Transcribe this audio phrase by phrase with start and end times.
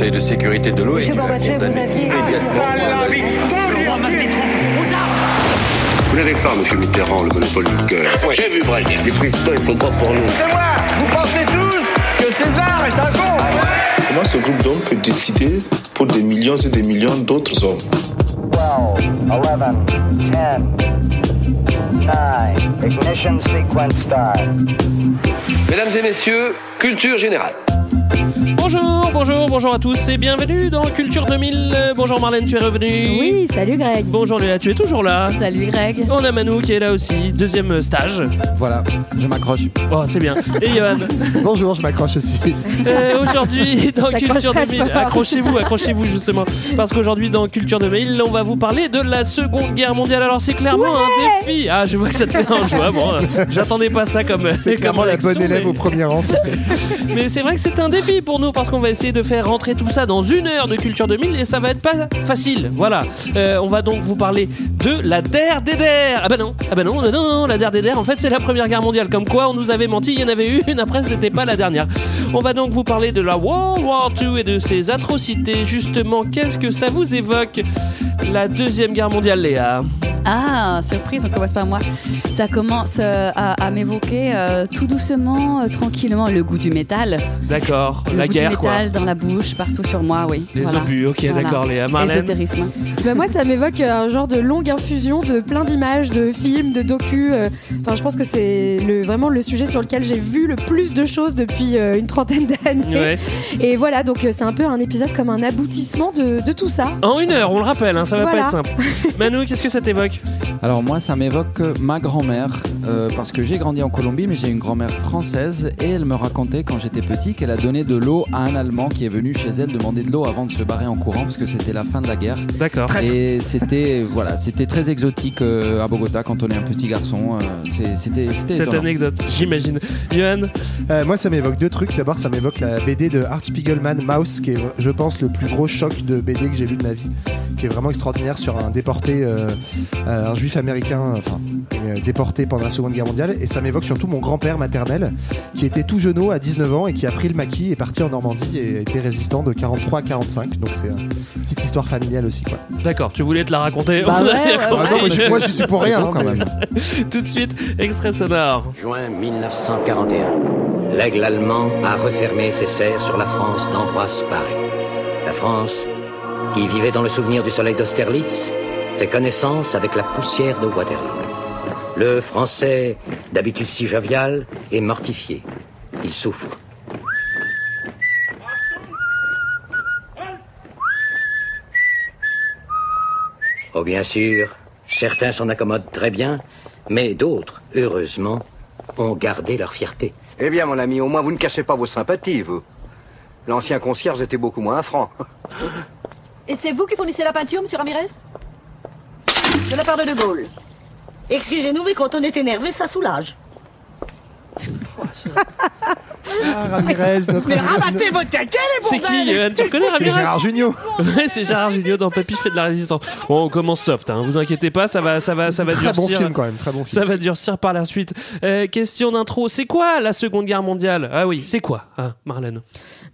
[0.00, 2.62] Conseil de sécurité de l'ONU a condamné immédiatement
[6.08, 8.10] Vous n'avez pas, monsieur Mitterrand, le monopole du cœur.
[8.34, 8.98] J'ai vu Brazil.
[9.04, 10.22] Les présidents, ils sont pas pour nous.
[10.26, 10.62] C'est moi
[11.00, 13.36] Vous pensez tous que César est un con
[14.08, 15.58] Comment ce groupe d'hommes peut décider
[15.92, 17.76] pour des millions et des millions d'autres hommes
[18.52, 18.58] 12,
[19.30, 19.42] 11,
[19.86, 20.62] 10, 9,
[22.86, 24.40] ignition sequence start.
[25.68, 27.52] Mesdames et messieurs, culture générale.
[28.14, 31.72] Bonjour, bonjour, bonjour à tous et bienvenue dans Culture 2000.
[31.74, 34.04] Euh, Bonjour Marlène, tu es revenue Oui, salut Greg.
[34.06, 36.06] Bonjour Léa, tu es toujours là Salut Greg.
[36.10, 38.22] On a Manou qui est là aussi, deuxième stage.
[38.56, 38.82] Voilà,
[39.18, 39.60] je m'accroche.
[39.92, 40.34] Oh, c'est bien.
[40.62, 40.96] Et Johan
[41.42, 42.40] Bonjour, je m'accroche aussi.
[42.86, 45.02] Euh, Aujourd'hui, dans Ça Culture accroche très 2000, fort.
[45.02, 46.44] accrochez-vous, accrochez-vous justement.
[46.76, 50.22] Parce qu'aujourd'hui, dans Culture 2000, on va vous parler de la Seconde Guerre mondiale.
[50.22, 51.68] Alors, c'est clairement un défi.
[51.68, 52.90] Ah, je vois que ça te met en joie.
[52.90, 53.12] Bon,
[53.50, 54.50] j'attendais pas ça comme.
[54.52, 56.52] C'est comme clairement la réaction, bonne élève mais- au premier rang, tu sais.
[57.14, 59.46] Mais c'est vrai que c'est un défi pour nous parce qu'on va essayer de faire
[59.46, 62.70] rentrer tout ça dans une heure de Culture 2000 et ça va être pas facile.
[62.74, 63.02] Voilà.
[63.36, 64.48] Euh, on va donc vous parler
[64.82, 66.16] de la DER des DER.
[66.22, 68.18] Ah bah non, ah bah non, non, non, non, la DER des DER, en fait,
[68.18, 69.08] c'est la première guerre mondiale.
[69.10, 71.44] Comme quoi, on nous avait menti, il y en avait eu une, après, c'était pas
[71.44, 71.86] la dernière.
[72.32, 75.64] On va donc vous parler de la World War II et de ses atrocités.
[75.64, 77.60] Justement, qu'est-ce que ça vous évoque
[78.32, 79.82] la deuxième guerre mondiale, Léa?
[80.24, 81.78] Ah, surprise, on commence par moi.
[82.34, 87.18] Ça commence euh, à, à m'évoquer euh, tout doucement, euh, tranquillement, le goût du métal.
[87.48, 88.70] D'accord, Le la goût guerre, du quoi.
[88.72, 90.46] métal dans la bouche, partout sur moi, oui.
[90.54, 90.78] Les Voilà.
[90.80, 91.42] obus, ok, Voilà.
[91.42, 91.88] d'accord, Léa.
[91.88, 92.70] Marlène Ésotérisme.
[93.04, 96.82] Bah, moi, ça m'évoque un genre de longue infusion de plein d'images, de films, de
[96.82, 97.30] docus.
[97.32, 97.48] euh.
[97.80, 100.92] Enfin, je pense que c'est le, vraiment le sujet sur lequel j'ai vu le plus
[100.94, 102.84] de choses depuis euh, une trentaine d'années.
[103.00, 103.16] Ouais.
[103.60, 106.68] Et voilà, donc euh, c'est un peu un épisode comme un aboutissement de, de tout
[106.68, 106.88] ça.
[107.02, 108.38] En une heure, on le rappelle, hein, ça va Voilà.
[108.38, 108.70] pas être simple.
[109.18, 110.09] Manu, qu'est-ce que ça t'évoque
[110.62, 114.48] Alors moi, ça m'évoque ma grand-mère, euh, parce que j'ai grandi en Colombie, mais j'ai
[114.50, 118.26] une grand-mère française, et elle me racontait quand j'étais petit qu'elle a donné de l'eau
[118.32, 120.86] à un Allemand qui est venu chez elle demander de l'eau avant de se barrer
[120.86, 122.36] en courant, parce que c'était la fin de la guerre.
[122.58, 122.90] D'accord.
[123.02, 127.38] Et c'était voilà, c'était très exotique euh, à Bogota quand on est un petit garçon.
[127.40, 127.62] euh,
[127.96, 128.80] c'était Cette étonnant.
[128.80, 129.78] anecdote, j'imagine.
[130.12, 130.42] Johan
[130.90, 131.96] Euh, moi, ça m'évoque deux trucs.
[131.96, 135.46] D'abord, ça m'évoque la BD de Art Spiegelman, Mouse, qui est, je pense, le plus
[135.46, 137.10] gros choc de BD que j'ai lu de ma vie,
[137.56, 139.24] qui est vraiment extraordinaire sur un déporté,
[140.06, 141.40] un juif américain, enfin,
[141.74, 143.36] euh, déporté pendant la Seconde Guerre mondiale.
[143.40, 145.12] Et ça m'évoque surtout mon grand-père maternel,
[145.54, 147.76] qui était tout jeune à 19 ans et qui a pris le maquis et est
[147.76, 150.58] parti en Normandie et a été résistant de 43 à 45.
[150.58, 151.08] Donc, c'est une
[151.42, 152.58] petite histoire familiale aussi, quoi.
[152.82, 154.02] D'accord, tu voulais te la raconter?
[154.02, 156.00] Bah ouais, non, mais moi, j'y suis pour rien.
[156.00, 156.44] Hein, quand même.
[157.10, 158.72] Tout de suite, extrait sonore.
[158.80, 160.94] Juin 1941.
[160.94, 164.70] L'aigle allemand a refermé ses serres sur la France d'Ambroise Paré.
[165.24, 165.86] La France,
[166.54, 168.52] qui vivait dans le souvenir du soleil d'Austerlitz,
[169.00, 171.22] fait connaissance avec la poussière de Waterloo.
[171.96, 172.98] Le Français,
[173.32, 175.42] d'habitude si jovial, est mortifié.
[176.04, 176.58] Il souffre.
[183.72, 184.54] Oh bien sûr,
[184.86, 186.38] certains s'en accommodent très bien,
[186.90, 188.44] mais d'autres, heureusement,
[188.98, 190.12] ont gardé leur fierté.
[190.38, 192.62] Eh bien, mon ami, au moins vous ne cachez pas vos sympathies, vous.
[193.48, 195.08] L'ancien concierge était beaucoup moins franc.
[196.46, 198.10] Et c'est vous qui fournissez la peinture, monsieur Ramirez?
[199.68, 200.46] De la part de De Gaulle.
[201.28, 203.36] Excusez-nous, mais quand on est énervé, ça soulage.
[206.44, 210.10] Ah, Ramirez, notre Mais rabattez votre caquet, les C'est qui Johan Tu reconnais C'est Ramirez
[210.10, 210.74] Gérard Junior.
[210.98, 213.02] Ouais, c'est Gérard Junior dans Papy fait de la résistance.
[213.28, 215.92] Bon, on commence soft, hein, vous inquiétez pas, ça va, ça va, ça va Très
[215.92, 216.18] bon durcir.
[216.18, 216.54] film, quand même.
[216.56, 217.00] Très bon film.
[217.00, 218.12] Ça va durcir par la suite.
[218.44, 221.08] Euh, question d'intro, c'est quoi la Seconde Guerre mondiale?
[221.12, 222.60] Ah oui, c'est quoi, ah, Marlène?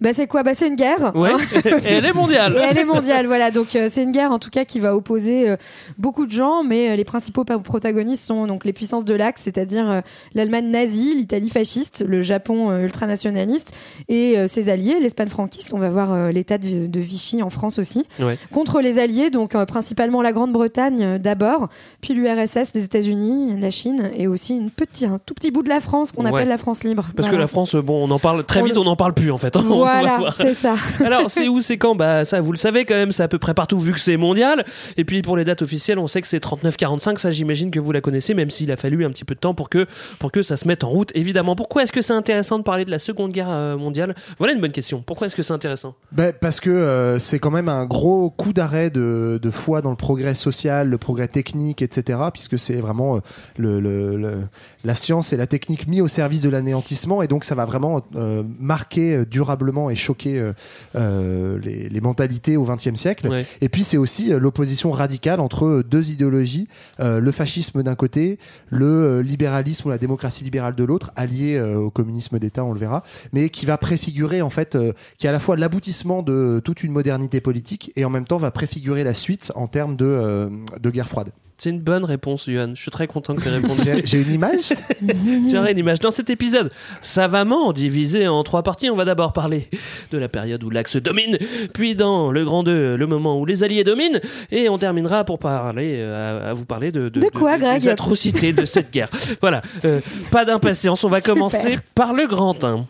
[0.01, 0.43] Bah, c'est quoi?
[0.43, 1.13] Bah, c'est une guerre.
[1.15, 1.39] Ouais, hein.
[1.85, 2.55] et elle est mondiale.
[2.57, 3.51] Et elle est mondiale, voilà.
[3.51, 5.57] Donc euh, c'est une guerre en tout cas qui va opposer euh,
[5.99, 9.43] beaucoup de gens, mais euh, les principaux pa- protagonistes sont donc les puissances de l'Axe,
[9.45, 10.03] c'est-à-dire
[10.35, 13.73] l'Allemagne nazie, l'Italie fasciste, le Japon ultranationaliste
[14.09, 15.73] et ses alliés, l'Espagne franquiste.
[15.73, 18.05] On va voir l'État de, de Vichy en France aussi.
[18.21, 18.39] Ouais.
[18.53, 21.69] Contre les alliés, donc principalement la Grande-Bretagne d'abord,
[22.01, 25.69] puis l'URSS, les États-Unis, la Chine et aussi une petite, un tout petit bout de
[25.69, 26.31] la France qu'on Ouais.
[26.31, 27.07] appelle la France libre.
[27.17, 29.31] Parce que la France, bon, on en parle très On vite, on n'en parle plus
[29.31, 29.57] en fait.
[29.57, 30.75] hein, Voilà, c'est ça.
[31.05, 31.95] Alors, c'est où, c'est quand?
[31.95, 34.17] Bah, ça, vous le savez quand même, c'est à peu près partout vu que c'est
[34.17, 34.65] mondial.
[34.97, 37.19] Et puis, pour les dates officielles, on sait que c'est 39-45.
[37.19, 39.55] Ça, j'imagine que vous la connaissez, même s'il a fallu un petit peu de temps
[39.55, 39.87] pour que,
[40.19, 41.57] pour que ça se mette en route, évidemment.
[41.57, 44.15] Pourquoi est-ce que c'est intéressant de parler de la Seconde Guerre euh, mondiale?
[44.39, 45.03] Voilà une bonne question.
[45.07, 45.95] Pourquoi est-ce que c'est intéressant?
[46.13, 49.91] Ben, parce que euh, c'est quand même un gros coup d'arrêt de, de foi dans
[49.91, 52.19] le progrès social, le progrès technique, etc.
[52.33, 53.21] Puisque c'est vraiment euh,
[53.57, 54.43] le, le- le-
[54.87, 57.21] la science et la technique mis au service de l'anéantissement.
[57.23, 60.53] Et donc ça va vraiment euh, marquer euh, durablement et choquer
[60.95, 63.29] euh, les, les mentalités au XXe siècle.
[63.29, 63.45] Ouais.
[63.61, 66.69] Et puis c'est aussi l'opposition radicale entre deux idéologies,
[67.01, 68.39] euh, le fascisme d'un côté,
[68.71, 73.03] le libéralisme ou la démocratie libérale de l'autre, allié au communisme d'État, on le verra
[73.33, 74.79] mais qui va préfigurer en fait,
[75.19, 78.37] qui est à la fois l'aboutissement de toute une modernité politique et en même temps
[78.37, 80.49] va préfigurer la suite en termes de,
[80.81, 81.33] de guerre froide.
[81.59, 82.77] C'est une bonne réponse, Yuan.
[82.77, 83.83] Je suis très content que tu aies répondu.
[84.05, 84.75] J'ai une image
[85.49, 86.01] tu aurais une image.
[86.01, 86.71] Dans cet épisode,
[87.01, 89.67] savamment divisé en trois parties, on va d'abord parler
[90.13, 91.39] de la période où l'Axe domine,
[91.73, 94.21] puis dans le Grand 2, le moment où les Alliés dominent,
[94.51, 97.89] et on terminera pour parler, euh, à, à vous parler de, De quoi, Greg des
[97.89, 99.09] atrocités de cette guerre.
[99.41, 100.01] Voilà, Euh,
[100.31, 101.33] pas d'impatience, on va Super.
[101.35, 102.85] commencer par le Grand 1.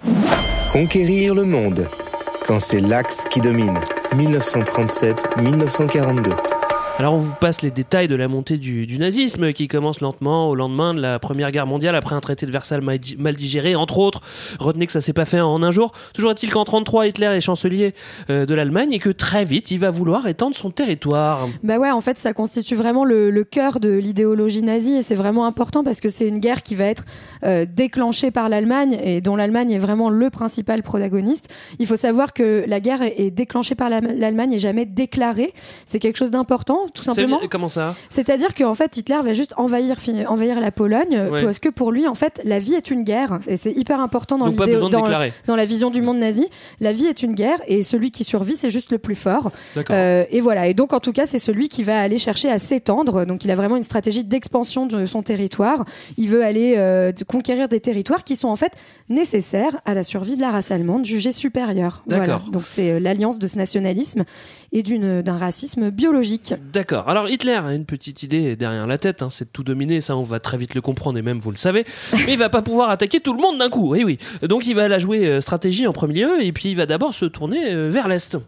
[0.73, 1.87] Conquérir le monde,
[2.49, 3.79] quand c'est l'Axe qui domine.
[4.17, 6.33] 1937-1942.
[6.99, 10.55] Alors on vous passe les détails de la montée du, nazisme qui commence lentement au
[10.55, 13.77] lendemain de la Première Guerre mondiale après un traité de Versailles mal, di- mal digéré,
[13.77, 14.23] entre autres.
[14.59, 15.93] Retenez que ça s'est pas fait en un jour.
[16.15, 17.93] Toujours est-il qu'en 33 Hitler est chancelier
[18.31, 21.47] euh, de l'Allemagne et que très vite il va vouloir étendre son territoire.
[21.63, 25.45] Bah ouais, en fait, ça constitue vraiment le, cœur de l'idéologie nazie et c'est vraiment
[25.45, 27.05] important parce que c'est une guerre qui va être
[27.45, 31.53] euh, déclenchée par l'Allemagne et dont l'Allemagne est vraiment le principal protagoniste.
[31.79, 35.53] Il faut savoir que la guerre est, déclenchée par la- l'Allemagne et jamais déclarée.
[35.85, 37.41] C'est quelque chose d'important, tout simplement.
[37.51, 39.97] Comment ça C'est-à-dire qu'en fait, Hitler va juste envahir,
[40.29, 41.45] envahir la Pologne Ouais.
[41.45, 44.39] parce que pour lui, en fait, la vie est une guerre et c'est hyper important
[44.39, 44.89] dans dans,
[45.47, 46.47] dans la vision du monde nazi.
[46.81, 49.51] La vie est une guerre et celui qui survit, c'est juste le plus fort.
[49.91, 50.67] Euh, et voilà.
[50.69, 53.25] Et donc, en tout cas, c'est celui qui va aller chercher à s'étendre.
[53.27, 55.85] Donc, il a vraiment une stratégie d'expansion de son territoire.
[56.17, 58.73] Il veut aller euh, conquérir des territoires qui sont en fait
[59.09, 62.03] nécessaires à la survie de la race allemande jugée supérieure.
[62.07, 62.27] Voilà.
[62.27, 62.51] D'accord.
[62.51, 64.25] Donc, c'est euh, l'alliance de ce nationalisme
[64.73, 66.55] et d'un racisme biologique.
[66.73, 67.09] D'accord.
[67.09, 70.17] Alors Hitler a une petite idée derrière la tête, hein, c'est de tout dominer, ça
[70.17, 71.85] on va très vite le comprendre et même vous le savez.
[72.27, 73.95] Mais il va pas pouvoir attaquer tout le monde d'un coup.
[73.95, 74.19] Eh oui.
[74.43, 77.15] Donc il va la jouer euh, stratégie en premier lieu et puis il va d'abord
[77.15, 78.39] se tourner euh, vers l'est.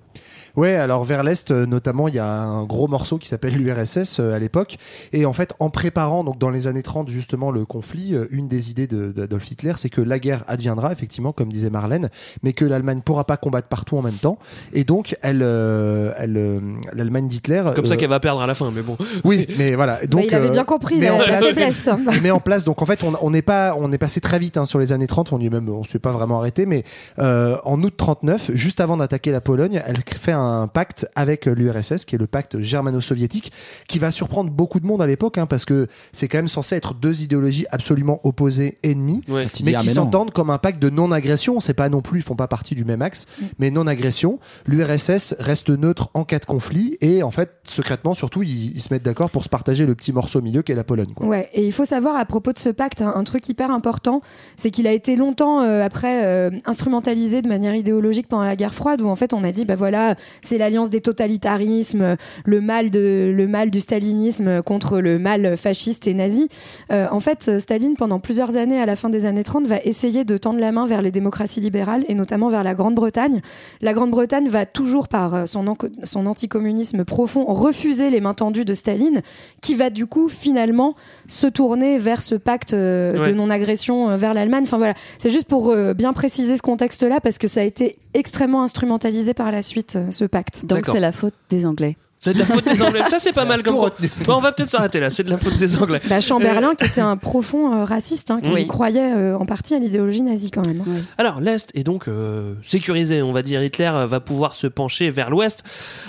[0.57, 4.19] Ouais, alors vers l'est euh, notamment, il y a un gros morceau qui s'appelle l'URSS
[4.21, 4.77] euh, à l'époque.
[5.13, 8.49] Et en fait, en préparant donc dans les années 30 justement le conflit, euh, une
[8.49, 12.09] des idées de- d'Adolf Hitler, c'est que la guerre adviendra effectivement, comme disait Marlène,
[12.43, 14.39] mais que l'Allemagne pourra pas combattre partout en même temps.
[14.73, 16.61] Et donc, elle, euh, elle, euh,
[16.93, 17.63] l'Allemagne d'Hitler.
[17.75, 18.97] Comme ça euh, qu'elle va perdre à la fin, mais bon.
[19.25, 20.01] Oui, mais voilà.
[20.07, 21.89] Donc, Bah, il avait bien compris met la, en la place-
[22.23, 22.65] met en place.
[22.65, 24.93] Donc en fait, on, on n'est pas, on est passé très vite hein, sur les
[24.93, 25.33] années 30.
[25.33, 26.67] On y est même, on s'est pas vraiment arrêté.
[26.67, 26.85] Mais
[27.19, 30.38] euh, en août 39, juste avant d'attaquer la Pologne, elle fait un
[30.73, 33.53] pacte avec l'URSS, qui est le pacte germano-soviétique,
[33.87, 36.77] qui va surprendre beaucoup de monde à l'époque, hein, parce que c'est quand même censé
[36.77, 39.47] être deux idéologies absolument opposées, ennemies, Ouais.
[39.65, 41.61] Mais ah, qui s'entendent comme un pacte de non-agression.
[41.61, 43.27] C'est pas non plus, ils font pas partie du même axe,
[43.59, 44.39] mais non-agression.
[44.67, 48.93] L'URSS reste neutre en cas de conflit, et en fait, secrètement, surtout, ils, ils se
[48.93, 51.13] mettent d'accord pour se partager le petit morceau au milieu qu'est la Pologne.
[51.15, 51.27] Quoi.
[51.27, 54.21] Ouais, et il faut savoir à propos de ce pacte, un, un truc hyper important,
[54.57, 58.75] c'est qu'il a été longtemps euh, après euh, instrumentalisé de manière idéologique pendant la guerre
[58.75, 62.91] froide, où en fait on a dit bah voilà, c'est l'alliance des totalitarismes, le mal
[62.91, 66.49] de le mal du stalinisme contre le mal fasciste et nazi.
[66.93, 70.25] Euh, en fait, Staline pendant plusieurs années, à la fin des années 30, va essayer
[70.25, 73.41] de tendre la main vers les démocraties libérales et notamment vers la Grande-Bretagne.
[73.81, 79.23] La Grande-Bretagne va toujours par euh, son, anticommunisme profond refuser les mains tendues de Staline,
[79.61, 80.95] qui va du coup finalement
[81.27, 83.33] se tourner vers ce pacte euh, de Ouais.
[83.35, 84.63] non-agression vers l'Allemagne.
[84.65, 88.63] Enfin voilà, c'est juste pour bien préciser ce contexte-là parce que ça a été extrêmement
[88.63, 90.67] instrumentalisé par la suite, ce pacte.
[90.67, 91.97] Donc c'est la faute des Anglais.
[92.21, 93.03] C'est de la faute des Anglais.
[93.11, 93.77] Ça c'est pas mal comme.
[93.77, 93.91] Bon,
[94.29, 95.09] on va peut-être s'arrêter là.
[95.09, 96.01] C'est de la faute des Anglais.
[96.09, 98.67] Bah, Chamberlain, qui était un profond euh, raciste, hein, qui Oui.
[98.67, 100.81] croyait euh, en partie à l'idéologie nazie quand même.
[100.81, 101.03] hein.
[101.17, 103.63] Alors l'Est est donc euh, sécurisé, on va dire.
[103.63, 105.63] Hitler euh, va pouvoir se pencher vers l'Ouest.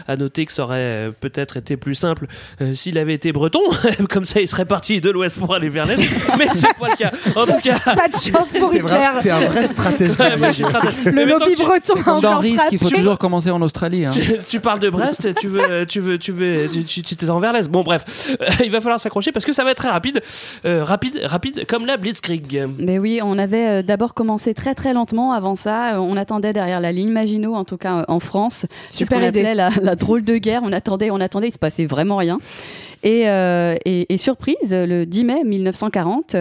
[0.08, 2.26] À noter que ça aurait euh, peut-être été plus simple
[2.62, 3.62] euh, s'il avait été breton.
[4.10, 6.04] Comme ça, il serait parti de l'Ouest pour aller vers l'Est.
[6.40, 7.12] Mais c'est pas le cas.
[7.36, 7.78] En tout cas.
[7.80, 8.90] Pas de chance pour Hitler.
[9.22, 10.18] t'es un vrai stratège.
[10.20, 10.94] Ouais, moi, je suis stratège.
[11.06, 14.06] Le Mais lobby breton encore risque, il faut toujours commencer en Australie.
[14.06, 14.12] hein.
[14.12, 17.30] tu, tu parles de Brest, tu veux, tu veux, tu veux, tu, tu, tu t'es
[17.30, 17.70] envers l'Est.
[17.70, 20.22] Bon, bref, Euh, il va falloir s'accrocher parce que ça va être très rapide,
[20.66, 22.68] Euh, rapide, rapide, comme la Blitzkrieg.
[22.78, 25.34] Mais oui, on avait euh, d'abord commencé très très lentement.
[25.34, 28.66] Avant ça, Euh, on attendait derrière la ligne Maginot, en tout cas euh, en France.
[28.90, 29.28] Super idée.
[29.40, 30.62] appelait la, la drôle de guerre.
[30.64, 32.38] On attendait, on attendait, il se passait vraiment rien.
[33.04, 36.36] Et, euh, et, et surprise, le 10 mai 1940,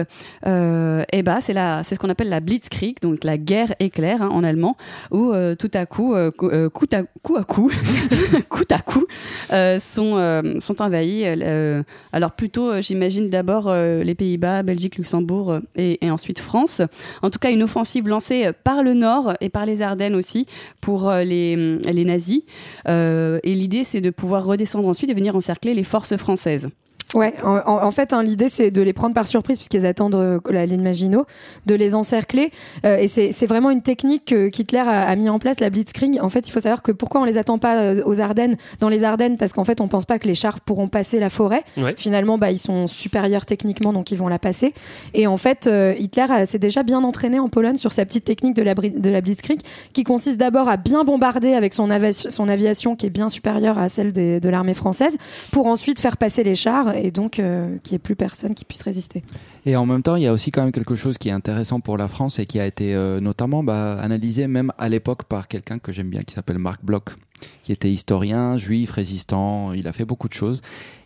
[0.45, 4.29] euh, eh ben, c'est c'est ce qu'on appelle la Blitzkrieg, donc la guerre éclair hein,
[4.31, 4.75] en allemand,
[5.11, 7.03] où euh, tout à coup, euh, cou- coup, à,
[7.43, 7.71] coup
[8.49, 9.05] coup, à coup,
[9.81, 11.25] sont, sont envahis.
[12.11, 16.81] alors plutôt, j'imagine d'abord les Pays-Bas, Belgique, Luxembourg et, et ensuite France.
[17.21, 20.45] En tout cas, une offensive lancée par le Nord et par les Ardennes aussi
[20.81, 22.41] pour les, les nazis.
[22.87, 26.48] Et l'idée, c'est de pouvoir redescendre ensuite et venir encercler les forces françaises.
[26.49, 26.78] francesa.
[27.15, 30.39] Ouais, en, en- fait, hein, l'idée c'est de les prendre par surprise puisqu'ils attendent euh,
[30.47, 31.25] la ligne Maginot,
[31.65, 32.51] de les encercler.
[32.85, 36.19] Euh, et c'est vraiment une technique que qu'Hitler a, a mis en place, la Blitzkrieg.
[36.21, 38.89] En fait, il faut savoir que pourquoi on les attend pas euh, aux Ardennes, dans
[38.89, 41.63] les Ardennes, parce qu'en fait, on pense pas que les chars pourront passer la forêt.
[41.77, 41.95] Ouais.
[41.97, 44.75] Finalement, bah, ils sont supérieurs techniquement, donc ils vont la passer.
[45.15, 48.55] Et en fait, euh, Hitler s'est déjà bien entraîné en Pologne sur sa petite technique
[48.55, 49.61] de la, de la Blitzkrieg,
[49.93, 53.79] qui consiste d'abord à bien bombarder avec son, avia- son aviation qui est bien supérieure
[53.79, 55.17] à celle des- de l'armée française,
[55.51, 58.65] pour ensuite faire passer les chars et donc euh, qu'il n'y ait plus personne qui
[58.65, 59.23] puisse résister.
[59.65, 61.79] Et en même temps, il y a aussi quand même quelque chose qui est intéressant
[61.79, 65.47] pour la France et qui a été euh, notamment bah, analysé même à l'époque par
[65.47, 67.17] quelqu'un que j'aime bien qui s'appelle Marc Bloch,
[67.63, 70.61] qui était historien, juif, résistant, il a fait beaucoup de choses.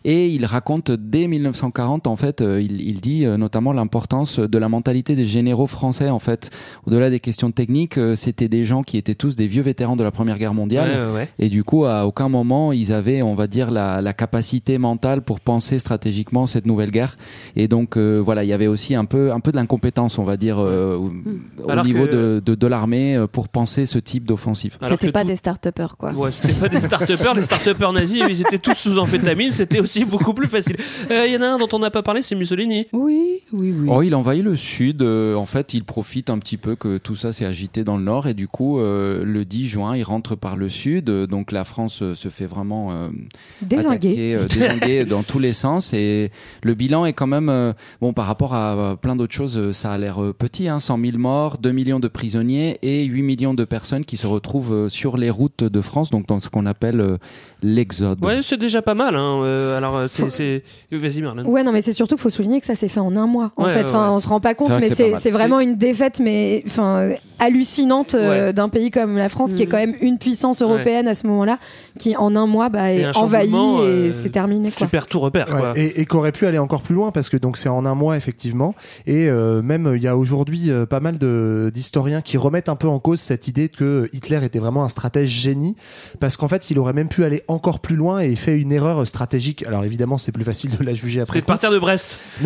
[0.06, 4.58] Et il raconte dès 1940, en fait, euh, il, il dit euh, notamment l'importance de
[4.58, 6.50] la mentalité des généraux français, en fait.
[6.86, 10.02] Au-delà des questions techniques, euh, c'était des gens qui étaient tous des vieux vétérans de
[10.04, 10.90] la Première Guerre mondiale.
[10.90, 11.28] Ouais, ouais, ouais.
[11.38, 15.22] Et du coup, à aucun moment, ils avaient, on va dire, la, la capacité mentale
[15.22, 17.16] pour penser stratégiquement cette nouvelle guerre.
[17.56, 20.24] Et donc, euh, voilà, il y avait aussi un peu, un peu de l'incompétence, on
[20.24, 24.24] va dire, euh, au, Alors niveau que- de, de, de l'armée pour pencer ce type
[24.26, 24.76] d'offensive.
[24.82, 26.12] C'était pas tout- des start-upers, quoi.
[26.12, 27.34] Ouais, c'était pas des start-upers.
[27.34, 29.52] Les start-upers nazis, ils étaient tous sous amphétamine.
[29.52, 30.76] C'était aussi beaucoup plus facile.
[31.10, 32.86] Euh, Il y en a un dont on n'a pas parlé, c'est Mussolini.
[32.92, 33.88] Oui, oui, oui.
[33.90, 35.02] Oh, il envahit le sud.
[35.02, 38.04] euh, en fait, il profite un petit peu que tout ça s'est agité dans le
[38.04, 38.26] nord.
[38.26, 41.10] Et du coup, euh, le 10 juin, il rentre par le sud.
[41.10, 43.08] Euh, Donc la France euh, se fait vraiment euh,
[43.62, 43.88] Désinguer.
[43.88, 45.92] attaquer, euh, désinguer dans tous les sens.
[45.94, 46.30] Et
[46.62, 49.72] le bilan est quand même, euh, bon, par rapport à euh, plein d'autres choses, euh,
[49.72, 50.68] ça a l'air euh, petit.
[50.68, 54.26] Hein, 100 000 morts, 2 millions de prisonniers et 8 millions de personnes qui se
[54.26, 57.16] retrouvent euh, sur les routes de France, donc dans ce qu'on appelle euh,
[57.64, 58.24] l'exode.
[58.24, 59.16] Ouais, c'est déjà pas mal.
[59.16, 59.40] Hein.
[59.42, 60.62] Euh, alors, euh, c'est.
[60.92, 61.46] Vas-y, Marlène.
[61.46, 63.52] Ouais, non, mais c'est surtout qu'il faut souligner que ça s'est fait en un mois.
[63.56, 64.14] En Ouais, fait, ouais, enfin, ouais.
[64.14, 68.68] on se rend pas compte, mais c'est vraiment une défaite, mais enfin hallucinante euh, d'un
[68.68, 71.58] pays comme la France, qui est quand même une puissance européenne à ce moment-là,
[71.98, 74.70] qui en un mois bah, est envahie et euh, c'est terminé.
[74.70, 74.86] Quoi.
[74.86, 75.72] Tu perds tout repère, Ouais, quoi.
[75.76, 78.16] et, et qu'aurait pu aller encore plus loin parce que donc c'est en un mois
[78.16, 78.74] effectivement
[79.06, 82.76] et euh, même il y a aujourd'hui euh, pas mal de d'historiens qui remettent un
[82.76, 85.76] peu en cause cette idée que Hitler était vraiment un stratège génie
[86.20, 89.06] parce qu'en fait il aurait même pu aller encore plus loin et fait une erreur
[89.06, 92.18] stratégique alors évidemment c'est plus facile de la juger après C'est de partir de Brest.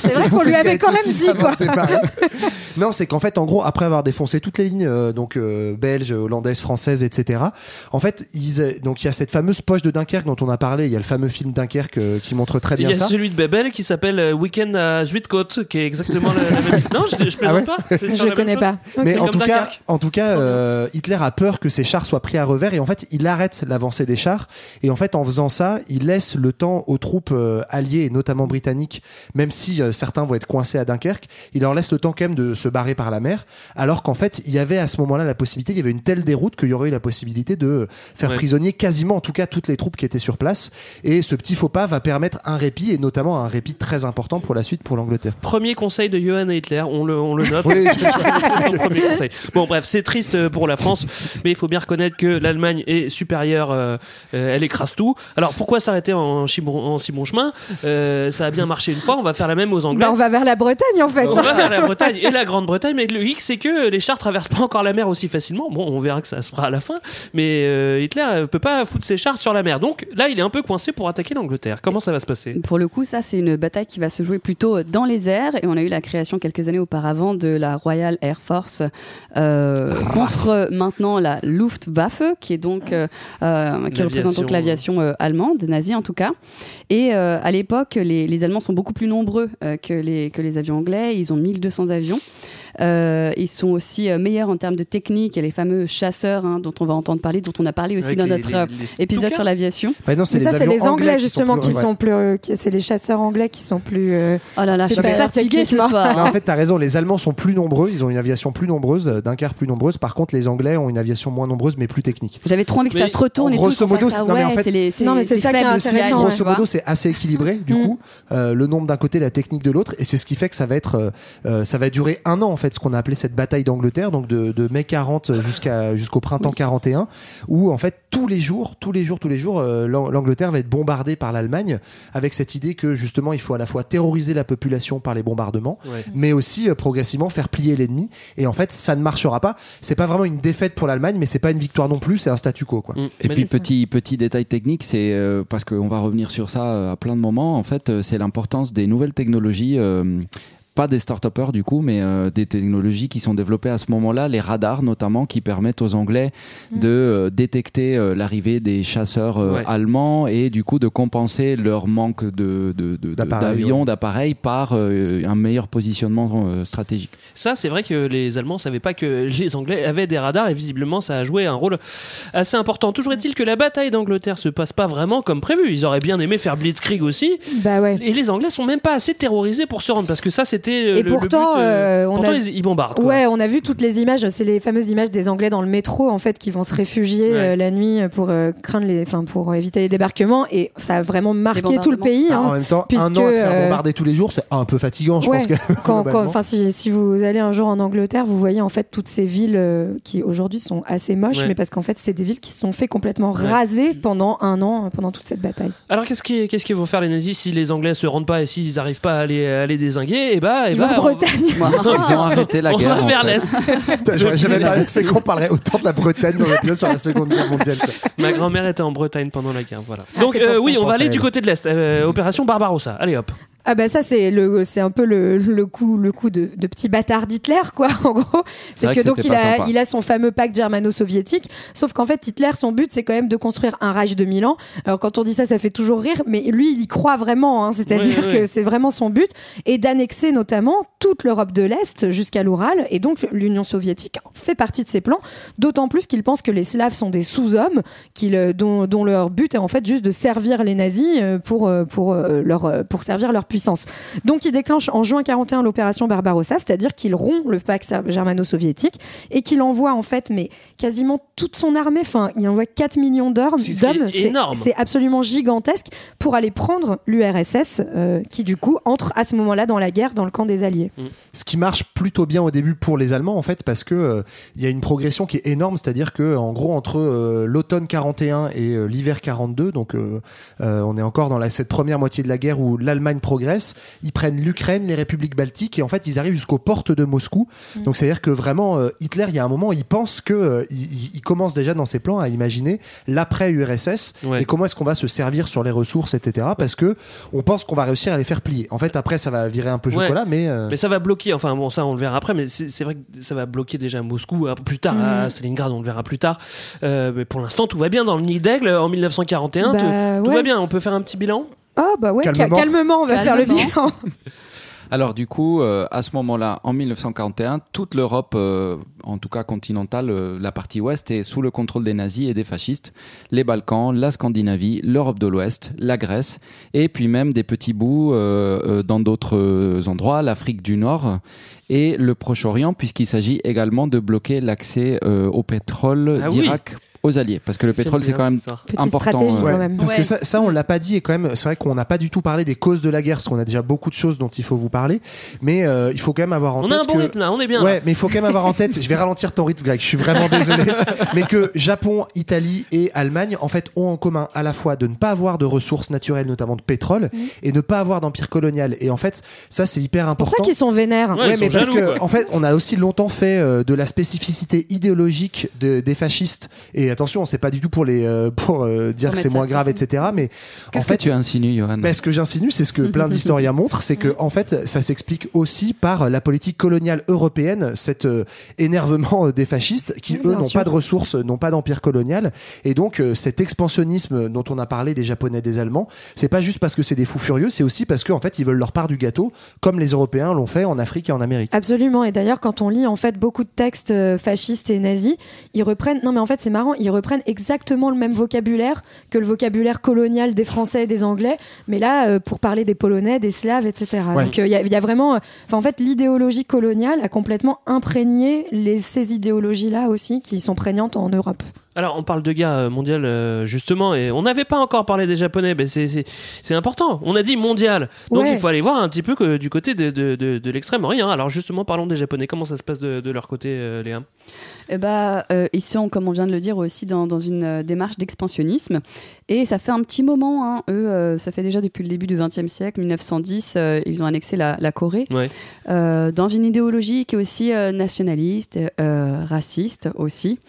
[0.00, 1.56] C'est vrai qu'on lui avait quand même dit quoi.
[2.76, 5.74] non, c'est qu'en fait, en gros, après avoir défoncé toutes les lignes, euh, donc euh,
[5.76, 7.42] belges, hollandaises, françaises, etc.
[7.92, 10.58] En fait, ils, donc il y a cette fameuse poche de Dunkerque dont on a
[10.58, 10.86] parlé.
[10.86, 12.98] Il y a le fameux film Dunkerque euh, qui montre très Il y bien a
[12.98, 13.08] ça.
[13.08, 16.82] celui de Bebel qui s'appelle euh, Weekend à Zuidcote, qui est exactement la, la même.
[16.92, 17.76] Non, je, je plaisante Ah ouais pas.
[17.90, 18.78] Je connais pas.
[19.02, 22.20] Mais en tout, cas, en tout cas, euh, Hitler a peur que ses chars soient
[22.22, 24.48] pris à revers et en fait, il arrête l'avancée des chars.
[24.82, 28.10] Et en fait, en faisant ça, il laisse le temps aux troupes euh, alliées et
[28.10, 29.02] notamment britanniques,
[29.34, 32.24] même si euh, certains vont être coincés à Dunkerque, il leur laisse le temps quand
[32.24, 33.46] même de se barrer par la mer.
[33.76, 36.02] Alors qu'en fait, il y avait à ce moment-là la possibilité, il y avait une
[36.02, 38.36] telle déroute qu'il y aurait eu la possibilité de faire Ouais.
[38.36, 40.70] prisonnier quasiment, en tout cas, toutes les troupes qui étaient sur place.
[41.04, 44.40] Et ce petit faux pas va permettre un répit et notamment un répit très important
[44.40, 45.34] pour la suite pour l'Angleterre.
[45.40, 47.64] Premier conseil de Johann Hitler, on le, on le note.
[47.66, 47.86] Oui.
[49.54, 51.06] Bon, bref, c'est triste pour la France,
[51.44, 53.96] mais il faut bien reconnaître que l'Allemagne est supérieure, euh,
[54.34, 55.14] euh, elle écrase tout.
[55.36, 57.52] Alors pourquoi s'arrêter en, si bon- en si bon chemin?
[57.84, 60.04] Euh, Ça a bien marché une fois, on va faire la même aux Anglais.
[60.06, 61.26] Bah, on va vers la Bretagne en fait.
[61.26, 64.18] On va vers la Bretagne et la Grande-Bretagne, mais le hic, c'est que les chars
[64.18, 65.70] traversent pas encore la mer aussi facilement.
[65.70, 67.00] Bon, on verra que ça se fera à la fin,
[67.32, 69.80] mais euh, Hitler peut pas foutre ses chars sur la mer.
[69.80, 71.80] Donc là, il est un peu coincé pour attaquer l'Angleterre.
[71.82, 72.60] Comment ça va se passer?
[72.60, 75.54] Pour le coup, ça, c'est une bataille qui va se jouer plutôt dans les airs.
[75.62, 78.82] Et on a eu la création quelques années auparavant de la Royal Air Force
[79.36, 83.06] euh, contre maintenant la Luftwaffe, qui est donc euh,
[83.64, 86.32] euh, qui représente donc l'aviation euh, allemande, nazie en tout cas.
[86.90, 90.42] Et euh, à l'époque, les, les Allemands sont beaucoup plus nombreux euh, que, les, que
[90.42, 91.18] les avions anglais.
[91.18, 92.20] Ils ont 1200 avions.
[92.80, 95.36] Euh, ils sont aussi euh, meilleurs en termes de technique.
[95.36, 97.72] Il y a les fameux chasseurs hein, dont on va entendre parler, dont on a
[97.72, 98.66] parlé aussi Avec dans les- notre les- euh,
[98.98, 99.94] les épisode sur l'aviation.
[100.06, 101.80] Bah non, c'est Mais ça, les c'est les Anglais qui sont justement plus- qui ouais.
[101.82, 102.12] sont plus.
[102.12, 104.12] euh, c'est les chasseurs anglais qui sont plus.
[104.12, 105.90] euh, Oh là là, je suis Super fatiguée ce soir.
[106.16, 106.28] Non, hein.
[106.28, 106.76] en fait, t'as raison.
[106.78, 107.90] Les Allemands sont plus nombreux.
[107.92, 109.98] Ils ont une aviation plus nombreuse, d'un quart plus nombreuse.
[109.98, 112.40] Par contre, les Anglais ont une aviation moins nombreuse, mais plus technique.
[112.46, 114.70] J'avais trop envie que Mais ça se retourne et grosso modo, c'est- en fait- ça
[114.72, 116.16] qui est intéressant.
[116.24, 117.56] Grosso modo, c'est assez équilibré.
[117.66, 117.82] Du Mm.
[117.86, 117.98] coup,
[118.30, 120.66] le nombre d'un côté, la technique de l'autre, et c'est ce qui fait que ça
[120.66, 121.12] va être,
[121.64, 124.26] ça va durer un an en fait, ce qu'on a appelé cette bataille d'Angleterre, donc
[124.28, 127.08] de, de mai 40 jusqu'à jusqu'au printemps 41,
[127.48, 130.52] où en fait tous les jours, tous les jours, tous les jours, euh, l'Ang- l'Angleterre
[130.52, 131.80] va être bombardée par l'Allemagne,
[132.12, 135.22] avec cette idée que justement il faut à la fois terroriser la population par les
[135.24, 136.04] bombardements, Ouais.
[136.14, 138.08] mais aussi euh, progressivement faire plier l'ennemi.
[138.36, 139.56] Et en fait, ça ne marchera pas.
[139.80, 142.18] C'est pas vraiment une défaite pour l'Allemagne, mais c'est pas une victoire non plus.
[142.18, 142.94] C'est un statu quo, quoi.
[142.94, 143.08] Mm.
[143.20, 146.62] Et Mais- puis petit petit détail technique, c'est euh, parce qu'on va revenir sur ça
[146.64, 147.56] euh, à plein de moments.
[147.58, 149.78] En fait, euh, c'est l'importance des nouvelles technologies.
[150.74, 154.28] Pas des start-upers du coup, mais euh, des technologies qui sont développées à ce moment-là,
[154.28, 156.30] les radars notamment, qui permettent aux Anglais
[156.72, 156.78] Mm.
[156.80, 159.64] de euh, détecter euh, l'arrivée des chasseurs euh, Ouais.
[159.66, 163.84] allemands et du coup de compenser leur manque de- de- d'avions, ouais.
[163.84, 167.10] d'appareils par euh, un meilleur positionnement euh, stratégique.
[167.34, 170.54] Ça, c'est vrai que les Allemands savaient pas que les Anglais avaient des radars et
[170.54, 171.78] visiblement ça a joué un rôle
[172.32, 172.92] assez important.
[172.92, 175.72] Toujours est-il que la bataille d'Angleterre se passe pas vraiment comme prévu.
[175.72, 177.38] Ils auraient bien aimé faire Blitzkrieg aussi.
[177.62, 177.98] Bah ouais.
[178.00, 180.98] Et les Anglais sont même pas assez terrorisés pour se rendre parce que ça c'était
[180.98, 182.96] Et le, le pourtant, but, euh, on pourtant, a- ils, ils bombardent.
[182.96, 183.04] quoi.
[183.04, 184.26] Ouais, on a vu toutes les images.
[184.28, 187.30] C'est les fameuses images des Anglais dans le métro, en fait, qui vont se réfugier
[187.30, 187.38] Ouais.
[187.38, 190.46] euh, la nuit pour euh, craindre les, enfin, pour éviter les débarquements.
[190.50, 192.26] Et ça a vraiment marqué tout le pays.
[192.30, 194.14] Ah, hein, en même temps, puisque, un an à te faire euh, bombarder tous les
[194.14, 195.54] jours, c'est un peu fatigant, je ouais, pense que.
[195.84, 199.08] quand, quand- si, si vous allez un jour en Angleterre, vous voyez en fait toutes
[199.08, 201.48] ces villes euh, qui aujourd'hui sont assez moches, Ouais.
[201.48, 203.46] mais parce qu'en fait, c'est des villes qui se sont fait complètement Ouais.
[203.48, 205.70] raser pendant un an, pendant toute cette bataille.
[205.88, 208.42] Alors qu'est-ce qu'ils qu'est-ce qu'ils vont faire les nazis si les Anglais se rendent pas
[208.42, 210.30] et s'ils arrivent pas à les, à les désinguer?
[210.32, 211.40] Et bah, et Ils bah, vont en on- Bretagne.
[211.46, 212.94] Ils ont arrêté la on guerre.
[212.96, 213.26] va en vers fait.
[213.32, 213.96] l'est.
[213.98, 216.98] Putain, J'aurais jamais parlé, c'est qu'on parlerait autant de la Bretagne dans l'épisode sur la
[216.98, 217.76] Seconde Guerre mondiale.
[217.78, 218.10] quoi.
[218.18, 220.04] Ma grand-mère était en Bretagne pendant la guerre, voilà.
[220.16, 220.60] Ah, Donc c'est pour euh, ça.
[220.60, 221.66] oui, on va à aller du côté de l'est.
[221.66, 222.96] Euh, opération Barbarossa.
[223.00, 223.30] Allez hop.
[223.64, 226.66] Ah bah ça c'est le c'est un peu le, le coup le coup de, de
[226.66, 228.42] petit bâtard d'Hitler quoi en gros.
[228.74, 229.66] C'est que, que donc il a sympa.
[229.68, 231.48] il a son fameux pacte germano-soviétique.
[231.72, 234.56] Sauf qu'en fait Hitler son but c'est quand même de construire un Reich de Milan.
[234.84, 237.64] Alors quand on dit ça ça fait toujours rire mais lui il y croit vraiment
[237.64, 239.30] hein, c'est-à-dire que c'est vraiment son but.
[239.66, 242.86] Et d'annexer notamment toute l'Europe de l'Est jusqu'à l'Oural.
[242.90, 245.20] Et donc l'Union soviétique fait partie de ses plans.
[245.58, 247.82] D'autant plus qu'il pense que les Slaves sont des sous-hommes
[248.14, 251.38] qu'il, euh, dont, dont leur but est en fait juste de servir les nazis euh,
[251.38, 253.86] pour, euh, pour, leur, pour servir leur puissance.
[254.24, 258.98] Donc il déclenche en juin 41 l'opération Barbarossa, c'est-à-dire qu'il rompt le pacte germano-soviétique
[259.30, 263.30] et qu'il envoie en fait mais quasiment toute son armée, enfin il envoie 4 millions
[263.30, 264.56] d'hommes, C'est- énorme.
[264.56, 265.86] c'est absolument gigantesque
[266.18, 270.14] pour aller prendre l'URSS euh, qui du coup entre à ce moment-là dans la guerre
[270.14, 270.90] dans le camp des Alliés.
[271.32, 274.22] Ce qui marche plutôt bien au début pour les Allemands en fait parce que euh,
[274.56, 277.86] il y a une progression qui est énorme, c'est-à-dire que en gros entre euh, l'automne
[277.86, 280.20] 41 et euh, l'hiver 42, donc euh,
[280.60, 283.43] euh, on est encore dans la, cette première moitié de la guerre où l'Allemagne progresse,
[284.02, 287.48] ils prennent l'Ukraine, les républiques baltiques et en fait ils arrivent jusqu'aux portes de Moscou.
[287.84, 290.64] Donc c'est-à-dire que vraiment euh, Hitler, il y a un moment, il pense que euh,
[290.70, 294.42] il, commence déjà dans ses plans à imaginer l'après URSS Ouais.
[294.42, 296.46] et comment est-ce qu'on va se servir sur les ressources, etc.
[296.58, 296.96] Parce que
[297.32, 298.66] on pense qu'on va réussir à les faire plier.
[298.70, 300.06] En fait après ça va virer un peu Ouais.
[300.08, 302.48] chocolat, mais euh, Mais ça va bloquer, enfin bon, ça on le verra après, mais
[302.48, 305.02] c'est vrai que ça va bloquer déjà Moscou un peu plus tard, Mhm.
[305.02, 306.38] à Stalingrad, on le verra plus tard.
[306.82, 309.72] Euh, mais pour l'instant, tout va bien dans le nid d'aigle en 1941.
[309.72, 310.36] Bah, tout tout ouais.
[310.36, 311.44] va bien, on peut faire un petit bilan?
[311.76, 312.56] Ah bah ouais, ca- Calmement.
[312.56, 313.90] calmement, on va faire le bilan.
[314.90, 319.42] Alors du coup, euh, à ce moment-là, en 1941, toute l'Europe, euh, en tout cas
[319.42, 322.92] continentale, euh, la partie ouest, est sous le contrôle des nazis et des fascistes.
[323.32, 326.38] Les Balkans, la Scandinavie, l'Europe de l'Ouest, la Grèce,
[326.74, 331.18] et puis même des petits bouts dans d'autres endroits, l'Afrique du Nord
[331.70, 336.48] et le Proche-Orient, puisqu'il s'agit également de bloquer l'accès euh, au pétrole Ah oui.
[337.04, 338.40] Aux Alliés, parce que le pétrole c'est quand même
[338.76, 339.22] important.
[339.22, 339.76] euh, quand Ouais, même.
[339.76, 339.96] Parce Ouais.
[339.98, 341.98] que ça, ça on l'a pas dit et quand même, c'est vrai qu'on n'a pas
[341.98, 344.18] du tout parlé des causes de la guerre parce qu'on a déjà beaucoup de choses
[344.18, 345.00] dont il faut vous parler.
[345.42, 347.18] Mais euh, il faut quand même avoir en On tête a un bon que rythme
[347.18, 347.62] là, on est bien.
[347.62, 347.80] Ouais, là.
[347.84, 348.80] mais il faut quand même avoir en tête.
[348.80, 349.78] Je vais ralentir ton rythme, Greg.
[349.80, 350.64] Je suis vraiment désolé,
[351.14, 354.86] mais que Japon, Italie et Allemagne en fait ont en commun à la fois de
[354.86, 357.10] ne pas avoir de ressources naturelles, notamment de pétrole,
[357.42, 358.76] et ne pas avoir d'empire colonial.
[358.80, 360.42] Et en fait, ça c'est hyper C'est pour important.
[360.42, 361.10] ça qu'ils sont vénères.
[361.18, 362.02] Ouais, mais parce jaloux, que quoi.
[362.02, 366.48] en fait, on a aussi longtemps fait euh, de la spécificité idéologique de- des fascistes.
[366.72, 369.28] Et attention, c'est pas du tout pour les euh, pour euh, dire Pour que c'est
[369.28, 370.04] moins grave, etc.
[370.14, 370.30] Mais
[370.66, 373.08] en Qu'est-ce fait, que tu insinues, Johan ben, ce que j'insinue, c'est ce que plein
[373.10, 378.04] d'historiens montrent, c'est que en fait, ça s'explique aussi par la politique coloniale européenne, cet
[378.04, 378.24] euh,
[378.58, 382.32] énervement des fascistes qui Oui, eux n'ont pas de ressources, n'ont pas d'empire colonial,
[382.64, 386.40] et donc euh, cet expansionnisme dont on a parlé des Japonais, des Allemands, c'est pas
[386.40, 388.72] juste parce que c'est des fous furieux, c'est aussi parce qu'en fait ils veulent leur
[388.72, 391.50] part du gâteau, comme les Européens l'ont fait en Afrique et en Amérique.
[391.52, 392.04] Absolument.
[392.04, 395.16] Et d'ailleurs, quand on lit en fait beaucoup de textes fascistes et nazis,
[395.54, 396.00] ils reprennent.
[396.02, 396.74] Non, mais en fait, c'est marrant.
[396.74, 401.36] Ils reprennent exactement le même vocabulaire que le vocabulaire colonial des Français et des Anglais.
[401.68, 404.02] Mais là, euh, pour parler des Polonais, des Slaves, etc.
[404.14, 404.24] Ouais.
[404.24, 405.14] Donc, il y, a- y a vraiment.
[405.14, 410.54] euh, Enfin, en fait, l'idéologie coloniale a complètement imprégné les, ces idéologies-là aussi, qui sont
[410.54, 411.42] prégnantes en Europe.
[411.76, 415.06] Alors, on parle de guerre euh, mondiale, euh, justement, et on n'avait pas encore parlé
[415.06, 416.04] des Japonais, mais c'est-
[416.54, 417.00] important.
[417.04, 417.88] On a dit mondial.
[418.10, 418.32] Donc, Ouais.
[418.32, 421.08] il faut aller voir un petit peu que, du côté de, de, de, de l'extrême-orient.
[421.08, 422.26] Alors, justement, parlons des Japonais.
[422.28, 424.02] Comment ça se passe de, de leur côté, euh, Léa?
[424.68, 427.62] Eh bah, euh, ils sont, comme on vient de le dire, aussi dans, dans une
[427.62, 428.80] démarche d'expansionnisme.
[429.30, 432.06] Et ça fait un petit moment, hein, eux, euh, ça fait déjà depuis le début
[432.06, 435.30] du XXe siècle, 1910, euh, ils ont annexé la, la Corée, Ouais.
[435.70, 440.40] euh, dans une idéologie qui est aussi euh, nationaliste, euh, raciste aussi.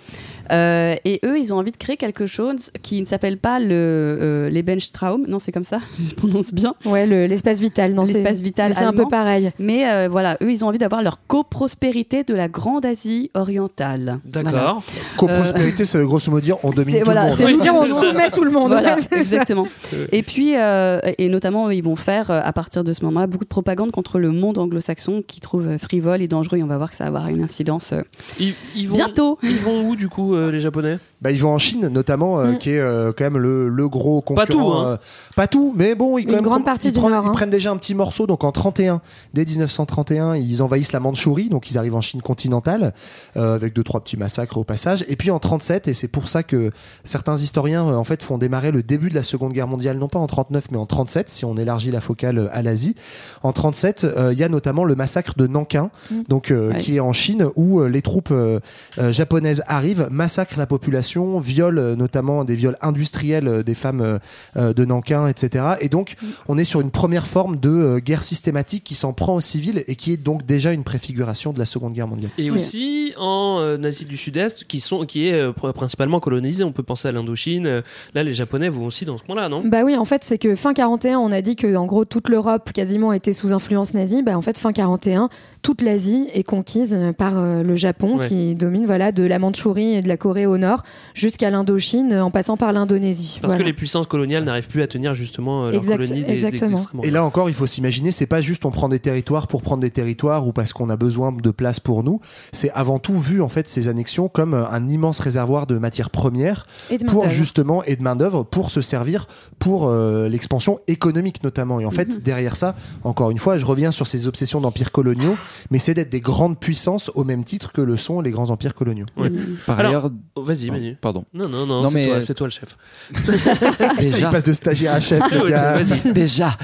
[0.52, 3.68] Euh, et eux, ils ont envie de créer quelque chose qui ne s'appelle pas le
[3.72, 5.26] euh, Lebensraum.
[5.28, 6.76] Non, c'est comme ça, je prononce bien.
[6.86, 7.94] Ouais, le- l'espace vital.
[7.94, 8.74] non, c'est- L'espace vital.
[8.74, 9.52] C'est un peu pareil.
[9.58, 14.20] Mais euh, voilà, eux, ils ont envie d'avoir leur coprospérité de la Grande Asie orientale.
[14.26, 14.84] D'accord.
[15.18, 17.38] Coprospérité, ça veut grosso modo dire on domine tout voilà, le monde.
[17.40, 18.02] c'est C'est dire on ça.
[18.02, 18.65] soumet tout le monde.
[18.68, 19.68] Voilà, Ouais, exactement.
[20.12, 23.44] Et puis, euh, et notamment, ils vont faire euh, à partir de ce moment-là beaucoup
[23.44, 26.58] de propagande contre le monde anglo-saxon qui trouve euh, frivole et dangereux.
[26.58, 28.02] Et on va voir que ça va avoir une incidence euh,
[28.40, 29.38] Ils, ils vont, bientôt.
[29.44, 30.98] Ils vont où du coup euh, les Japonais?
[31.26, 32.58] Bah, ils vont en Chine, notamment, euh, Mm.
[32.60, 34.46] qui est euh, quand même le, le gros concurrent.
[34.46, 34.86] Pas tout, hein.
[34.92, 34.98] euh,
[35.36, 37.30] pas tout, mais bon, ils, quand Une même, grande ils partie du prennent, Nord, ils
[37.30, 37.32] hein.
[37.34, 38.28] prennent déjà un petit morceau.
[38.28, 39.02] Donc en 31,
[39.34, 42.94] dès 1931, ils envahissent la Mandchourie, donc ils arrivent en Chine continentale,
[43.38, 45.04] euh, avec deux trois petits massacres au passage.
[45.08, 46.70] Et puis en 37, et c'est pour ça que
[47.04, 50.08] certains historiens euh, en fait font démarrer le début de la Seconde Guerre mondiale, non
[50.08, 52.94] pas en 39, mais en 37, si on élargit la focale à l'Asie.
[53.42, 56.16] En 37, euh, il y a notamment le massacre de Nankin, Mm.
[56.30, 56.78] donc euh, Ouais.
[56.80, 58.60] qui est en Chine, où euh, les troupes euh,
[59.00, 64.20] euh, japonaises arrivent, massacrent la population, violent euh, notamment des viols industriels euh, des femmes
[64.56, 65.66] euh, de Nankin, etc.
[65.82, 66.16] Et donc,
[66.48, 69.84] on est sur une première forme de euh, guerre systématique qui s'en prend aux civils
[69.88, 72.32] et qui est donc déjà une préfiguration de la Seconde Guerre mondiale.
[72.38, 76.64] Et aussi en euh, Asie du Sud-Est, qui sont, qui est euh, pr- principalement colonisée.
[76.64, 77.84] On peut penser à l'Indochine.
[78.14, 79.64] Là, les Japonais vont aussi dans ce coin-là, non?
[79.66, 82.30] Bah oui, en fait, c'est que fin 41, on a dit que en gros toute
[82.30, 84.24] l'Europe quasiment était sous influence nazie.
[84.24, 85.30] Bah en fait, fin 41,
[85.62, 88.28] toute l'Asie est conquise par euh, le Japon Ouais.
[88.28, 92.24] qui domine voilà de la Mandchourie et de la Corée au nord jusqu'à l'Indochine euh,
[92.24, 93.40] en passant par l'Indonésie.
[93.42, 93.64] Parce Voilà.
[93.64, 96.34] que les puissances coloniales n'arrivent plus à tenir justement euh, leur Exact- colonie des, des-
[96.34, 96.80] exactement.
[97.04, 99.82] Et là encore, il faut s'imaginer, c'est pas juste on prend des territoires pour prendre
[99.82, 102.20] des territoires ou parce qu'on a besoin de place pour nous.
[102.52, 106.10] C'est avant tout vu en fait ces annexions comme euh, un immense réservoir de matières
[106.10, 107.34] premières Et de pour main-d'œuvre.
[107.34, 109.28] justement et de main d'œuvre pour se servir
[109.60, 111.80] pour euh, l'expansion économique notamment.
[111.80, 115.36] Et en fait, derrière ça, encore une fois, je reviens sur ces obsessions d'empires coloniaux,
[115.72, 118.74] mais c'est d'être des grandes puissances au même titre que le sont les grands empires
[118.74, 119.06] coloniaux.
[119.18, 119.32] Ouais.
[119.66, 120.98] Par Alors, ailleurs, oh, Vas-y, Manu.
[121.02, 121.26] pardon.
[121.34, 122.78] Non, non, non, Non, c'est mais- toi, le chef.
[123.14, 124.30] Putain, il Déjà.
[124.30, 125.80] passe de stagiaire à chef, le gars.
[126.14, 126.56] Déjà.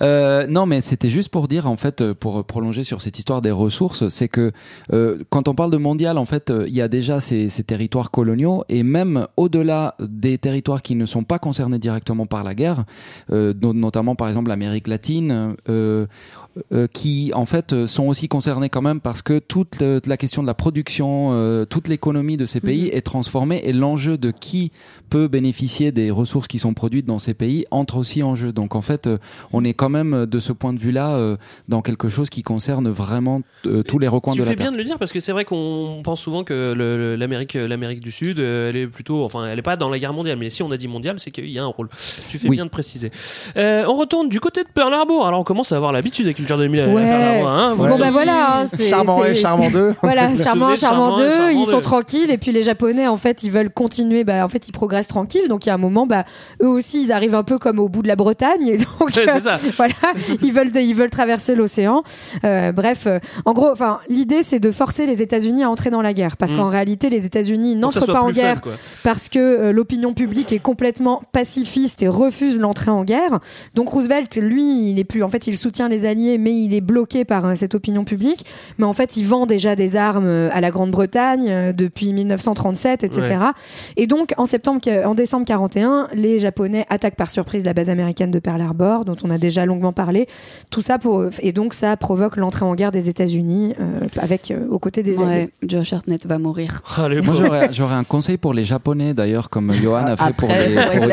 [0.00, 3.42] Euh, non, mais c'était juste pour dire, en fait, euh, pour prolonger sur cette histoire
[3.42, 4.50] des ressources, c'est que
[4.92, 8.10] euh, quand on parle de mondial, en fait, il y a déjà ces, ces territoires
[8.10, 12.84] coloniaux et même au-delà des territoires qui ne sont pas concernés directement par la guerre,
[13.30, 16.06] euh, no- notamment par exemple l'Amérique latine, euh,
[16.72, 20.46] euh, qui en fait sont aussi concernés quand même parce que toute la question de
[20.46, 24.72] la production, euh, toute l'économie de ces pays est transformée et l'enjeu de qui
[25.08, 28.52] peut bénéficier des ressources qui sont produites dans ces pays entre aussi en jeu.
[28.52, 29.18] Donc en fait, euh,
[29.52, 31.36] on est quand même euh, de ce point de vue-là euh,
[31.68, 34.64] dans quelque chose qui concerne vraiment euh, tous les recoins tu de fais la terre.
[34.66, 36.74] bien de le dire parce que c'est vrai qu'on pense souvent que
[37.18, 40.12] l'Amérique, l'Amérique du Sud, euh, elle est plutôt, enfin, elle est pas dans la guerre
[40.12, 40.38] mondiale.
[40.38, 41.88] Mais si on a dit mondiale, c'est qu'il y a un rôle.
[42.28, 42.56] Tu fais Oui.
[42.56, 43.10] bien de préciser.
[43.56, 45.26] Euh, on retourne du côté de Pearl Harbor.
[45.26, 47.02] Alors on commence à avoir l'habitude des cultures 2000 à Ouais.
[47.04, 47.48] Pearl Harbor.
[47.48, 47.74] hein.
[47.76, 49.94] Bon bah voilà, hein, Charmant un, charmant c'est- deux.
[50.02, 52.62] Voilà, Vous vous charmant, charmant charmant deux, un, charmant ils sont tranquilles et puis les
[52.62, 55.72] Japonais en fait ils veulent continuer, bah en fait ils progressent tranquilles donc il y
[55.72, 56.24] a un moment bah
[56.62, 59.26] eux aussi ils arrivent un peu comme au bout de la Bretagne et donc Ouais,
[59.26, 59.56] c'est ça.
[59.76, 59.92] voilà
[60.42, 62.02] ils veulent ils veulent traverser l'océan.
[62.44, 66.02] Euh, bref, euh, en gros enfin l'idée c'est de forcer les États-Unis à entrer dans
[66.02, 66.56] la guerre parce Mm.
[66.56, 68.60] qu'en réalité les États-Unis n'entrent pas en fun, guerre
[69.04, 73.40] parce que euh, l'opinion publique est complètement pacifiste et refuse l'entrée en guerre.
[73.74, 76.80] Donc Roosevelt, lui, il est plus, en fait, il soutient les Alliés, mais il est
[76.80, 78.44] bloqué par euh, cette opinion publique.
[78.78, 83.04] Mais en fait, il vend déjà des armes euh, à la Grande-Bretagne euh, depuis 1937,
[83.04, 83.22] etc.
[83.22, 83.36] Ouais.
[83.96, 88.30] Et donc, en septembre, en décembre 41, les Japonais attaquent par surprise la base américaine
[88.30, 90.26] de Pearl Harbor, dont on a déjà longuement parlé.
[90.70, 94.68] Tout ça pour, et donc ça provoque l'entrée en guerre des États-Unis euh, avec euh,
[94.68, 95.28] aux côtés des Alliés.
[95.28, 96.82] Ouais, Josh Hartnett va mourir.
[96.96, 100.48] Ah, Moi, j'aurais, j'aurais un conseil pour les Japonais, d'ailleurs, comme Johan a fait pour
[100.48, 101.06] les, pour.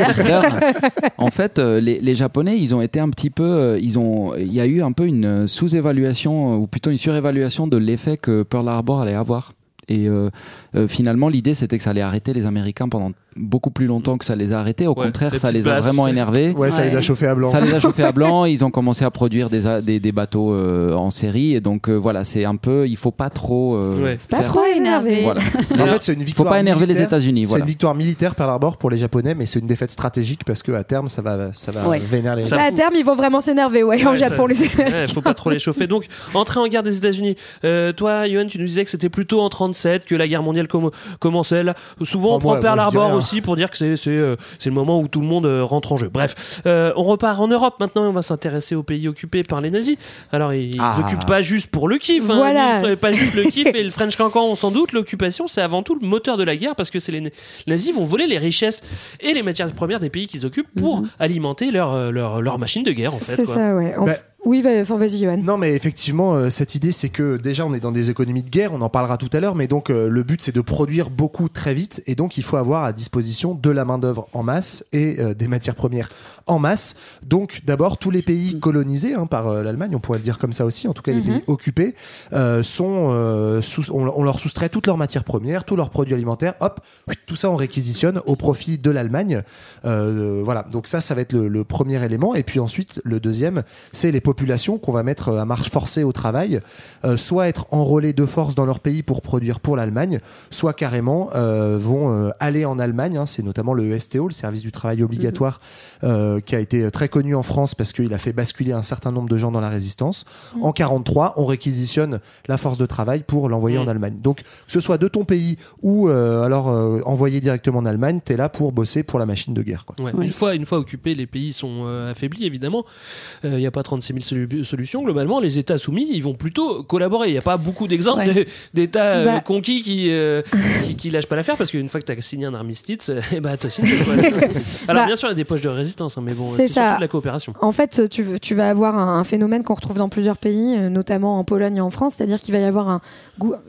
[1.17, 4.35] En fait, euh, les, les Japonais, ils ont été un petit peu, euh, ils ont,
[4.35, 8.17] il y a eu un peu une sous-évaluation, euh, ou plutôt une surévaluation de l'effet
[8.17, 9.53] que Pearl Harbor allait avoir.
[9.89, 10.29] Et euh,
[10.75, 14.25] euh, finalement, l'idée, c'était que ça allait arrêter les Américains pendant beaucoup plus longtemps que
[14.25, 14.87] ça les a arrêtés.
[14.87, 16.49] Au Ouais, contraire, ça les a vraiment énervés.
[16.51, 17.49] Ouais, ça les a chauffés à blanc.
[17.49, 18.45] Ça les a chauffés à blanc.
[18.45, 21.55] Ils ont commencé à produire des, a- des, des bateaux euh, en série.
[21.55, 23.75] Et donc, euh, voilà, c'est un peu, il faut pas trop.
[23.77, 24.19] euh, Ouais.
[24.29, 25.23] Pas trop énervé.
[25.23, 25.39] Voilà.
[25.79, 26.49] En fait, c'est une Il faut victoire.
[26.49, 27.01] pas énerver les.
[27.01, 27.43] États-Unis.
[27.45, 27.63] C'est Voilà.
[27.63, 30.71] une victoire militaire Pearl Harbor pour les Japonais, mais c'est une défaite stratégique parce que
[30.71, 31.99] à terme, ça va, ça va Ouais.
[31.99, 34.57] vénérer les Bah, à terme, ils vont vraiment s'énerver, ouais, en Ouais, ça- Japon, les
[34.57, 34.97] Américains.
[34.97, 35.85] Ouais, faut pas trop les chauffer.
[35.87, 37.35] Donc, entrée en guerre des États-Unis.
[37.63, 40.67] Euh, toi, Yohan, tu nous disais que c'était plutôt en 37 que la guerre mondiale
[40.67, 41.63] com- commençait.
[41.63, 43.15] Là, souvent, Oh, on prend moi, Pearl Harbor rien.
[43.15, 45.63] aussi pour dire que c'est c'est euh, c'est le moment où tout le monde euh,
[45.63, 46.09] rentre en jeu.
[46.11, 48.05] Bref, euh, on repart en Europe maintenant.
[48.05, 49.97] et On va s'intéresser aux pays occupés par les nazis.
[50.31, 50.97] Alors, ils Ah.
[50.99, 52.23] occupent pas juste pour le kiff.
[52.29, 52.35] hein.
[52.35, 52.81] Voilà.
[52.89, 54.45] Ils pas juste le kiff et le French Cancan.
[54.45, 54.91] On s'en doute.
[54.93, 57.29] L'occupation, c'est avant tout le moteur de la guerre parce que c'est les na-
[57.67, 58.81] les nazis vont voler les richesses
[59.19, 62.91] et les matières premières des pays qu'ils occupent pour alimenter leur, leur leur machine de
[62.91, 63.13] guerre.
[63.13, 63.95] En fait, C'est ça, ouais.
[63.95, 64.13] En Bah,
[64.47, 65.35] Oui, va- enfin vas-y, Johan.
[65.43, 68.49] Non, mais effectivement, euh, cette idée, c'est que déjà, on est dans des économies de
[68.49, 71.09] guerre, on en parlera tout à l'heure, mais donc euh, le but, c'est de produire
[71.09, 74.85] beaucoup très vite, et donc il faut avoir à disposition de la main-d'œuvre en masse
[74.93, 76.07] et euh, des matières premières
[76.45, 76.95] en masse.
[77.25, 80.63] Donc, d'abord, tous les pays colonisés hein, par l'Allemagne, on pourrait le dire comme ça
[80.63, 81.25] aussi, en tout cas les Mhm.
[81.25, 81.93] pays occupés,
[82.63, 86.79] sont, sous- on, on leur soustrait toutes leurs matières premières, tous leurs produits alimentaires, hop,
[87.25, 89.41] tout ça on réquisitionne au profit de l'Allemagne.
[89.83, 92.33] Voilà, donc ça, ça va être le, le premier élément.
[92.33, 94.36] Et puis ensuite, le deuxième, c'est les populations
[94.81, 96.59] qu'on va mettre à marche forcée au travail,
[97.05, 100.19] euh, soit être enrôlées de force dans leur pays pour produire pour l'Allemagne,
[100.51, 103.17] soit carrément euh, vont euh, aller en Allemagne.
[103.17, 103.25] hein.
[103.25, 105.59] c'est notamment le STO, le service du travail obligatoire,
[106.03, 109.11] euh, qui a été très connu en France parce qu'il a fait basculer un certain
[109.11, 110.25] nombre de gens dans la résistance.
[110.61, 114.17] En 43, on réquisitionne la force de travail pour l'envoyer en Allemagne.
[114.21, 118.19] Donc, que ce soit de ton pays ou euh, alors euh, envoyé directement en Allemagne,
[118.23, 119.85] t'es là pour bosser pour la machine de guerre.
[119.85, 119.95] Quoi.
[120.03, 122.85] Ouais, Une, fois, une fois occupés, les pays sont euh, affaiblis, évidemment.
[123.43, 125.03] Il n'y a pas 36 000 solu- solutions.
[125.03, 127.29] Globalement, les États soumis, ils vont plutôt collaborer.
[127.29, 128.45] Il n'y a pas beaucoup d'exemples Ouais.
[128.73, 129.39] d'États euh, Bah.
[129.39, 130.41] conquis qui, euh,
[130.85, 133.19] qui, qui lâchent pas l'affaire parce qu'une fois que tu as signé un armistice, euh,
[133.35, 133.91] eh ben, t'as signé.
[134.03, 134.13] quoi.
[134.87, 135.05] Alors, Bah.
[135.07, 137.01] bien sûr, il y a des poches de résistance, hein, mais bon, C'est surtout de
[137.01, 137.53] la coopération.
[137.61, 140.89] En fait, tu, tu vas avoir un, un phénomène qu'on retrouve dans plusieurs pays, euh,
[140.89, 143.01] notamment en Pologne et en France, c'est-à-dire qu'il va y avoir un,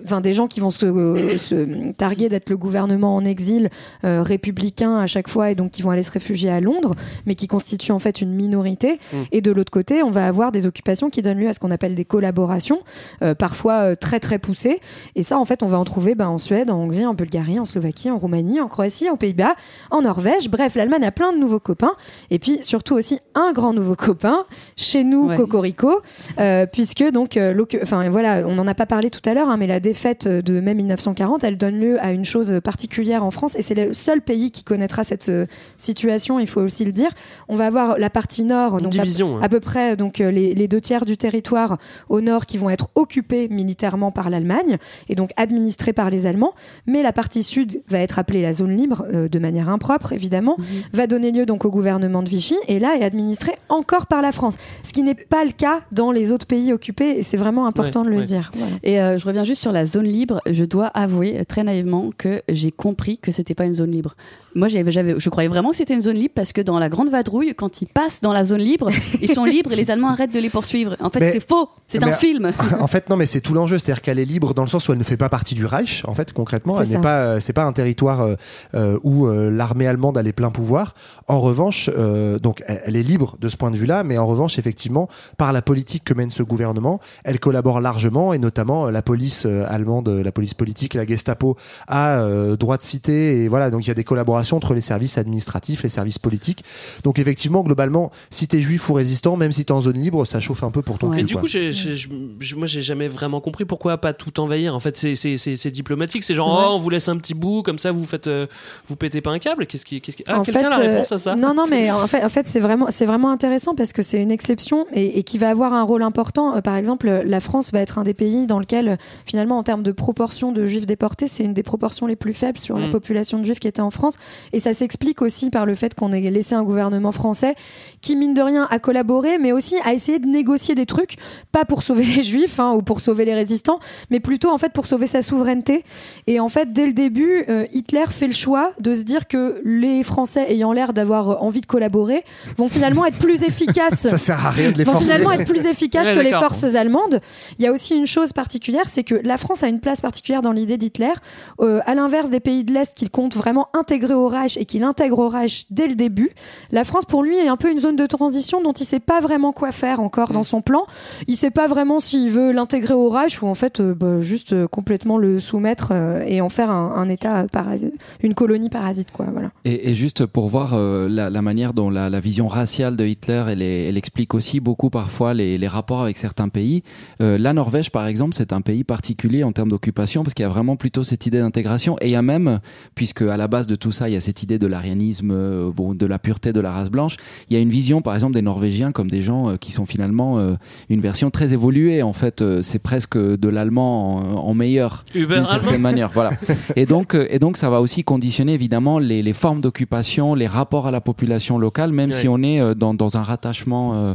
[0.05, 3.71] enfin, des gens qui vont se, euh, se targuer d'être le gouvernement en exil
[4.05, 6.95] euh, républicain à chaque fois et donc qui vont aller se réfugier à Londres,
[7.27, 8.99] mais qui constituent en fait une minorité.
[9.13, 9.17] Mm.
[9.33, 11.71] Et de l'autre côté, on va avoir des occupations qui donnent lieu à ce qu'on
[11.71, 12.81] appelle des collaborations,
[13.23, 14.81] euh, parfois euh, très très poussées.
[15.15, 17.59] Et ça, en fait, on va en trouver bah, en Suède, en Hongrie, en Bulgarie,
[17.59, 19.55] en Slovaquie, en Roumanie, en Croatie, aux Pays-Bas,
[19.91, 20.49] en Norvège.
[20.49, 21.93] Bref, l'Allemagne a plein de nouveaux copains.
[22.31, 24.45] Et puis surtout aussi un grand nouveau copain
[24.77, 26.01] chez nous, Cocorico,
[26.39, 27.39] euh, puisque donc,
[27.83, 30.61] enfin voilà, on n'en a pas parlé tout à l'heure, hein, mais la défaite de
[30.61, 34.21] mai 1940, elle donne lieu à une chose particulière en France, et c'est le seul
[34.21, 35.31] pays qui connaîtra cette
[35.77, 36.39] situation.
[36.39, 37.11] Il faut aussi le dire.
[37.49, 39.39] On va avoir la partie nord, donc à- hein.
[39.43, 42.89] à, peu près donc les, les deux tiers du territoire au nord qui vont être
[42.95, 46.55] occupés militairement par l'Allemagne et donc administrés par les Allemands,
[46.87, 50.57] mais la partie sud va être appelée la zone libre euh, de manière impropre évidemment,
[50.93, 54.33] va donner lieu donc au gouvernement de Vichy et là est administrée encore par la
[54.33, 57.67] France, ce qui n'est pas le cas dans les autres pays occupés et c'est vraiment
[57.67, 58.51] important de le dire.
[58.55, 58.73] Voilà.
[58.83, 60.41] Et euh, je reviens juste sur la zone libre.
[60.51, 64.15] Je dois avouer très naïvement que j'ai compris que c'était pas une zone libre.
[64.55, 67.11] Moi, j'avais- je croyais vraiment que c'était une zone libre parce que dans la Grande
[67.11, 68.89] Vadrouille, quand ils passent dans la zone libre,
[69.23, 70.97] ils sont libres et les Allemands arrêtent de les poursuivre.
[71.01, 71.69] En fait, Mais- c'est faux.
[71.87, 72.53] C'est un film.
[72.81, 74.93] en fait, non, mais c'est tout l'enjeu, c'est-à-dire qu'elle est libre dans le sens où
[74.93, 76.77] elle ne fait pas partie du Reich, en fait, concrètement.
[76.77, 78.35] C'est Elle n'est pas, euh, c'est pas un territoire euh,
[78.75, 80.95] euh, où euh, l'armée allemande a les pleins pouvoirs.
[81.29, 84.27] En revanche, euh, donc, elle, elle est libre de ce point de vue-là, mais en
[84.27, 88.91] revanche, effectivement, par la politique que mène ce gouvernement, elle collabore largement, et notamment euh,
[88.91, 93.49] la police euh, allemande, la police politique, la Gestapo a euh, droit de citer, et
[93.49, 96.65] voilà, donc il y a des collaborations entre les services administratifs, les services politiques.
[97.05, 100.41] Donc, effectivement, globalement, si t'es juif ou résistant, même si t'es en zone libre, ça
[100.41, 101.43] chauffe un peu pour ton Et cul, du quoi.
[101.43, 104.75] coup, j'ai- j'ai- je- moi, j'ai jamais vraiment compris pourquoi pas tout envahir.
[104.75, 106.23] En fait, c'est- c'est c'est- c'est diplomatique.
[106.25, 108.47] C'est genre, oh, on vous laisse un petit bout, comme ça, vous faites, euh,
[108.87, 109.67] vous pétez pas un câble.
[109.67, 110.25] Qu'est-ce qui, qu'est-ce qui...
[110.29, 111.37] Ah, En quelqu'un a la euh, réponse à ça?
[111.37, 114.21] Non, non, mais en fait, en fait, c'est vraiment, c'est vraiment intéressant parce que c'est
[114.23, 116.57] une exception et, et qui va avoir un rôle important.
[116.57, 119.83] Euh, Par exemple, la France va être un des pays dans lequel, finalement, en termes
[119.83, 122.91] de proportion de juifs déportés, c'est une des proportions les plus faibles sur la Mm.
[122.91, 124.17] population de juifs qui était en France.
[124.53, 127.55] Et ça s'explique aussi par le fait qu'on ait laissé un gouvernement français
[128.01, 131.17] qui, mine de rien, a collaboré, mais aussi a essayé de négocier des trucs,
[131.53, 133.79] pas pour sauver les juifs hein, ou pour sauver les résistants,
[134.11, 135.85] mais plutôt en fait pour sauver sa souveraineté.
[136.27, 139.61] Et en fait, dès le début, euh, Hitler fait le choix de se dire que
[139.65, 142.25] les Français ayant l'air d'avoir euh, envie de collaborer
[142.57, 143.95] vont finalement être plus efficaces.
[144.09, 145.07] Ça sert à rien de les vont forcer.
[145.07, 147.21] finalement être plus efficaces Ouais, que les forces allemandes.
[147.59, 150.43] Il y a aussi une chose particulière, c'est que la France a une place particulière
[150.43, 151.13] dans l'idée d'Hitler,
[151.61, 154.85] euh, à l'inverse des pays de l'Est qu'il compte vraiment intégrer au Reich et qu'il
[154.85, 156.31] intègre au Reich dès le début.
[156.71, 159.21] La France, pour lui, est un peu une zone de transition dont il sait pas
[159.21, 160.35] vraiment quoi faire encore Mm.
[160.35, 160.85] dans son plan.
[161.27, 164.53] Il sait pas vraiment s'il veut l'intégrer au Reich ou en fait euh, bah, juste
[164.53, 169.11] euh, complètement le soumettre euh, et en faire un, un État parasite, une colonie parasite,
[169.13, 169.27] quoi.
[169.33, 169.51] Voilà.
[169.65, 173.45] Et, et juste pour voir la, la manière dont la, la vision raciale de Hitler,
[173.49, 176.83] elle, explique aussi beaucoup parfois les, les rapports avec certains pays.
[177.21, 180.49] La Norvège, par exemple, c'est un pays particulier en termes d'occupation parce qu'il y a
[180.49, 181.97] vraiment plutôt cette idée d'intégration.
[182.01, 182.61] Et il y a même,
[182.95, 185.95] puisque à la base de tout ça, il y a cette idée de l'arianisme, bon,
[185.95, 187.17] de la pureté de la race blanche,
[187.51, 190.39] il y a une vision, par exemple, des Norvégiens comme des gens qui sont finalement
[190.39, 190.55] euh,
[190.89, 192.03] une version très évoluée.
[192.03, 196.11] En fait, euh, c'est presque de l'allemand en, en meilleur, d'une certaine manière.
[196.13, 196.31] Voilà.
[196.77, 200.47] Et donc, euh, et donc, ça va aussi conditionner évidemment les, les formes d'occupation, les
[200.47, 202.17] rapports à la population locale, même Ouais.
[202.17, 204.15] si on est dans, dans un rattachement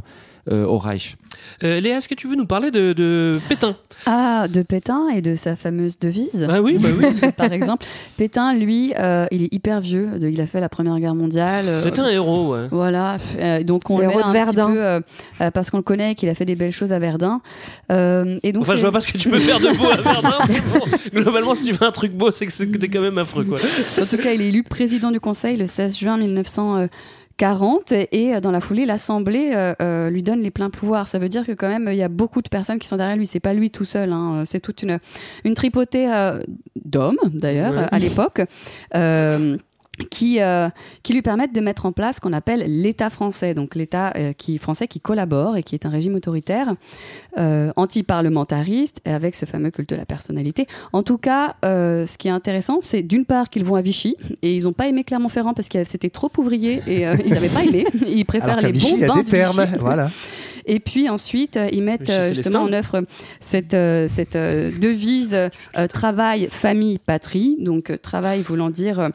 [0.52, 1.16] au Reich.
[1.64, 3.76] Euh, Léa, est-ce que tu veux nous parler de, de Pétain?
[4.06, 6.46] Ah, de Pétain et de sa fameuse devise.
[6.48, 7.32] Bah oui, bah oui.
[7.38, 7.86] Par exemple,
[8.18, 10.08] Pétain, lui, euh, il est hyper vieux.
[10.20, 11.66] De- Il a fait la Première Guerre mondiale.
[11.68, 12.68] euh, C'est un héros, ouais.
[12.72, 14.68] Voilà, euh, donc on Le met un Verdun.
[14.68, 15.00] petit peu euh,
[15.42, 17.42] euh, parce qu'on le connaît, qu'il a fait des belles choses à Verdun.
[17.92, 19.98] Euh, et donc Enfin, je vois pas ce que tu peux faire de beau à
[20.02, 20.38] Verdun.
[20.74, 23.60] Bon, globalement, si tu fais un truc beau, c'est que t'es quand même affreux, quoi.
[24.02, 26.18] En tout cas, il est élu président du Conseil le 16 juin
[27.40, 31.08] 1940 et euh, dans la foulée, l'Assemblée euh, euh, lui donne les pleins pouvoirs.
[31.08, 33.16] Ça veut dire que quand même, il y a beaucoup de personnes qui sont derrière
[33.18, 33.26] lui.
[33.28, 34.12] C'est pas lui tout seul.
[34.14, 34.44] hein.
[34.46, 35.00] C'est toute une,
[35.44, 36.44] une tripotée euh,
[36.86, 37.86] d'hommes, d'ailleurs, Ouais.
[37.92, 38.42] à l'époque.
[38.96, 39.58] euh,
[40.10, 40.70] qui, euh,
[41.04, 44.34] qui lui permettent de mettre en place ce qu'on appelle l'État français, donc l'État euh,
[44.34, 46.76] qui français qui collabore et qui est un régime autoritaire,
[47.38, 50.68] euh, anti-parlementariste, et avec ce fameux culte de la personnalité.
[50.92, 54.16] En tout cas, euh, ce qui est intéressant, c'est d'une part qu'ils vont à Vichy,
[54.42, 57.50] et ils n'ont pas aimé Clermont-Ferrand parce que c'était trop ouvrier, et euh, ils n'avaient
[57.50, 57.86] pas aimé.
[58.08, 59.78] Ils préfèrent Alors les Vichy, bons y a bains des de termes, Vichy.
[59.80, 60.10] voilà.
[60.66, 63.04] Et puis ensuite, ils mettent Vichy justement en œuvre
[63.42, 67.58] cette, euh, cette euh, devise euh, travail, famille, patrie.
[67.60, 69.10] Donc euh, travail voulant dire.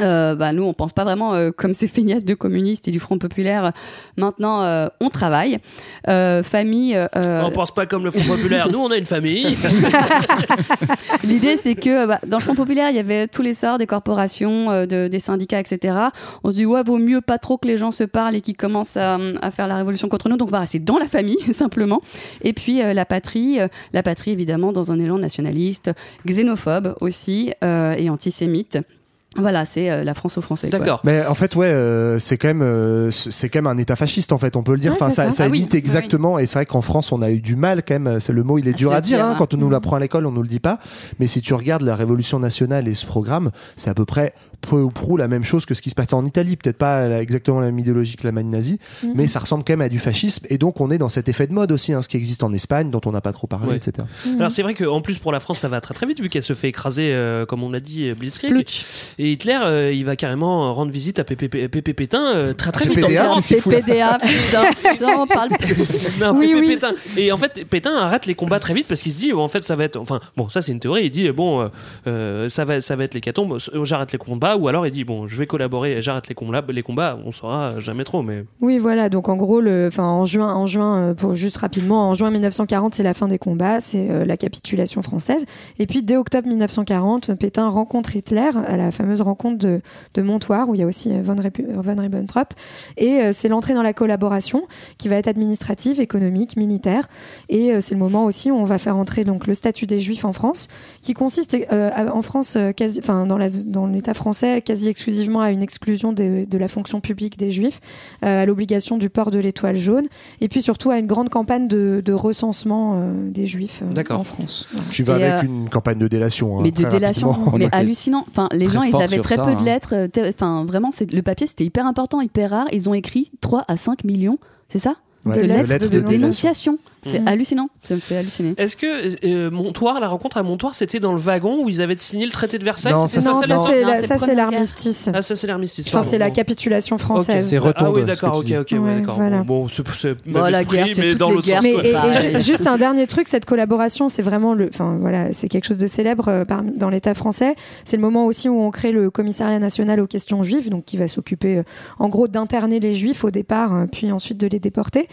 [0.00, 2.90] Euh, euh, bah, nous, on pense pas vraiment euh, comme ces feignasses de communistes et
[2.90, 3.72] du Front populaire.
[4.16, 5.58] Maintenant, euh, on travaille.
[6.08, 6.94] Euh, famille.
[6.96, 8.68] euh, On pense pas comme le Front Populaire.
[8.70, 9.56] Nous, on a une famille.
[11.24, 13.86] L'idée, c'est que bah, dans le Front populaire, il y avait tous les sorts des
[13.86, 15.94] corporations, euh, de- des syndicats, etc.
[16.44, 18.56] On se dit, ouais, vaut mieux pas trop que les gens se parlent et qu'ils
[18.56, 20.36] commencent à, à faire la révolution contre nous.
[20.36, 22.00] Donc, on va rester dans la famille, simplement.
[22.42, 25.90] Et puis, euh, la patrie, euh, la patrie, évidemment, dans un élan nationaliste,
[26.26, 28.78] xénophobe aussi, euh, et antisémite.
[29.38, 30.68] Voilà, c'est euh, la France aux Français.
[30.70, 31.00] quoi.
[31.04, 34.32] Mais en fait, ouais, euh, c'est quand même, euh, c'est quand même un État fasciste
[34.32, 34.92] en fait, on peut le dire.
[34.92, 35.30] Ouais, enfin, c'est ça, ça.
[35.32, 36.38] ça Ah imite oui, exactement.
[36.38, 38.20] Et c'est vrai qu'en France, on a eu du mal quand même.
[38.20, 39.18] C'est le mot, il est dur se à dire.
[39.18, 39.36] dire, hein, hein.
[39.38, 40.78] quand on nous l'apprend à l'école, on nous le dit pas.
[41.20, 44.76] Mais si tu regardes la Révolution nationale et ce programme, c'est à peu près peu
[44.80, 46.56] ou prou la même chose que ce qui se passait en Italie.
[46.56, 49.12] Peut-être pas la- exactement la même idéologie que l'Allemagne nazie, Mhm.
[49.14, 50.46] mais ça ressemble quand même à du fascisme.
[50.48, 52.52] Et donc, on est dans cet effet de mode aussi, hein, ce qui existe en
[52.52, 53.76] Espagne, dont on n'a pas trop parlé, Ouais.
[53.76, 54.06] etc.
[54.38, 56.42] Alors c'est vrai qu'en plus pour la France ça va très très vite vu qu'elle
[56.42, 58.84] se fait écraser euh, comme on l'a dit Blitzkrieg Plutsch.
[59.26, 62.84] Et Hitler euh, il va carrément rendre visite à Pépé Pépé Pétain euh, très très
[62.84, 64.18] vite PPDA, en PPDA,
[64.92, 65.48] putain, on parle
[66.20, 66.66] non, Oui, Pépé oui.
[66.68, 66.92] Pétain.
[67.16, 69.48] Et en fait, Pétain arrête les combats très vite parce qu'il se dit, oh, en
[69.48, 69.96] fait, ça va être.
[69.96, 71.06] Enfin, bon, ça c'est une théorie.
[71.06, 71.68] Il dit, bon,
[72.06, 73.58] euh, ça va, ça va être l'hécatombe.
[73.82, 74.56] J'arrête les combats.
[74.56, 76.00] Ou alors il dit, bon, je vais collaborer.
[76.00, 76.64] J'arrête les combats.
[76.68, 78.22] Les combats, on saura jamais trop.
[78.22, 79.08] Mais Oui, voilà.
[79.08, 82.94] Donc en gros, le, enfin en juin, en juin, pour juste rapidement, en juin 1940,
[82.94, 85.44] c'est la fin des combats, c'est euh, la capitulation française.
[85.78, 89.80] Et puis dès octobre 1940, Pétain rencontre Hitler à la fameuse rencontre de,
[90.14, 92.54] de Montoire où il y a aussi euh, von, Repu- von Ribbentrop.
[92.96, 94.62] Et euh, c'est l'entrée dans la collaboration
[94.98, 97.08] qui va être administrative, économique, militaire.
[97.48, 100.00] Et euh, c'est le moment aussi où on va faire entrer donc le statut des
[100.00, 100.68] Juifs en France,
[101.02, 105.62] qui consiste euh, en France, euh, quasi, enfin dans l'État français, quasi exclusivement à une
[105.62, 107.80] exclusion de, de la fonction publique des Juifs,
[108.24, 110.06] euh, à l'obligation du port de l'étoile jaune,
[110.40, 114.24] et puis surtout à une grande campagne de, de recensement euh, des Juifs euh, en
[114.24, 114.68] France.
[114.72, 114.86] Voilà.
[114.90, 116.58] Tu vas Et, avec euh, une campagne de délation.
[116.58, 118.24] hein, mais de délation, mais hallucinant.
[118.30, 119.54] Enfin, les Très gens, ils avaient très ça, peu hein.
[119.60, 119.94] de lettres.
[119.94, 122.66] euh, Enfin, vraiment, le papier, c'était hyper important, hyper rare.
[122.72, 124.96] Ils ont écrit 3 à 5 millions, c'est ça?
[125.34, 126.78] De de lettres, lettres de, de dénonciation.
[127.04, 127.28] C'est Mhm.
[127.28, 127.68] hallucinant.
[127.82, 128.54] Ça me fait halluciner.
[128.58, 131.94] est-ce que euh, Montoire, la rencontre à Montoire, c'était dans le wagon où ils avaient
[131.98, 132.92] signé le traité de Versailles?
[132.92, 135.10] Non, ça, Non, c'est- ça l'armistice.
[135.14, 135.86] Ah, ça c'est l'armistice.
[135.88, 137.02] Enfin, c'est la capitulation Ok.
[137.02, 137.46] française.
[137.48, 139.14] C'est retombe, Ah oui, d'accord, ok, ok, ouais, Ouais, d'accord.
[139.16, 139.42] voilà.
[139.42, 141.62] Bon, c'est c'est Bon, même la esprit, guerre, c'est mais dans l'autre sens.
[141.62, 141.92] Mais ouais.
[142.34, 145.78] et- juste un dernier truc, cette collaboration, c'est vraiment le, enfin voilà, c'est quelque chose
[145.78, 147.54] de célèbre euh, dans l'État français.
[147.84, 150.96] C'est le moment aussi où on crée le commissariat national aux questions juives, donc qui
[150.96, 151.62] va s'occuper, euh,
[152.00, 155.06] en gros, d'interner les juifs au départ, puis ensuite de les déporter.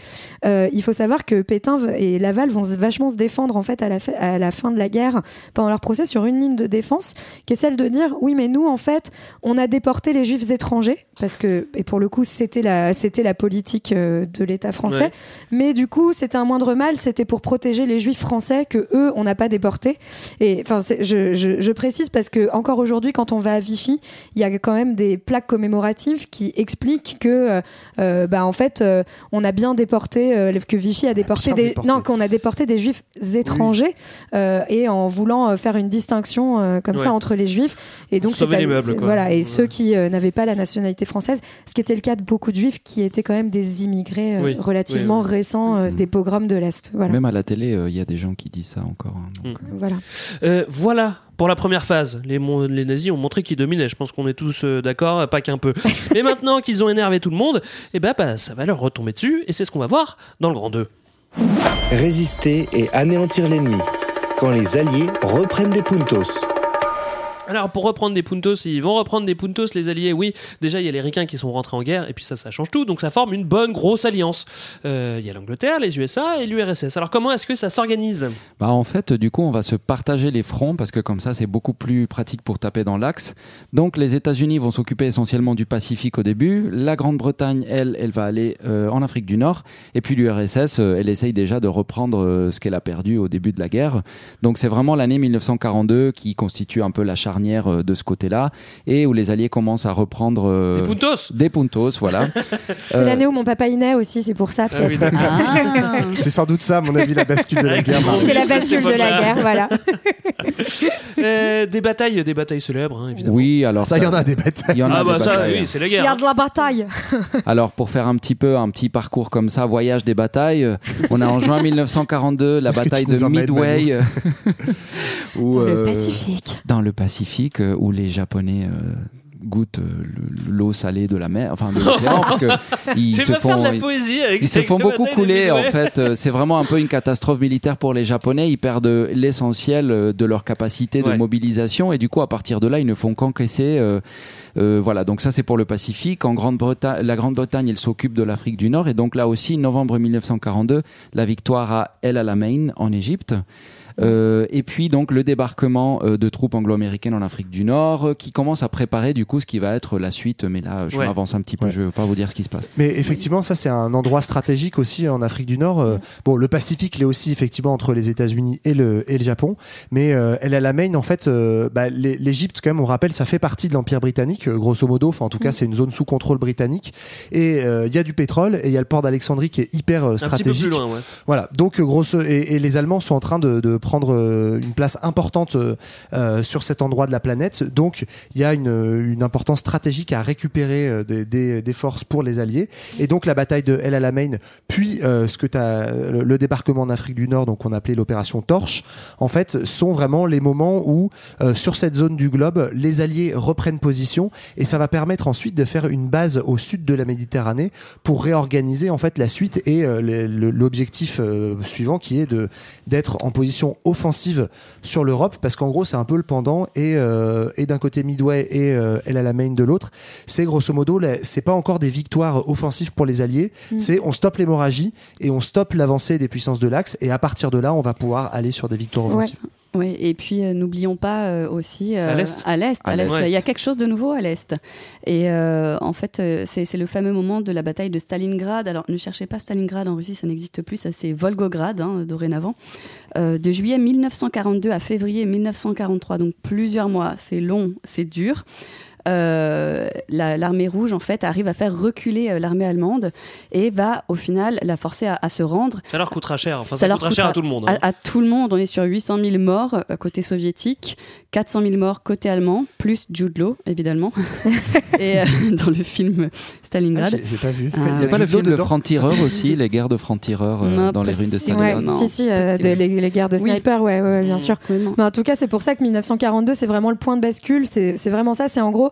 [0.46, 3.90] Euh, il faut savoir que Pétain et Laval vont vachement se défendre en fait à
[3.90, 5.22] la, fa- à la fin de la guerre
[5.54, 7.14] pendant leur procès sur une ligne de défense,
[7.46, 9.12] qui est celle de dire oui, mais nous en fait,
[9.42, 13.24] on a déporté les juifs étrangers parce que et pour le coup c'était la c'était
[13.24, 15.04] la politique euh, de l'État français.
[15.04, 15.12] Ouais.
[15.52, 19.12] Mais du coup, c'était un moindre mal, c'était pour protéger les juifs français que eux,
[19.16, 19.98] on n'a pas déportés.
[20.40, 24.00] Et enfin, je, je, je précise parce que encore aujourd'hui, quand on va à Vichy,
[24.36, 27.62] il y a quand même des plaques commémoratives qui expliquent que, euh,
[28.00, 31.70] euh, bah, en fait, euh, on a bien déporté, euh, que Vichy a déporté des,
[31.70, 31.88] déporté.
[31.88, 33.04] non, qu'on a déporté des juifs
[33.36, 33.96] étrangers
[34.34, 37.04] euh, et en voulant euh, faire une distinction euh, comme Ouais.
[37.04, 37.76] ça entre les juifs.
[38.12, 39.06] Et donc, Sauver c'est- les meubles, c'est- quoi.
[39.06, 39.44] voilà, et Ouais.
[39.44, 42.52] ceux qui euh, n'avaient pas la nationalité française, ce qui était le cas de beaucoup
[42.52, 45.32] de juifs qui étaient quand même des immigrés euh, Oui, relativement oui, oui.
[45.32, 46.92] récents euh, des pogroms de l'Est.
[46.94, 47.12] Voilà.
[47.14, 49.16] Même à la télé, euh, il y a des gens qui disent ça encore.
[49.18, 49.66] hein, donc, Mm.
[49.66, 49.96] euh, voilà.
[50.44, 52.22] Euh, voilà pour la première phase.
[52.26, 53.88] Les, nazis ont montré qu'ils dominaient.
[53.88, 55.74] Je pense qu'on est tous euh, d'accord, pas qu'un peu.
[56.14, 57.62] Mais maintenant qu'ils ont énervé tout le monde,
[57.94, 59.44] eh ben, bah, ça va leur retomber dessus.
[59.48, 60.88] Et c'est ce qu'on va voir dans le grand 2.
[61.92, 63.80] Résister et anéantir l'ennemi.
[64.40, 66.46] Quand les Alliés reprennent des puntos.
[67.48, 70.14] Alors pour reprendre des puntos, ils vont reprendre des puntos les alliés.
[70.14, 72.36] Oui, déjà il y a les ricains qui sont rentrés en guerre et puis ça
[72.36, 72.86] ça change tout.
[72.86, 74.46] Donc ça forme une bonne grosse alliance.
[74.86, 76.98] Euh, Il y a l'Angleterre, les USA et l'URSS.
[76.98, 78.30] Alors comment est-ce que ça s'organise?
[78.60, 81.34] Bah en fait, du coup, on va se partager les fronts parce que comme ça,
[81.34, 83.36] c'est beaucoup plus pratique pour taper dans l'axe.
[83.74, 86.70] Donc, les États-Unis vont s'occuper essentiellement du Pacifique au début.
[86.72, 89.64] La Grande-Bretagne, elle, elle va aller euh, en Afrique du Nord.
[89.96, 93.28] Et puis l'URSS, euh, elle essaye déjà de reprendre euh, ce qu'elle a perdu au
[93.28, 94.02] début de la guerre.
[94.42, 98.52] Donc, c'est vraiment l'année 1942 qui constitue un peu la charnière euh, de ce côté-là
[98.86, 102.28] et où les Alliés commencent à reprendre euh, Des puntos Des puntos, voilà.
[102.92, 105.00] C'est Euh, l'année où mon papa y naît aussi, c'est pour ça peut-être.
[106.18, 108.00] C'est sans doute ça, à mon avis, la bascule de la guerre.
[108.26, 109.70] C'est la bascule de la guerre, voilà.
[111.20, 113.36] Euh, Des batailles, des batailles célèbres, hein, évidemment.
[113.36, 114.76] Oui, alors Ça, il y en a des bêtailles.
[114.76, 115.60] Il y en a Ah des bah ça, batailles.
[115.62, 116.86] oui, c'est la Il y a de la bataille.
[117.46, 120.68] Alors pour faire un petit peu un petit parcours comme ça, voyage des batailles,
[121.10, 123.98] on a en juin 1942 la bataille de Midway
[125.38, 126.62] où, Dans le Pacifique.
[126.66, 127.23] dans le Pacifique
[127.60, 128.94] euh, où les Japonais euh,
[129.44, 132.46] goûtent euh, le- l'eau salée de la mer, enfin de l'océan, parce que
[132.96, 135.64] ils se de font la poésie avec ils se avec font la beaucoup couler en
[135.64, 136.16] fait.
[136.16, 138.50] C'est vraiment un peu une catastrophe militaire pour les Japonais.
[138.50, 141.18] Ils perdent l'essentiel de leur capacité de Ouais.
[141.18, 143.78] mobilisation et du coup à partir de là ils ne font qu'encaisser.
[143.80, 144.00] euh,
[144.56, 146.24] euh, voilà, donc ça c'est pour le Pacifique.
[146.26, 149.98] En Grande-Bretagne, la Grande-Bretagne, elle s'occupe de l'Afrique du Nord et donc là aussi, novembre
[149.98, 153.34] 1942, la victoire à El Alamein en Égypte.
[154.00, 158.14] Euh, et puis donc le débarquement euh, de troupes anglo-américaines en Afrique du Nord euh,
[158.14, 160.98] qui commence à préparer du coup ce qui va être la suite mais là je
[160.98, 161.06] Ouais.
[161.06, 161.72] m'avance un petit peu Ouais.
[161.72, 163.94] je ne veux pas vous dire ce qui se passe Mais effectivement, ça c'est un
[163.94, 165.86] endroit stratégique aussi en Afrique du Nord.
[166.26, 169.56] Bon, le Pacifique, il est aussi effectivement entre les États-Unis et le et le Japon.
[169.92, 173.26] Mais euh, El Alamein, en fait, euh, bah, l'É- l'Égypte, quand même, on rappelle, ça
[173.26, 175.10] fait partie de l'Empire britannique, grosso modo.
[175.10, 176.94] Enfin, en tout cas, c'est une zone sous contrôle britannique.
[177.32, 179.62] Et euh, il y a du pétrole et il y a le port d'Alexandrie qui
[179.62, 180.62] est hyper euh, Un petit peu stratégique.
[180.64, 181.00] plus loin, ouais.
[181.28, 184.74] Voilà, donc grosso et, et les Allemands sont en train de, de prendre euh, une
[184.74, 185.76] place importante euh,
[186.14, 187.64] euh, sur cet endroit de la planète.
[187.64, 192.70] Donc il y a une, importance stratégique à récupérer des, forces pour les Alliés.
[193.00, 195.48] Et donc la bataille de El Alamein, puis ce que
[196.12, 198.84] le, débarquement en Afrique du Nord, donc on appelait l'opération Torche,
[199.20, 201.10] en fait, sont vraiment les moments où
[201.56, 205.66] sur cette zone du globe, les Alliés reprennent position et ça va permettre ensuite de
[205.66, 207.72] faire une base au sud de la Méditerranée
[208.04, 211.20] pour réorganiser en fait la suite et l'objectif
[211.64, 212.34] suivant qui est
[212.88, 214.50] d'être en position offensive
[214.82, 218.04] sur l'Europe parce qu'en gros c'est un peu le pendant et euh, et d'un côté
[218.04, 219.92] Midway et euh, El Alamein de l'autre
[220.28, 223.80] c'est grosso modo la- c'est pas encore des victoires offensives pour les alliés Mm.
[223.80, 227.52] c'est on stoppe l'hémorragie et on stoppe l'avancée des puissances de l'Axe et à partir
[227.52, 229.26] de là on va pouvoir aller sur des victoires Ouais.
[229.76, 232.96] Oui, et puis euh, n'oublions pas euh, aussi euh, À l'est à l'est, À à
[232.96, 233.28] l'est, l'est.
[233.28, 234.54] il y a quelque chose de nouveau à l'est.
[235.08, 238.68] Et euh, en fait, euh, c'est c'est le fameux moment de la bataille de Stalingrad.
[238.68, 242.54] Alors, ne cherchez pas Stalingrad en Russie, ça n'existe plus, ça c'est Volgograd hein, dorénavant.
[243.18, 247.16] Euh, de juillet 1942 à février 1943, donc plusieurs mois.
[247.18, 248.46] C'est long, c'est dur.
[249.08, 253.12] Euh, la- l'armée rouge en fait arrive à faire reculer euh, l'armée allemande
[253.52, 256.62] et va au final la forcer à, à se rendre Ça leur coûtera cher.
[256.62, 257.66] Enfin, ça, leur coûtera cher à tout le monde.
[257.68, 257.76] hein.
[257.82, 260.98] À, à tout le monde, on est sur 800 000 morts euh, côté soviétique,
[261.32, 264.14] 400 000 morts côté allemand, plus Jude Law, évidemment.
[265.00, 266.30] et euh, dans le film
[266.64, 267.14] Stalingrad.
[267.16, 267.72] Ah, j'ai- pas vu.
[267.74, 268.08] Ah, Il y a ouais.
[268.08, 271.38] pas le film de franc-tireur aussi, les guerres de franc-tireur euh, dans les ruines de
[271.38, 271.84] Stalingrad.
[271.84, 273.50] Ouais, si, si, euh, de- les, les guerres de Oui.
[273.52, 274.56] sniper, ouais, ouais, bien sûr.
[274.98, 277.66] Mais en tout cas, c'est pour ça que 1942, c'est vraiment le point de bascule.
[277.70, 278.48] C'est c'est vraiment ça.
[278.48, 278.92] C'est en gros,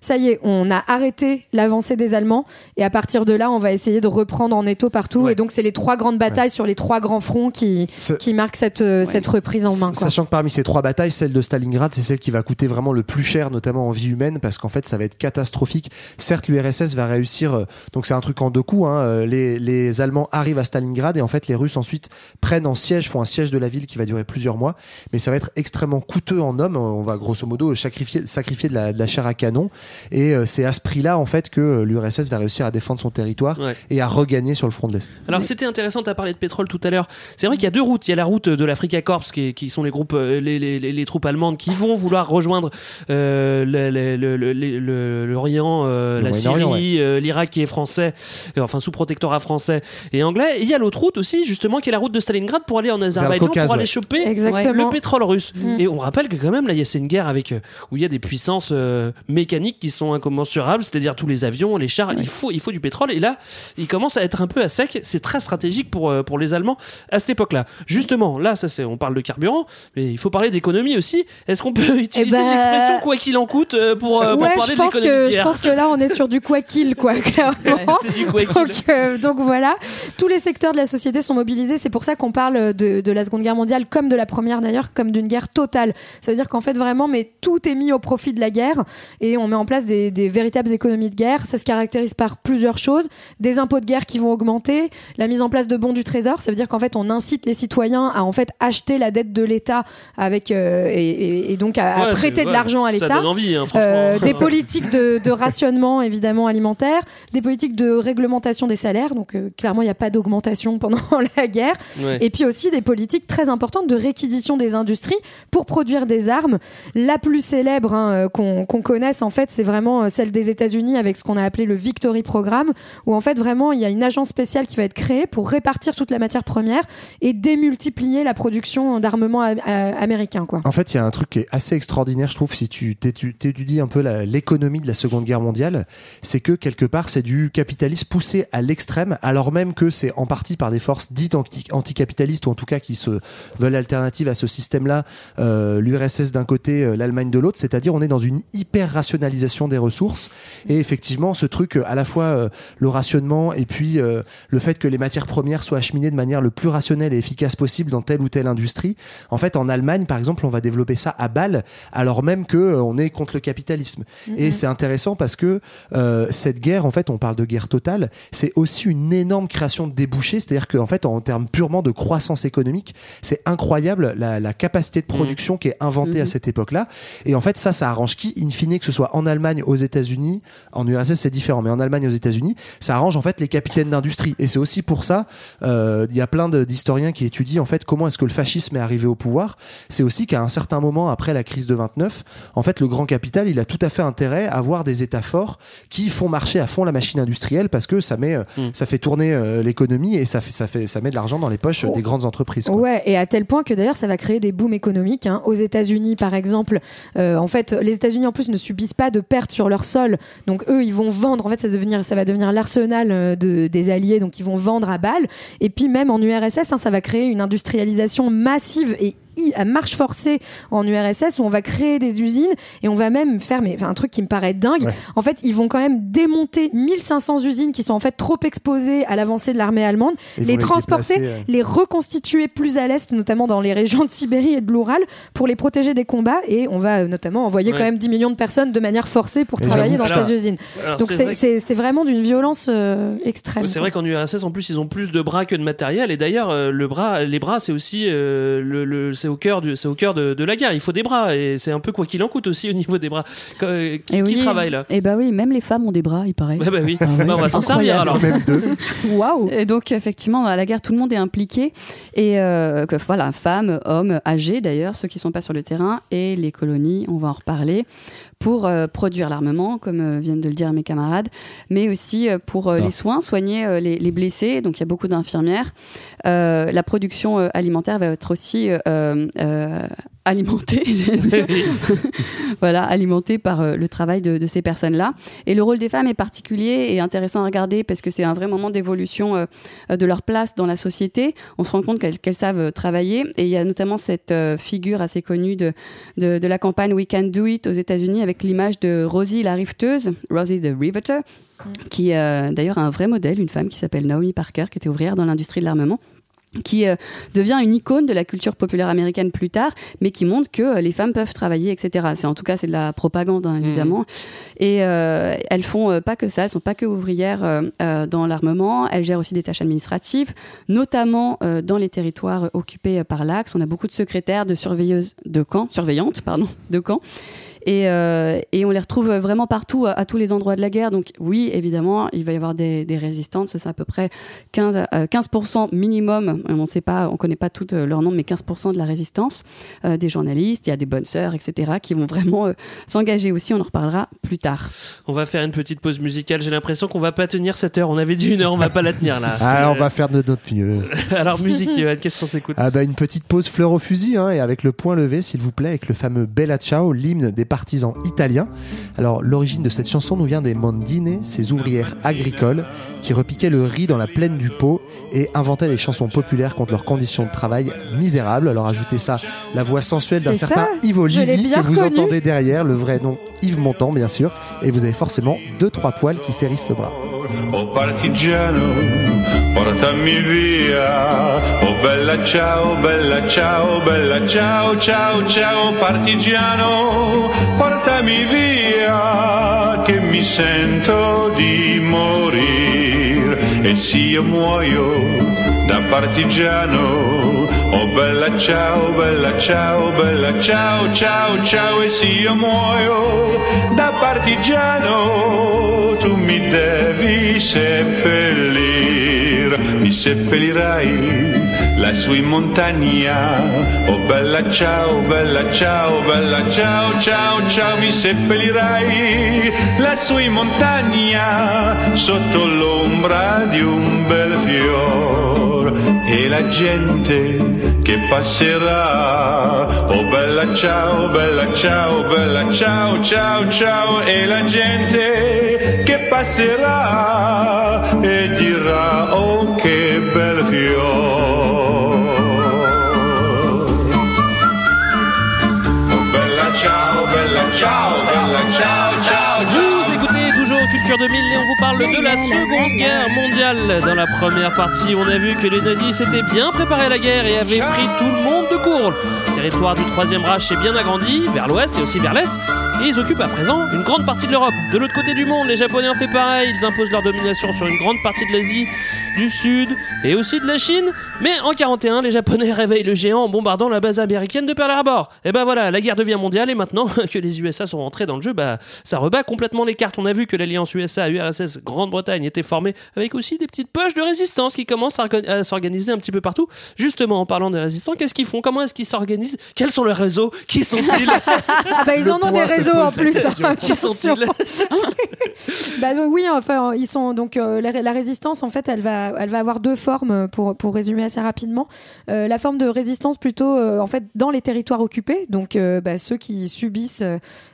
[0.00, 2.46] ça y est, on a arrêté l'avancée des Allemands.
[2.76, 5.28] Et à partir de là, on va essayer de reprendre en étau partout.
[5.28, 7.88] Et donc, c'est les trois grandes batailles sur les trois grands fronts qui,
[8.20, 9.86] qui marquent cette, euh, cette reprise en main.
[9.86, 9.94] Quoi.
[9.94, 12.92] Sachant que parmi ces trois batailles, celle de Stalingrad, c'est celle qui va coûter vraiment
[12.92, 15.90] le plus cher, notamment en vie humaine, parce qu'en fait, ça va être catastrophique.
[16.18, 18.86] Certes, l'URSS va réussir, euh, donc c'est un truc en deux coups.
[18.86, 22.08] Hein, euh, les, les Allemands arrivent à Stalingrad et en fait, les Russes ensuite
[22.40, 24.76] prennent en siège, font un siège de la ville qui va durer plusieurs mois,
[25.12, 26.76] mais ça va être extrêmement coûteux en hommes.
[26.76, 29.70] On va grosso modo sacrifier, sacrifier de la, de la chair à canon,
[30.10, 33.00] et euh, c'est à ce prix-là en fait que euh, l'URSS va réussir à défendre
[33.00, 33.74] son territoire Ouais.
[33.90, 35.10] et à regagner sur le front de l'Est.
[35.28, 37.06] Alors c'était intéressant, tu as parlé de pétrole tout à l'heure.
[37.36, 38.06] C'est vrai qu'il y a deux routes.
[38.08, 40.78] Il y a la route de l'Africa Corps, qui, sont les groupes, euh, les, les-
[40.78, 42.70] les- les troupes allemandes qui vont vouloir rejoindre
[43.10, 43.64] euh,
[45.26, 48.14] l'Orient, euh, la Syrie, euh, l'Irak qui est français,
[48.56, 49.82] euh, enfin sous protectorat français
[50.12, 50.58] et anglais.
[50.58, 52.78] Et il y a l'autre route aussi, justement, qui est la route de Stalingrad pour
[52.78, 53.86] aller en Azerbaïdjan, Caucase, pour aller ouais.
[53.86, 54.84] choper Exactement.
[54.84, 55.52] le pétrole russe.
[55.54, 55.80] Mm.
[55.80, 57.54] Et on rappelle que quand même là, il y a- c'est une guerre avec
[57.90, 61.76] où il y a des puissances euh, mécaniques qui sont incommensurables, c'est-à-dire tous les avions,
[61.76, 62.12] les chars.
[62.14, 63.12] Il faut, il faut du pétrole.
[63.12, 63.38] Et là,
[63.76, 64.98] il commence à être un peu à sec.
[65.02, 66.76] C'est très stratégique pour euh, pour les Allemands
[67.10, 67.64] à cette époque-là.
[67.86, 69.66] Justement, là, ça c'est, on parle de carburant,
[69.96, 71.24] mais il faut parler d'économie aussi.
[71.46, 74.54] Est-ce qu'on peut utiliser ben, l'expression quoi qu'il en coûte euh, pour, euh, pour ouais,
[74.56, 76.40] parler je pense de l'économie que de je pense que là on est sur du
[76.40, 77.96] quoi qu'il quoi clairement.
[78.00, 78.54] c'est du quoi qu'il.
[78.54, 79.74] donc, euh, donc voilà,
[80.16, 81.78] tous les secteurs de la société sont mobilisés.
[81.78, 84.60] C'est pour ça qu'on parle de, de la Seconde Guerre mondiale comme de la Première
[84.60, 85.94] d'ailleurs, comme d'une guerre totale.
[86.20, 88.84] Ça veut dire qu'en fait vraiment, mais tout est mis au profit de la guerre
[89.20, 91.46] et on met en place des, des véritables économies de guerre.
[91.46, 93.08] Ça se caractérise par plusieurs choses
[93.38, 96.40] des impôts de guerre qui vont augmenter, la mise en place de bons du trésor.
[96.40, 99.32] Ça veut dire qu'en fait on incite les citoyens à en fait acheter la dette
[99.32, 99.84] de l'État
[100.16, 103.06] avec euh, et, donc à, prêter de ouais, l'argent à l'État.
[103.54, 103.64] hein.
[103.76, 107.02] Euh, des politiques de, de rationnement évidemment alimentaire,
[107.32, 109.14] des politiques de réglementation des salaires.
[109.14, 110.98] Donc euh, clairement il n'y a pas d'augmentation pendant
[111.36, 111.74] la guerre.
[112.00, 112.18] Ouais.
[112.22, 115.14] Et puis aussi des politiques très importantes de réquisition des industries
[115.50, 116.58] pour produire des armes.
[116.94, 120.96] La plus célèbre hein, qu'on qu'on connaisse en fait, c'est vraiment euh, celle des États-Unis
[120.96, 122.70] avec ce qu'on a appelé le Victory Programme,
[123.06, 125.50] où en fait vraiment il y a une agence spéciale qui va être créée pour
[125.50, 126.84] répartir toute la matière première
[127.20, 129.56] et démultiplier la production d'armement a-
[130.00, 130.46] américain.
[130.64, 132.94] En fait, il y a un truc qui est assez extraordinaire, je trouve, si tu
[132.94, 135.86] t'étu- t'étudies un peu l'économie de la Seconde Guerre mondiale,
[136.22, 140.26] c'est que quelque part, c'est du capitalisme poussé à l'extrême, alors même que c'est en
[140.26, 143.18] partie par des forces dites anti- anticapitalistes, ou en tout cas qui se
[143.58, 145.02] veulent alternatives à ce système-là,
[145.40, 149.47] euh, l'URSS d'un côté, euh, l'Allemagne de l'autre, c'est-à-dire on est dans une hyper rationalisation
[149.68, 150.30] des ressources,
[150.68, 154.58] et effectivement, ce truc, euh, à la fois euh, le rationnement et puis euh, le
[154.58, 157.90] fait que les matières premières soient acheminées de manière le plus rationnelle et efficace possible
[157.90, 158.96] dans telle ou telle industrie.
[159.30, 162.56] En fait, en Allemagne, par exemple, on va développer ça à balle, alors même que
[162.58, 164.04] euh, on est contre le capitalisme.
[164.36, 164.52] Et Mhm.
[164.52, 165.60] c'est intéressant parce que
[166.30, 169.92] cette guerre, en fait, on parle de guerre totale, c'est aussi une énorme création de
[169.94, 170.40] débouchés.
[170.40, 175.06] C'est-à-dire qu'en fait, en termes purement de croissance économique, c'est incroyable la, la capacité de
[175.06, 176.26] production qui est inventée à Mhm.
[176.26, 176.86] cette époque-là.
[177.24, 179.76] Et en fait, ça, ça arrange qui In fine, que ce soit en Allemagne, aux
[179.76, 183.48] États-Unis, en URSS, c'est différent, mais en Allemagne, aux États-Unis, ça arrange en fait les
[183.48, 184.34] capitaines d'industrie.
[184.38, 185.26] Et c'est aussi pour ça,
[185.62, 188.76] euh, il y a plein d'historiens qui étudient en fait comment est-ce que le fascisme
[188.76, 189.56] est arrivé au pouvoir.
[189.88, 192.24] C'est aussi qu'à un certain moment après la crise de 29,
[192.54, 195.22] en fait, le grand capital, il a tout à fait intérêt à avoir des États
[195.22, 195.58] forts
[195.88, 198.98] qui font marcher à fond la machine industrielle parce que ça met, euh, ça fait
[198.98, 201.84] tourner euh, l'économie et ça fait, ça fait, ça met de l'argent dans les poches
[201.84, 202.66] euh, des grandes entreprises.
[202.66, 202.76] quoi.
[202.76, 205.26] Ouais, et à tel point que d'ailleurs ça va créer des booms économiques.
[205.26, 205.42] hein.
[205.44, 206.80] Aux États-Unis, par exemple,
[207.16, 210.64] en fait, les États-Unis en plus ne subissent pas de pertes sur leur sol, donc
[210.68, 211.46] eux ils vont vendre.
[211.46, 214.44] En fait, ça, va devenir, ça va devenir l'arsenal euh, de, des alliés, donc ils
[214.44, 215.26] vont vendre à balles.
[215.60, 219.64] Et puis même en URSS, hein, ça va créer une industrialisation massive et i- à
[219.64, 223.62] marche forcée en URSS où on va créer des usines et on va même faire
[223.62, 224.88] mais, enfin, un truc qui me paraît dingue.
[225.16, 229.04] En fait, ils vont quand même démonter 1500 usines qui sont en fait trop exposées
[229.06, 233.12] à l'avancée de l'armée allemande, Ils les les transporter, déplacer, les reconstituer plus à l'est,
[233.12, 235.00] notamment dans les régions de Sibérie et de l'Oural,
[235.34, 236.40] pour les protéger des combats.
[236.46, 237.78] Et on va euh, notamment envoyer Ouais.
[237.78, 240.56] quand même 10 millions de personnes de manière forcée pour Et travailler dans ces usines.
[240.84, 243.66] alors, Donc c'est c'est- vrai que- vraiment d'une violence euh, extrême.
[243.66, 246.10] C'est vrai qu'en URSS, en plus, ils ont plus de bras que de matériel.
[246.10, 249.60] Et d'ailleurs, euh, le bras, les bras, c'est aussi euh, le, le- c'est au cœur
[249.60, 250.72] du, c'est au cœur de, de la guerre.
[250.72, 252.96] Il faut des bras et c'est un peu quoi qu'il en coûte aussi au niveau
[252.96, 253.24] des bras.
[253.62, 254.86] Euh, qui, Et qui oui, travaille là?
[254.88, 256.56] Et bah oui, même les femmes ont des bras, il paraît.
[256.56, 256.96] Bah, bah oui.
[257.00, 257.26] Ah ouais.
[257.26, 258.18] Bah, on va s'en servir alors.
[258.22, 258.62] Même deux.
[259.10, 261.74] Waouh Et donc effectivement, à la guerre, tout le monde est impliqué
[262.14, 266.00] et euh, que, voilà, femmes, hommes, âgés d'ailleurs, ceux qui sont pas sur le terrain
[266.10, 267.84] et les colonies, on va en reparler
[268.38, 271.28] pour euh, produire l'armement, comme euh, viennent de le dire mes camarades,
[271.70, 272.84] mais aussi euh, pour euh, Ah.
[272.84, 274.60] les soins, soigner euh, les, les blessés.
[274.60, 275.72] Donc il y a beaucoup d'infirmières.
[276.26, 278.70] Euh, la production euh, alimentaire va être aussi
[280.34, 281.46] dire.
[282.60, 285.14] voilà, alimentée par euh, le travail de, de ces personnes-là.
[285.46, 288.34] Et le rôle des femmes est particulier et intéressant à regarder parce que c'est un
[288.34, 289.46] vrai moment d'évolution euh,
[289.96, 291.34] de leur place dans la société.
[291.58, 293.24] On se rend compte qu'elles savent euh, travailler.
[293.36, 295.72] Et il y a notamment cette figure assez connue de,
[296.16, 299.54] de, de la campagne We Can Do It aux États-Unis avec l'image de Rosie la
[299.54, 301.20] riveteuse, Rosie the Riveter,
[301.90, 304.88] qui euh, d'ailleurs a un vrai modèle, une femme qui s'appelle Naomi Parker, qui était
[304.88, 305.98] ouvrière dans l'industrie de l'armement
[306.64, 306.96] qui euh,
[307.34, 310.80] devient une icône de la culture populaire américaine plus tard, mais qui montre que euh,
[310.80, 312.08] les femmes peuvent travailler, etc.
[312.16, 314.04] C'est en tout cas c'est de la propagande hein, évidemment.
[314.58, 318.26] Et euh, elles font euh, pas que ça, elles sont pas que ouvrières euh, dans
[318.26, 318.88] l'armement.
[318.88, 320.32] Elles gèrent aussi des tâches administratives,
[320.68, 323.54] notamment euh, dans les territoires occupés par l'Axe.
[323.54, 327.00] On a beaucoup de secrétaires, de surveilleuses de camps, surveillantes pardon, de camps.
[327.68, 330.70] Et, euh, et on les retrouve vraiment partout, à, à tous les endroits de la
[330.70, 330.90] guerre.
[330.90, 333.48] Donc oui, évidemment, il va y avoir des, des résistantes.
[333.48, 334.08] C'est à peu près
[334.52, 336.42] 15, à- euh, 15% minimum.
[336.48, 338.86] On ne sait pas, on connaît pas toutes euh, leurs noms, mais 15% de la
[338.86, 339.42] résistance.
[339.84, 342.52] Euh, des journalistes, il y a des bonnes sœurs, etc., qui vont vraiment euh,
[342.86, 343.52] s'engager aussi.
[343.52, 344.70] On en reparlera plus tard.
[345.06, 346.40] On va faire une petite pause musicale.
[346.40, 347.90] J'ai l'impression qu'on va pas tenir cette heure.
[347.90, 349.36] On avait dit une heure, on va pas la tenir là.
[349.42, 350.84] Ah, on va faire de notre mieux.
[351.14, 352.56] Alors musique, Johan, qu'est-ce qu'on s'écoute?
[352.58, 355.40] Ah bah une petite pause fleur au fusil hein, et avec le point levé s'il
[355.40, 358.48] vous plaît avec le fameux Bella Ciao, l'hymne des artisans italiens.
[358.96, 362.64] Alors l'origine de cette chanson nous vient des Mondine, ces ouvrières agricoles
[363.02, 364.80] qui repiquaient le riz dans la plaine du Pau
[365.12, 368.48] et inventaient les chansons populaires contre leurs conditions de travail misérables.
[368.48, 369.16] Alors ajoutez ça
[369.54, 371.98] la voix sensuelle d'un certain Yves Olivier que vous reconnu.
[372.00, 375.92] entendez derrière, le vrai nom Yves Montand bien sûr, et vous avez forcément deux trois
[375.92, 376.92] poils qui s'hérissent le bras.
[377.52, 378.60] Oh partigiano,
[379.54, 381.40] portami via.
[381.62, 387.28] Oh bella ciao, bella ciao, bella ciao, ciao, ciao partigiano,
[387.58, 392.77] portami via, che mi sento di morire.
[393.68, 395.04] E se io muoio
[395.66, 403.38] da partigiano, oh bella ciao, bella ciao, bella ciao, ciao, ciao, e se io muoio
[403.74, 408.78] da partigiano, tu mi devi seppellir,
[409.80, 411.57] mi seppellirai
[411.88, 413.40] lassù in montagna.
[413.86, 422.44] Oh bella ciao, bella ciao, bella ciao, ciao, ciao, mi seppellirai lassù in montagna, sotto
[422.44, 425.72] l'ombra di un bel fior.
[426.06, 434.26] E la gente che passerà, oh bella ciao, bella ciao, bella ciao, ciao, ciao, e
[434.26, 438.97] la gente che passerà e dirà,
[450.98, 453.80] 2000 et on vous parle de la Seconde Guerre mondiale.
[453.86, 456.98] Dans la première partie, on a vu que les nazis s'étaient bien préparés à la
[456.98, 458.92] guerre et avaient pris tout le monde de court.
[459.28, 462.32] Le territoire du Troisième Reich est bien agrandi, vers l'ouest et aussi vers l'est,
[462.82, 464.54] et ils occupent à présent une grande partie de l'Europe.
[464.72, 467.66] De l'autre côté du monde, les Japonais ont fait pareil, ils imposent leur domination sur
[467.66, 468.66] une grande partie de l'Asie,
[469.16, 469.70] du Sud
[470.04, 470.92] et aussi de la Chine.
[471.20, 474.70] Mais en 41, les Japonais réveillent le géant en bombardant la base américaine de Pearl
[474.70, 475.08] Harbor.
[475.24, 478.16] Et ben voilà, la guerre devient mondiale et maintenant que les USA sont rentrés dans
[478.16, 479.98] le jeu, bah ça rebat complètement les cartes.
[479.98, 484.02] On a vu que l'alliance USA-URSS Grande-Bretagne était formée avec aussi des petites poches de
[484.02, 486.46] résistance qui commencent à orga- à s'organiser un petit peu partout.
[486.76, 488.40] Justement, en parlant des résistants, qu'est-ce qu'ils font?
[488.40, 489.36] Comment est-ce qu'ils s'organisent?
[489.56, 490.30] Quels sont leurs réseaux?
[490.46, 491.08] Qui sont-ils?
[491.70, 493.44] Ah bah, ils Le en ont des se réseaux en la plus.
[493.44, 494.26] hein, Qui sont-ils.
[495.80, 499.28] Bah oui, enfin, ils sont donc euh, la, la résistance en fait, elle va, elle
[499.28, 501.68] va avoir deux formes pour pour résumer assez rapidement.
[502.10, 505.80] Euh, la forme de résistance plutôt euh, en fait dans les territoires occupés, donc euh,
[505.80, 507.04] bah, ceux qui subissent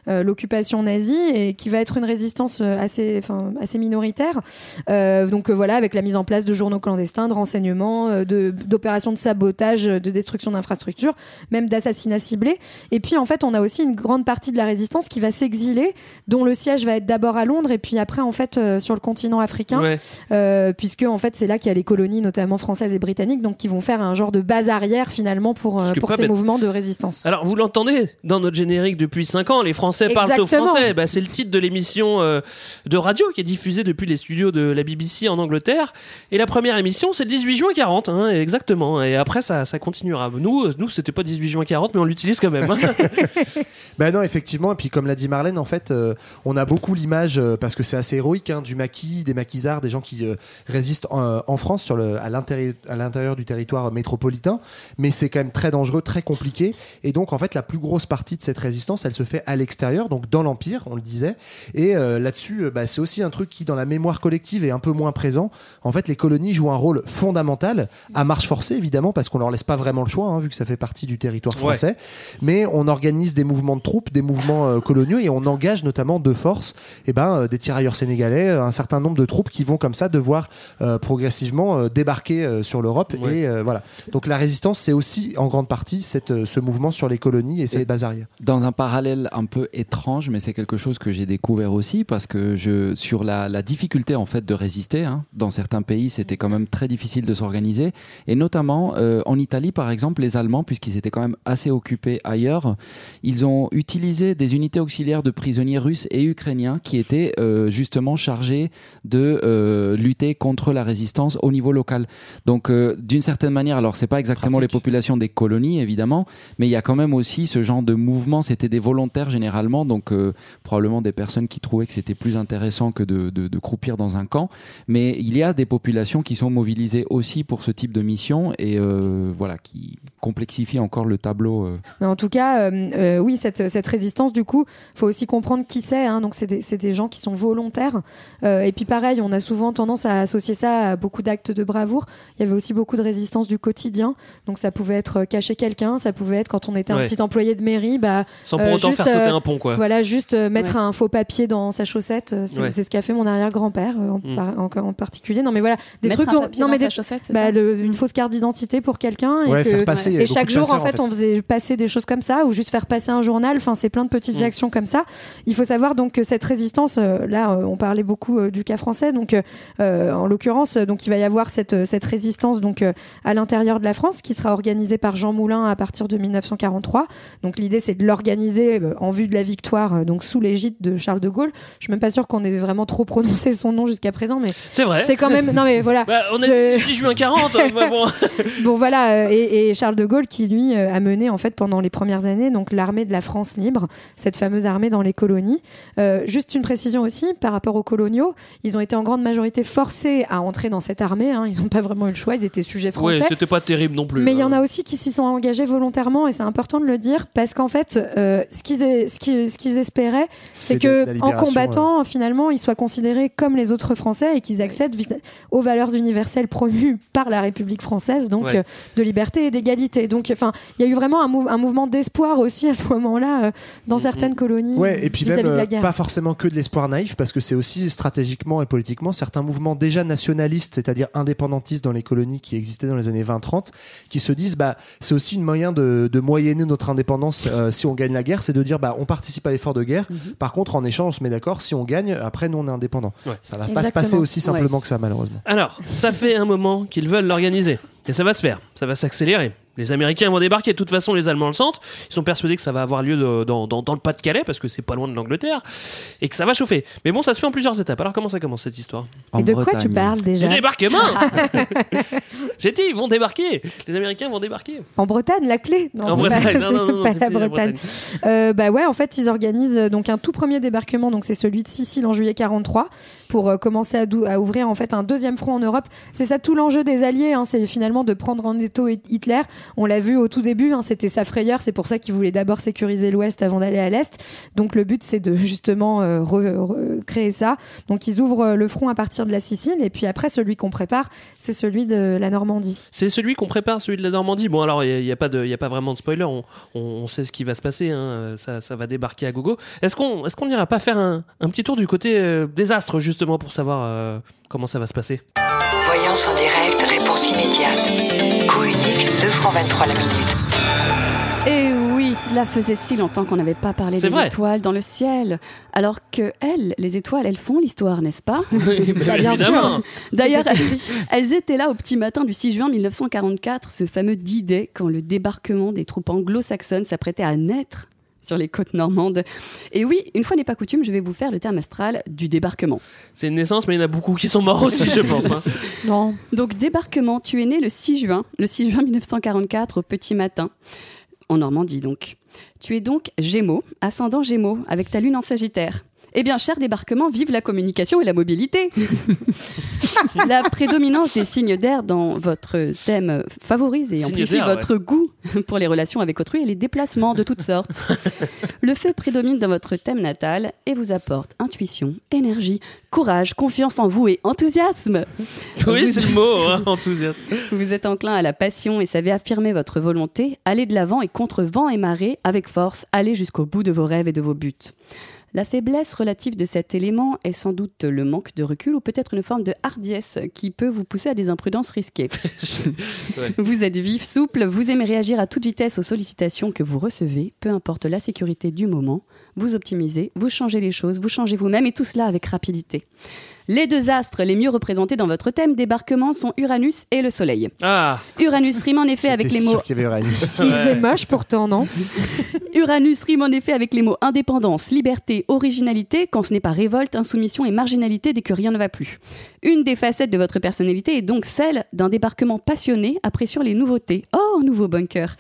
[0.09, 4.41] euh, l'occupation nazie et qui va être une résistance euh, assez, enfin assez minoritaire.
[4.89, 8.25] Euh, donc euh, voilà, avec la mise en place de journaux clandestins, de renseignements, euh,
[8.25, 11.15] de d'opérations de sabotage, de destruction d'infrastructures,
[11.51, 12.59] même d'assassinats ciblés.
[12.91, 15.31] Et puis en fait, on a aussi une grande partie de la résistance qui va
[15.31, 15.95] s'exiler,
[16.29, 18.95] dont le siège va être d'abord à Londres et puis après en fait euh, sur
[18.95, 19.99] le continent africain, Ouais.
[20.33, 23.43] euh, puisque en fait c'est là qu'il y a les colonies notamment françaises et britanniques,
[23.43, 26.29] donc qui vont faire un genre de base arrière finalement pour euh, pour ces bête.
[26.31, 27.25] mouvements de résistance.
[27.27, 30.67] Alors, vous l'entendez dans notre générique depuis 5 ans, les Français parlent au Exactement.
[30.69, 30.95] français.
[30.95, 32.41] Bah, c'est le titre de l'émission euh,
[32.87, 35.93] de radio qui est diffusée depuis les studios de la BBC en Angleterre.
[36.33, 39.03] Et la première émission, c'est le 18 juin 40, hein, exactement.
[39.03, 40.31] Et après, ça, ça continuera.
[40.37, 42.71] Nous, nous c'était pas 18 juin 40, mais on l'utilise quand même.
[42.71, 42.79] hein.
[43.99, 44.73] Ben non, effectivement.
[44.73, 46.15] Et puis, comme l'a dit Marlène, en fait, euh,
[46.45, 49.81] on a beaucoup l'image, euh, parce que c'est assez héroïque, hein, du maquis, des maquisards,
[49.81, 50.37] des gens qui euh,
[50.67, 54.61] résistent en, en France, sur le, à l'intérieur du territoire métropolitain.
[54.97, 56.75] Mais c'est quand même très dangereux, très compliqué.
[57.03, 59.57] Et donc, en fait, la plus grosse partie de cette résistance, elle se fait à
[59.57, 61.37] l'extérieur, donc dans l'Empire, on le disait.
[61.75, 64.93] Et là-dessus, bah, c'est aussi un truc qui, dans la mémoire collective, est un peu
[64.93, 65.51] moins présent.
[65.83, 69.51] En fait, les colonies jouent un rôle fondamental, à marche forcée, évidemment, parce qu'on leur
[69.51, 71.61] laisse pas vraiment le choix, hein, vu que ça fait partie du territoire Ouais.
[71.61, 71.97] français
[72.43, 76.21] mais on organise des mouvements de troupes, des mouvements euh, coloniaux et on engage notamment
[76.21, 76.75] de force
[77.07, 79.95] eh ben, euh, des tirailleurs sénégalais, euh, un certain nombre de troupes qui vont comme
[79.95, 80.49] ça devoir
[80.81, 83.15] euh, progressivement débarquer sur l'Europe.
[83.21, 83.39] Ouais.
[83.39, 83.83] Et voilà.
[84.13, 87.67] Donc la résistance, c'est aussi en grande partie cette, ce mouvement sur les colonies et
[87.67, 88.27] ces bases arrière.
[88.41, 92.27] Dans un parallèle un peu étrange, mais c'est quelque chose que j'ai découvert aussi parce
[92.27, 95.05] que je sur la, la difficulté en fait de résister.
[95.05, 95.25] hein.
[95.33, 97.93] Dans certains pays, c'était quand même très difficile de s'organiser,
[98.27, 102.21] et notamment euh, en Italie, par exemple, les Allemands, puisqu'ils étaient quand même assez occupés
[102.25, 102.77] ailleurs,
[103.23, 108.17] ils ont utilisé des unités auxiliaires de prisonniers russes et ukrainiens qui étaient euh, justement
[108.17, 108.71] chargés
[109.05, 112.07] de euh, lutter contre la résistance au niveau local.
[112.47, 116.27] Donc, euh, d'une certaine manière, alors c'est pas exactement les populations des colonies évidemment,
[116.59, 118.43] mais il y a quand même aussi ce genre de mouvement.
[118.43, 122.93] C'était des volontaires généralement, donc euh, probablement des personnes qui trouvaient que c'était plus intéressant
[122.93, 124.49] que de, de, de croupir dans un camp.
[124.89, 128.53] Mais il y a des populations qui sont mobilisées aussi pour ce type de mission
[128.59, 128.79] et
[129.37, 131.69] voilà qui complexifie encore le tableau.
[132.01, 132.71] Mais en tout cas,
[133.21, 136.07] oui, cette, cette résistance, du coup, surtout, faut aussi comprendre qui c'est.
[136.07, 136.21] hein.
[136.21, 138.01] donc c'est des, c'est des gens qui sont volontaires.
[138.45, 141.65] Euh, et puis pareil, on a souvent tendance à associer ça à beaucoup d'actes de
[141.65, 142.07] bravoure.
[142.39, 144.15] Il y avait aussi beaucoup de résistance du quotidien.
[144.47, 147.21] Donc ça pouvait être euh, cacher quelqu'un, ça pouvait être quand on était un petit
[147.21, 149.77] employé de mairie, bah Sans pour autant faire sauter un pont, quoi.
[149.77, 150.81] Voilà, juste euh, mettre Ouais.
[150.81, 152.33] un faux papier dans sa chaussette.
[152.33, 152.71] euh, C'est Ouais.
[152.71, 154.37] c'est ce qu'a fait mon arrière-grand-père euh, en, Mm.
[154.37, 155.43] par- en- en particulier.
[155.43, 157.51] Non mais voilà, des Mettre trucs un dont- non mais des- chaussette, c'est bah, ça
[157.53, 159.85] le- une fausse carte d'identité pour quelqu'un et, que-
[160.27, 161.01] chaque jour passeurs, en fait, en fait.
[161.01, 163.89] on faisait passer des choses comme ça ou juste faire passer un journal enfin c'est
[163.89, 164.39] plein de petites Mm.
[164.55, 165.03] Actions comme ça
[165.47, 168.63] il faut savoir donc que cette résistance euh, là euh, on parlait beaucoup euh, du
[168.63, 169.35] cas français donc
[169.81, 172.85] en l'occurrence donc il va y avoir cette cette résistance donc
[173.25, 177.07] à l'intérieur de la France qui sera organisée par Jean Moulin à partir de 1943
[177.43, 181.21] donc l'idée c'est de l'organiser en vue de la victoire donc sous l'égide de Charles
[181.21, 181.51] de Gaulle
[181.81, 184.51] je suis même pas sûr qu'on ait vraiment trop prononcé son nom jusqu'à présent mais
[184.73, 185.03] C'est vrai.
[185.03, 187.57] c'est quand même non mais voilà Bah, on a Je- dit 18 juin 40.
[187.57, 188.05] euh, bah, bon.
[188.65, 191.91] bon voilà et, et Charles de Gaulle qui lui a mené en fait pendant les
[191.91, 195.61] premières années donc l'armée de la France libre cette fameuse armée dans les colonies
[195.99, 198.35] Euh, juste une précision aussi par rapport aux coloniaux
[198.65, 201.45] ils ont été en grande majorité forcés à entrer dans cette armée hein.
[201.51, 203.95] ils n'ont pas vraiment eu le choix ils étaient sujets français Ouais, c'était pas terrible
[203.95, 204.23] non plus.
[204.23, 204.59] mais il y en hein.
[204.59, 207.69] a aussi qui s'y sont engagés volontairement et c'est important de le dire parce qu'en
[207.69, 208.79] fait, euh, ce qu'ils
[209.09, 213.73] ce qu'ils- ce qu'ils espéraient, c'est que en combattant, finalement, ils soient considérés comme les
[213.73, 214.97] autres Français et qu'ils accèdent
[215.51, 218.59] aux valeurs universelles promues par la République française, donc Ouais.
[218.59, 218.63] euh,
[218.97, 220.09] de liberté et d'égalité.
[220.09, 222.85] Donc, enfin, il y a eu vraiment un, mou- un mouvement d'espoir aussi à ce
[222.89, 223.51] moment-là euh,
[223.87, 225.83] dans certaines colonies Ouais, et puis même de la euh, guerre.
[225.83, 229.75] pas forcément que de l'espoir naïf, parce que c'est aussi stratégiquement et politiquement certains mouvements
[229.75, 233.69] déjà nationalistes, c'est-à-dire indépendantistes dans les colonies qui existaient dans les années 20-30,
[234.09, 237.87] qui se disent bah c'est aussi une moyen de, de moyenner notre indépendance euh, si
[237.87, 240.07] on gagne la guerre, c'est de dire bah on participe à l'effort de guerre.
[240.39, 242.71] Par contre, en échange, on se met d'accord, si on gagne, après nous on est
[242.71, 243.13] indépendant.
[243.27, 243.35] Ouais.
[243.43, 244.45] Ça va pas se passer aussi Ouais.
[244.45, 245.41] simplement que ça malheureusement.
[245.45, 247.79] Alors, ça fait un moment qu'ils veulent l'organiser.
[248.07, 248.61] Et ça va se faire.
[248.75, 249.53] Ça va s'accélérer.
[249.77, 250.73] Les Américains vont débarquer.
[250.73, 251.81] De toute façon, les Allemands le sentent.
[252.11, 254.59] Ils sont persuadés que ça va avoir lieu de- dans, dans- dans le Pas-de-Calais, parce
[254.61, 255.61] que c'est pas loin de l'Angleterre,
[256.21, 256.85] et que ça va chauffer.
[257.05, 258.01] Mais bon, ça se fait en plusieurs étapes.
[258.01, 259.05] Alors, comment ça commence cette histoire?
[259.33, 259.93] En Et de quoi tu Bretagne.
[259.95, 260.99] parles Du déjà débarquement
[262.59, 263.63] J'ai dit, ils vont débarquer.
[263.87, 264.81] Les Américains vont débarquer.
[264.97, 266.59] En Bretagne, la clé Non, En c'est pas- Bretagne.
[266.61, 267.49] Non, non, pas la Bretagne.
[267.49, 267.77] Bretagne.
[268.27, 271.35] Euh, bah ouais, en fait, ils organisent euh, donc un tout premier débarquement, donc c'est
[271.35, 272.89] celui de Sicile en juillet 43,
[273.29, 275.85] pour euh, commencer à, ouvrir en fait un deuxième front en Europe.
[276.13, 279.41] C'est ça tout l'enjeu des Alliés, hein, c'est finalement de prendre en étau Hit- Hitler.
[279.77, 282.31] On l'a vu au tout début, hein, c'était sa frayeur, c'est pour ça qu'il voulait
[282.31, 284.17] d'abord sécuriser l'Ouest avant d'aller à l'Est.
[284.57, 287.57] Donc le but, c'est de justement euh, re- recréer ça.
[287.89, 290.71] Donc ils ouvrent le front à partir de la Sicile, et puis après, celui qu'on
[290.71, 292.81] prépare, c'est celui de la Normandie.
[292.91, 294.49] C'est celui qu'on prépare, celui de la Normandie.
[294.49, 296.25] Bon, alors, il n'y a, pas de- il y a pas vraiment de spoiler.
[296.25, 296.43] On,
[296.75, 297.91] on- on sait ce qui va se passer.
[297.91, 298.35] hein.
[298.37, 299.57] Ça, ça va débarquer à gogo.
[299.83, 302.99] Est-ce qu'on est qu'on n'ira pas faire un, un petit tour du côté euh, désastre,
[303.01, 305.21] justement, pour savoir euh, comment ça va se passer?
[305.87, 308.04] Voyance en direct, réponse immédiate.
[309.55, 310.35] 23 la minute.
[311.47, 314.27] Et oui, cela faisait si longtemps qu'on n'avait pas parlé des vrai.
[314.27, 315.39] étoiles dans le ciel.
[315.73, 318.43] Alors que elles, les étoiles, elles font l'histoire, n'est-ce pas?
[318.51, 319.81] Bah, bien Évidemment.
[320.13, 320.91] D'ailleurs, écrit.
[321.11, 325.03] elles étaient là au petit matin du 6 juin 1944, ce fameux D-Day, quand le
[325.03, 327.87] débarquement des troupes anglo-saxonnes s'apprêtait à naître
[328.25, 329.23] sur les côtes normandes.
[329.73, 332.29] Et oui, une fois n'est pas coutume, je vais vous faire le terme astral du
[332.29, 332.81] débarquement.
[333.15, 335.31] C'est une naissance, mais il y en a beaucoup qui sont morts aussi, je pense.
[335.31, 335.43] hein.
[335.85, 336.15] Non.
[336.33, 340.51] Donc débarquement, tu es né le 6 juin, le 6 juin 1944 au petit matin,
[341.29, 342.17] en Normandie donc.
[342.61, 345.85] Tu es donc Gémeaux, ascendant Gémeaux, avec ta lune en Sagittaire.
[346.17, 348.71] Eh bien, cher débarquement, vive la communication et la mobilité.
[350.29, 355.11] la prédominance des signes d'air dans votre thème favorise et amplifie votre goût
[355.49, 357.93] pour les relations avec autrui et les déplacements de toutes sortes.
[358.61, 362.61] Le feu prédomine dans votre thème natal et vous apporte intuition, énergie,
[362.91, 365.05] courage, confiance en vous et enthousiasme.
[365.67, 367.25] Oui, c'est le mot, hein, enthousiasme.
[367.51, 371.09] vous êtes enclin à la passion et savez affirmer votre volonté, aller de l'avant et
[371.09, 374.35] contre vent et marée, avec force, aller jusqu'au bout de vos rêves et de vos
[374.35, 374.53] buts.
[375.37, 379.15] La faiblesse relative de cet élément est sans doute le manque de recul ou peut-être
[379.15, 382.09] une forme de hardiesse qui peut vous pousser à des imprudences risquées.
[383.17, 383.33] Ouais.
[383.39, 387.33] Vous êtes vif, souple, vous aimez réagir à toute vitesse aux sollicitations que vous recevez,
[387.39, 389.03] peu importe la sécurité du moment,
[389.37, 392.87] vous optimisez, vous changez les choses, vous changez vous-même et tout cela avec rapidité.
[393.47, 397.51] Les deux astres les mieux représentés dans votre thème débarquement sont Uranus et le Soleil.
[397.63, 400.39] Ah, Uranus rime en effet avec les mots sûr qu'il y avait Uranus.
[400.43, 401.69] Il faisait moche pourtant, non?
[402.55, 406.95] Uranus rime en effet avec les mots indépendance, liberté, originalité, quand ce n'est pas révolte,
[406.95, 409.01] insoumission et marginalité dès que rien ne va plus.
[409.43, 414.05] Une des facettes de votre personnalité est donc celle d'un débarquement passionné sur les nouveautés.
[414.17, 415.17] Oh, nouveau bunker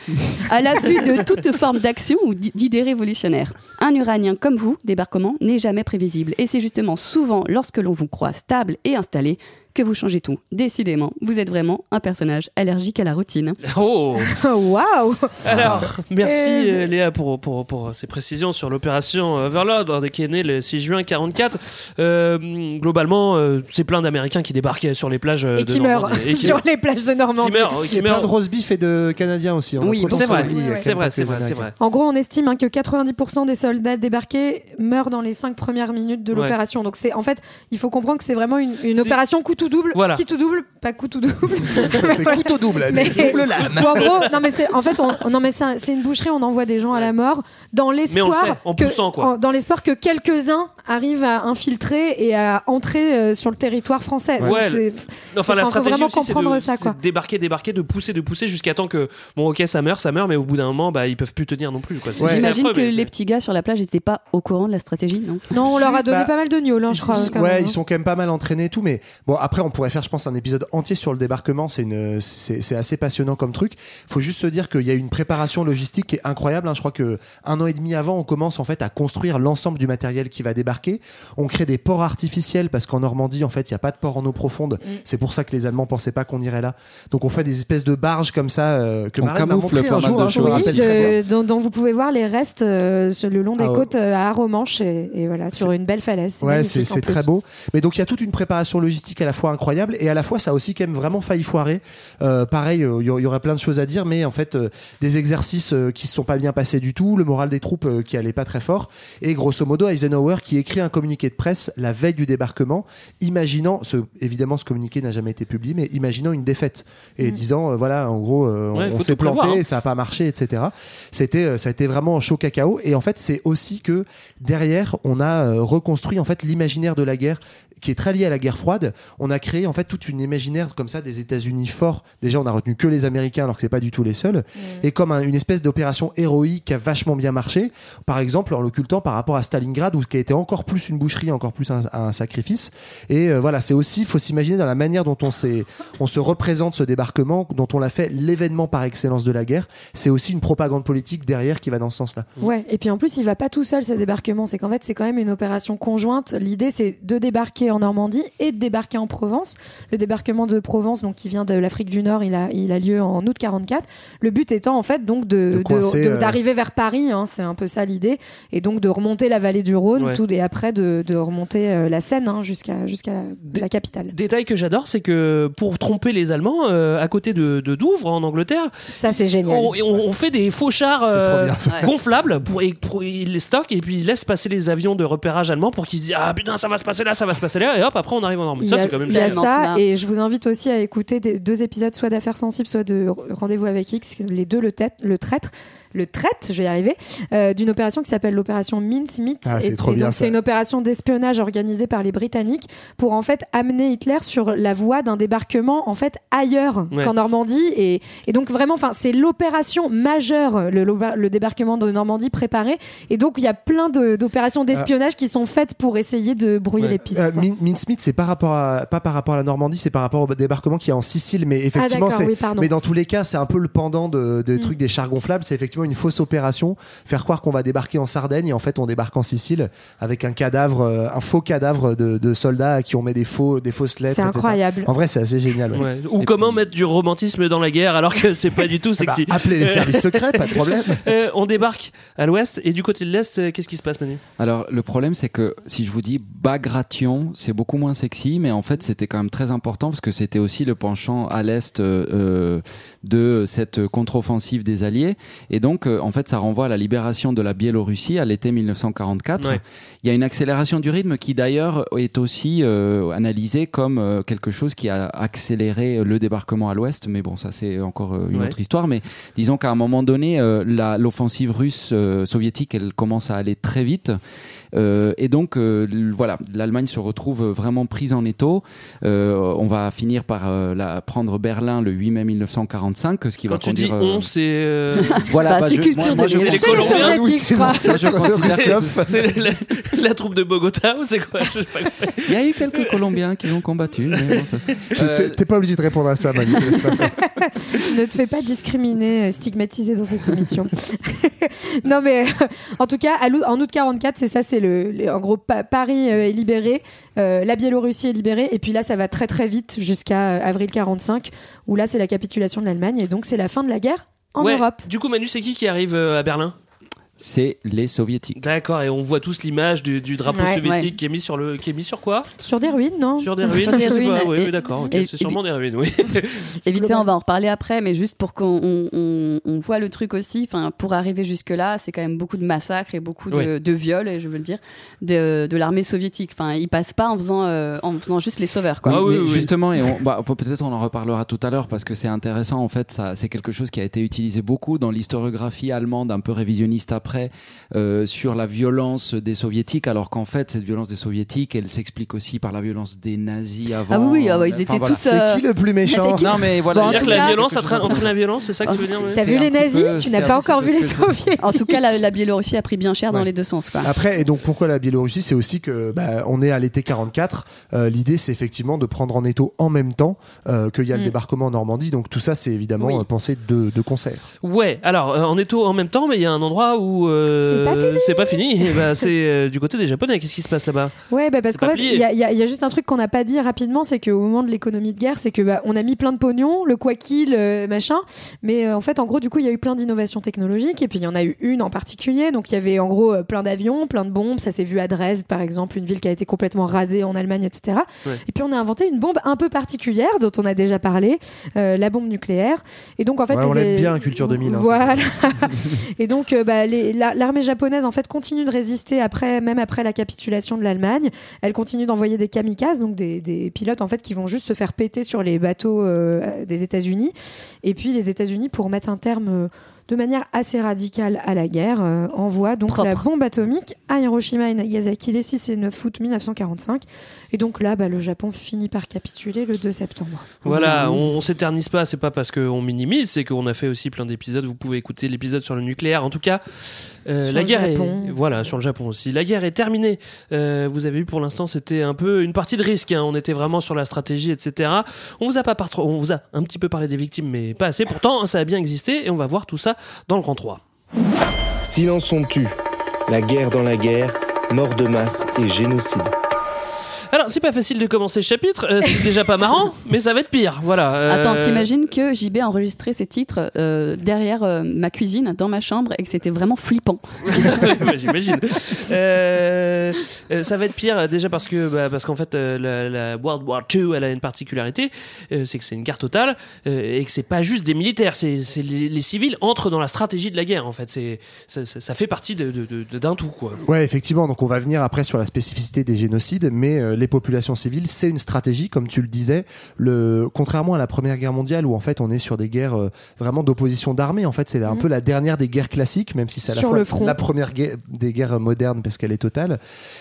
[0.51, 3.53] À l'affût de toute forme d'action ou d'i- d'idées révolutionnaires.
[3.80, 6.35] Un Uranien comme vous, débarquement, n'est jamais prévisible.
[6.39, 9.39] Et c'est justement souvent lorsque l'on vous croit stable et installé
[9.75, 10.39] que vous changez tout.
[10.53, 13.53] Décidément, vous êtes vraiment un personnage allergique à la routine.
[13.77, 15.14] Oh Waouh
[15.47, 20.01] Alors, merci Et- euh, Léa pour, pour, pour ces précisions sur l'opération euh, Overlord, hein,
[20.12, 21.59] qui est née le 6 juin 44.
[21.99, 22.39] Euh,
[22.79, 26.20] globalement, euh, c'est plein d'Américains qui débarquaient sur les plages Et de qui meurent Normandie.
[26.29, 26.64] Et qui sur meurent.
[26.66, 27.53] les plages de Normandie.
[27.53, 28.20] Qui meurent, Il y qui a plein meurent.
[28.20, 29.77] de roast beef et de Canadiens aussi.
[29.77, 29.83] hein.
[29.85, 30.47] Oui, c'est vrai,
[30.77, 31.55] c'est vrai, c'est vrai, c'est Américains.
[31.55, 31.72] vrai.
[31.81, 35.93] En gros, on estime hein, que 90% des soldats débarqués meurent dans les 5 premières
[35.93, 36.41] minutes de Ouais.
[36.43, 36.83] l'opération.
[36.83, 37.39] Donc c'est en fait,
[37.70, 40.15] il faut comprendre que c'est vraiment une, une opération couteau double, Voilà.
[40.15, 41.35] qui tout double, pas couteau double.
[42.17, 43.79] C'est couteau double, Mais- double lame.
[43.83, 46.03] Ou en gros, non mais c'est en fait, on, non mais c'est un- c'est une
[46.03, 47.43] boucherie, on envoie des gens à la mort
[47.73, 49.25] dans Mais on le l'espoir sait, en que- poussant, quoi.
[49.27, 54.03] en- dans l'espoir que quelques-uns arrivent à infiltrer et à entrer euh, sur le territoire
[54.03, 54.41] français.
[54.43, 54.93] Ouais, c'est-
[55.37, 56.93] Enfin, c'est- la stratégie vraiment aussi, c'est comprendre de, ça, c'est quoi.
[56.93, 60.12] de débarquer, débarquer, de pousser, de pousser jusqu'à temps que, bon, ok, ça meurt, ça
[60.12, 61.97] meurt, mais au bout d'un moment, bah, ils peuvent plus tenir non plus.
[61.97, 62.12] quoi.
[62.12, 64.66] C'est- c'est J'imagine affreux, que les petits gars sur la plage n'étaient pas au courant
[64.66, 65.39] de la stratégie, non?
[65.55, 67.16] Non, on Si, leur a donné bah, pas mal de gnôles, hein, je crois.
[67.18, 67.64] Ils- quand ouais, même, hein.
[67.66, 70.03] ils sont quand même pas mal entraînés et tout, mais bon, après, on pourrait faire,
[70.03, 71.68] je pense, un épisode entier sur le débarquement.
[71.68, 73.72] C'est une, c'est c'est assez passionnant comme truc.
[74.09, 76.68] Faut juste se dire qu'il y a une préparation logistique qui est incroyable.
[76.68, 76.74] hein.
[76.74, 79.78] Je crois que un an et demi avant, on commence en fait à construire l'ensemble
[79.78, 80.74] du matériel qui va débarquer.
[81.37, 83.99] On crée des ports artificiels parce qu'en Normandie, en fait, il y a pas de
[83.99, 84.79] port en eau profonde.
[84.83, 84.89] Mm.
[85.05, 86.75] C'est pour ça que les Allemands pensaient pas qu'on irait là.
[87.11, 89.75] Donc, on fait des espèces de barges comme ça euh, que On Marine m'a camoufle
[89.77, 90.20] montré pas un jour.
[90.49, 90.61] hein.
[90.64, 93.72] Oui, de- dont, dont vous pouvez voir les restes euh, sur le long des Ah
[93.75, 96.39] côtes euh, à Aromanche et, et voilà sur une belle falaise.
[96.43, 97.43] Ouais, c'est très beau.
[97.72, 100.14] Mais donc il y a toute une préparation logistique à la fois incroyable et à
[100.14, 101.81] la fois ça a aussi quand même vraiment failli foirer.
[102.22, 104.55] Euh, pareil, euh, il y, y aurait plein de choses à dire, mais en fait
[104.55, 104.68] euh,
[105.01, 107.85] des exercices euh, qui se sont pas bien passés du tout, le moral des troupes
[107.87, 108.89] euh, qui allait pas très fort
[109.22, 112.87] et grosso modo Eisenhower qui écrit un communiqué de presse la veille du débarquement,
[113.21, 116.85] imaginant, ce, évidemment ce communiqué n'a jamais été publié, mais imaginant une défaite
[117.19, 119.62] et disant euh, voilà en gros euh, Ouais, on- s'est prévoir, planté, hein.
[119.65, 120.62] ça a pas marché, etc.
[121.11, 124.05] C'était euh, ça a été vraiment un chaud cacao et en fait c'est aussi que
[124.45, 127.40] derrière on a euh, reconstruit en fait l'imaginaire de la guerre
[127.80, 128.95] qui est très lié à la guerre froide.
[129.18, 132.03] On a créé en fait toute une imaginaire comme ça des États-Unis forts.
[132.22, 134.42] Déjà on a retenu que les Américains alors que c'est pas du tout les seuls
[134.82, 137.72] et comme un- une espèce d'opération héroïque qui a vachement bien marché.
[138.07, 140.99] Par exemple en l'occultant par rapport à Stalingrad où qui a été encore plus une
[140.99, 142.70] boucherie, encore plus un, un sacrifice.
[143.11, 145.64] Et euh, voilà c'est aussi faut s'imaginer dans la manière dont on s'est
[146.01, 149.68] on se représente ce débarquement, dont on l'a fait l'événement par excellence de la guerre.
[149.92, 152.24] C'est aussi une propagande politique derrière qui va dans ce sens-là.
[152.40, 154.34] Ouais, et puis en plus, il va pas tout seul ce débarquement.
[154.47, 156.32] C'est qu'en fait, c'est quand même une opération conjointe.
[156.39, 159.55] L'idée, c'est de débarquer en Normandie et de débarquer en Provence.
[159.93, 162.78] Le débarquement de Provence, donc qui vient de l'Afrique du Nord, il a, il a
[162.78, 163.89] lieu en août 44.
[164.20, 167.11] Le but étant en fait donc de De de- coincer, de- euh, d'arriver vers Paris.
[167.12, 168.18] hein, c'est un peu ça l'idée,
[168.53, 170.12] et donc de remonter la vallée du Rhône, Ouais.
[170.14, 173.22] tout et après de, de remonter euh, la Seine hein, jusqu'à jusqu'à la,
[173.61, 174.12] la capitale.
[174.14, 178.07] Détail que j'adore, c'est que pour tromper les Allemands, euh, à côté de, de Douvres,
[178.09, 179.57] en Angleterre, Ça, c'est génial.
[179.85, 181.49] on, fait des faux chars euh,
[181.85, 185.05] gonflables pour, et pour- ils les stockent et puis ils laissent passer les avions de
[185.05, 187.41] repérage allemands pour qu'ils disent ah putain ça va se passer là, ça va se
[187.41, 188.69] passer là et hop après on arrive en Normandie.
[188.69, 191.19] Ça c'est quand même il y a ça, et je vous invite aussi à écouter
[191.19, 194.95] des, deux épisodes, soit d'affaires sensibles, soit de Rendez-vous avec X, les deux le, tête,
[195.03, 195.51] le traître.
[195.95, 196.97] Le traite, je vais y arriver,
[197.32, 199.45] euh, d'une opération qui s'appelle l'opération Mincemeat.
[199.47, 202.68] Ah, c'est et, trop et bien, donc c'est une opération d'espionnage organisée par les Britanniques
[202.97, 207.05] pour en fait amener Hitler sur la voie d'un débarquement en fait ailleurs Ouais.
[207.05, 212.30] qu'en Normandie et, et donc vraiment, enfin c'est l'opération majeure, le, le débarquement de Normandie
[212.30, 212.76] préparé
[213.11, 216.59] et donc il y a plein de- d'opérations d'espionnage qui sont faites pour essayer de
[216.59, 216.90] brouiller Ouais.
[216.92, 217.20] les pistes.
[217.20, 217.30] Euh,
[217.61, 220.34] Mincemeat, c'est pas rapport à, pas par rapport à la Normandie, c'est par rapport au
[220.34, 223.22] débarquement qui est en Sicile, mais effectivement, d'accord, c'est, oui, mais dans tous les cas,
[223.24, 224.61] c'est un peu le pendant de, de Mm.
[224.61, 225.45] trucs des chars gonflables.
[225.45, 228.78] C'est effectivement une fausse opération, faire croire qu'on va débarquer en Sardaigne, et en fait,
[228.78, 229.70] on débarque en Sicile
[230.01, 233.24] avec un cadavre, euh, un faux cadavre de, de soldats à qui on met des
[233.24, 234.16] faux, des fausses lettres.
[234.16, 234.37] C'est etc.
[234.39, 234.85] incroyable.
[234.87, 235.72] En vrai, c'est assez génial.
[235.72, 235.78] ouais.
[235.85, 235.99] Ouais.
[236.11, 238.95] Ou comment mettre du romantisme dans la guerre alors que c'est pas du tout Bah,
[238.97, 239.26] sexy.
[239.30, 240.82] appelez les services secrets, pas de problème.
[241.07, 244.01] Euh, on débarque à l'ouest et du côté de l'est, euh, qu'est-ce qui se passe
[244.01, 244.16] Manu?
[244.39, 248.51] Alors le problème c'est que si je vous dis Bagration, c'est beaucoup moins sexy, mais
[248.51, 251.80] en fait c'était quand même très important parce que c'était aussi le penchant à l'est
[251.80, 252.61] euh,
[253.03, 255.16] de cette contre-offensive des Alliés,
[255.51, 258.53] et donc euh, en fait ça renvoie à la libération de la Biélorussie à l'été
[258.53, 259.49] 1944.
[259.49, 259.61] Ouais.
[260.03, 264.22] Il y a une accélération du rythme qui d'ailleurs est aussi euh, analysée comme euh,
[264.22, 268.29] quelque chose qui a accéléré le débarquement à l'ouest, mais bon ça c'est encore euh,
[268.31, 268.47] une Ouais.
[268.47, 268.87] autre histoire.
[268.89, 269.01] Mais
[269.37, 270.39] disons qu'à un moment donné,
[270.99, 271.93] l'offensive russe
[272.25, 274.12] soviétique, elle commence à aller très vite.
[274.77, 278.62] Euh, et donc euh, voilà, l'Allemagne se retrouve vraiment prise en étau.
[279.05, 283.47] Euh, on va finir par euh, la, prendre Berlin le 8 mai 1945, ce qui
[283.49, 284.03] Quand va tu dis conduire.
[284.09, 284.97] euh, on, c'est euh,
[285.31, 287.16] voilà, Bah, c'est je- culture moi, moi, je de les Colombiens.
[287.16, 289.51] Moi, je considère c'est- c'est la,
[290.03, 291.41] la troupe de Bogota ou c'est quoi?
[292.29, 294.09] Il y a eu quelques Colombiens qui ont combattu.
[294.11, 294.57] bon, ça-
[295.01, 296.53] Euh, T'es- pas obligé de répondre à ça, Manu.
[297.97, 300.66] ne te fais pas discriminer, stigmatiser dans cette émission.
[301.85, 302.47] non, mais euh,
[302.79, 303.12] en tout cas,
[303.47, 306.83] en août 44, c'est ça, c'est le, en gros, Pa- Paris euh, est libéré,
[307.19, 310.41] euh, la Biélorussie est libérée, et puis là, ça va très très vite jusqu'à euh,
[310.43, 311.31] avril 45,
[311.67, 314.07] où là, c'est la capitulation de l'Allemagne, et donc c'est la fin de la guerre
[314.35, 314.57] en Ouais.
[314.59, 314.83] Europe.
[314.89, 316.55] Du coup, Manu, c'est qui qui arrive à Berlin?
[317.17, 318.41] C'est les soviétiques.
[318.41, 320.55] D'accord, et on voit tous l'image du, du drapeau Ouais.
[320.55, 320.97] soviétique Ouais.
[320.97, 322.25] qui est mis sur le, qui est mis sur quoi?
[322.43, 323.21] Sur des ruines, non?
[323.21, 323.62] Sur des ruines.
[323.62, 325.89] Sur des oui, oui, d'accord, c'est et sûrement des ruines, oui.
[326.67, 329.59] Et vite fait, on va en reparler après, mais juste pour qu'on on, on- on
[329.61, 333.01] voit le truc aussi, enfin, pour arriver jusque-là, c'est quand même beaucoup de massacres et
[333.01, 333.61] beaucoup de, Ouais.
[333.61, 334.59] de viols, et je veux le dire,
[335.01, 336.31] de, de l'armée soviétique.
[336.33, 339.01] Enfin, ils passent pas en faisant, euh, en faisant juste les sauveurs, quoi.
[339.09, 341.95] Mais Justement, et on- bah, peut- peut-être on en reparlera tout à l'heure parce que
[341.95, 342.59] c'est intéressant.
[342.59, 346.21] En fait, ça, c'est quelque chose qui a été utilisé beaucoup dans l'historiographie allemande, un
[346.21, 347.03] peu révisionniste après,
[347.74, 352.14] euh, sur la violence des soviétiques, alors qu'en fait, cette violence des soviétiques, elle s'explique
[352.14, 353.94] aussi par la violence des nazis avant.
[353.94, 354.94] Ah oui, oui, ah bah, ils Enfin, étaient voilà.
[354.94, 356.80] tous, euh, C'est qui le plus méchant qui Non, mais voilà.
[356.82, 358.66] Bon, en il y a tout quelque cas- chose violence, entraîne, la violence, c'est ça
[358.66, 361.42] que tu veux dire T'as vu les nazis Tu n'as pas encore vu les soviétiques.
[361.44, 363.80] En tout cas, la, la Biélorussie a pris bien cher dans les deux sens, quoi.
[363.86, 367.44] Après, et donc pourquoi la Biélorussie C'est aussi que bah, on est à l'été 44.
[367.74, 370.16] euh, L'idée, c'est effectivement de prendre en étau en même temps
[370.48, 371.07] euh, qu'il y a le Mm.
[371.07, 371.90] débarquement en Normandie.
[371.90, 372.94] Donc tout ça, c'est évidemment Oui.
[373.07, 374.14] pensé de, de concert.
[374.42, 377.64] Ouais, alors en étau en même temps, mais il y a un endroit où euh,
[378.07, 378.57] C'est pas fini.
[378.57, 378.70] c'est fini.
[378.76, 380.18] Bah, c'est euh, du côté des Japonais.
[380.18, 380.90] Qu'est-ce qui se passe là-bas?
[381.11, 383.09] Ouais, bah parce qu'en fait, il y, a- y y juste un truc qu'on n'a
[383.09, 385.82] pas dit rapidement, c'est qu'au moment de l'économie de guerre, c'est que bah, on a
[385.82, 387.97] mis plein de pognon, le quoi qu'il, euh, machin,
[388.42, 390.82] mais euh, en fait, en gros, du coup, il y a eu plein d'innovations technologiques,
[390.82, 392.30] et puis il y en a eu une en particulier.
[392.32, 394.38] Donc, il y avait en gros plein d'avions, plein de bombes.
[394.40, 397.14] Ça s'est vu à Dresde, par exemple, une ville qui a été complètement rasée en
[397.14, 397.78] Allemagne, etc.
[398.07, 398.12] Ouais.
[398.28, 401.18] Et puis, on a inventé une bombe un peu particulière, dont on a déjà parlé,
[401.57, 402.62] euh, la bombe nucléaire.
[402.99, 404.95] Et donc, en fait, Ouais, on les- l'aime bien, Culture 2000, hein, voilà.
[405.99, 409.59] et donc, euh, bah, les- la- l'armée japonaise, en fait, continue de résister après, même
[409.59, 411.11] après la capitulation de l'Allemagne.
[411.43, 414.53] Elle continue d'envoyer des kamikazes, donc des, des pilotes, en fait, qui vont juste se
[414.55, 417.12] faire péter sur les bateaux euh, des États-Unis.
[417.62, 419.49] Et puis, les États-Unis, pour mettre un terme euh,
[419.89, 424.49] de manière assez radicale à la guerre, euh, envoient donc la bombe atomique à Hiroshima
[424.51, 426.82] et Nagasaki les 6 et 9 août 1945.
[427.35, 430.22] Et donc là, bah, le Japon finit par capituler le 2 septembre.
[430.45, 433.91] Voilà, on, on s'éternise pas, c'est pas parce qu'on minimise, c'est qu'on a fait aussi
[433.91, 434.45] plein d'épisodes.
[434.45, 436.05] Vous pouvez écouter l'épisode sur le nucléaire.
[436.05, 436.41] En tout cas,
[437.09, 438.05] euh, Sur la le guerre Japon.
[438.07, 439.11] est voilà sur le Japon aussi.
[439.11, 439.99] La guerre est terminée.
[440.30, 442.93] Euh, vous avez vu pour l'instant, c'était un peu une partie de risque.
[442.93, 443.03] hein.
[443.03, 444.70] On était vraiment sur la stratégie, etc.
[445.20, 447.53] On vous a pas par- on vous a un petit peu parlé des victimes, mais
[447.53, 447.85] pas assez.
[447.85, 449.76] Pourtant, ça a bien existé et on va voir tout ça
[450.07, 450.61] dans le grand 3.
[451.62, 452.47] Silence on tue.
[453.11, 454.14] La guerre dans la guerre,
[454.53, 456.01] mort de masse et génocide.
[457.15, 458.67] Alors, c'est pas facile de commencer ce chapitre.
[458.69, 460.61] euh, c'est déjà pas marrant, mais ça va être pire.
[460.65, 460.93] Voilà.
[460.95, 465.49] euh, Attends, t'imagines que JB a enregistré ces titres euh, derrière euh, ma cuisine, dans
[465.49, 466.99] ma chambre, et que c'était vraiment flippant.
[467.85, 468.39] Ouais, J'imagine.
[468.91, 469.93] Euh,
[470.31, 472.89] euh, ça va être pire euh, déjà parce que bah, parce qu'en fait euh, la,
[472.89, 474.91] la World War II elle a une particularité,
[475.33, 476.37] euh, c'est que c'est une guerre totale
[476.67, 479.81] euh, et que c'est pas juste des militaires, c'est c'est les, les civils entrent dans
[479.81, 480.91] la stratégie de la guerre en fait.
[480.91, 483.53] C'est ça, ça- ça fait partie de- de- de- d'un tout quoi.
[483.69, 484.27] Ouais, effectivement.
[484.29, 487.86] Donc on va venir après sur la spécificité des génocides, mais euh, les populations civiles,
[487.86, 489.44] c'est une stratégie, comme tu le disais.
[489.76, 492.78] Le contrairement à la Première Guerre mondiale, où en fait on est sur des guerres
[492.80, 494.24] euh, vraiment d'opposition d'armée.
[494.24, 494.78] En fait, c'est un Mhm.
[494.78, 497.05] peu la dernière des guerres classiques, même si c'est à la Sur fois le front.
[497.05, 499.59] la première guerre- des guerres modernes parce qu'elle est totale.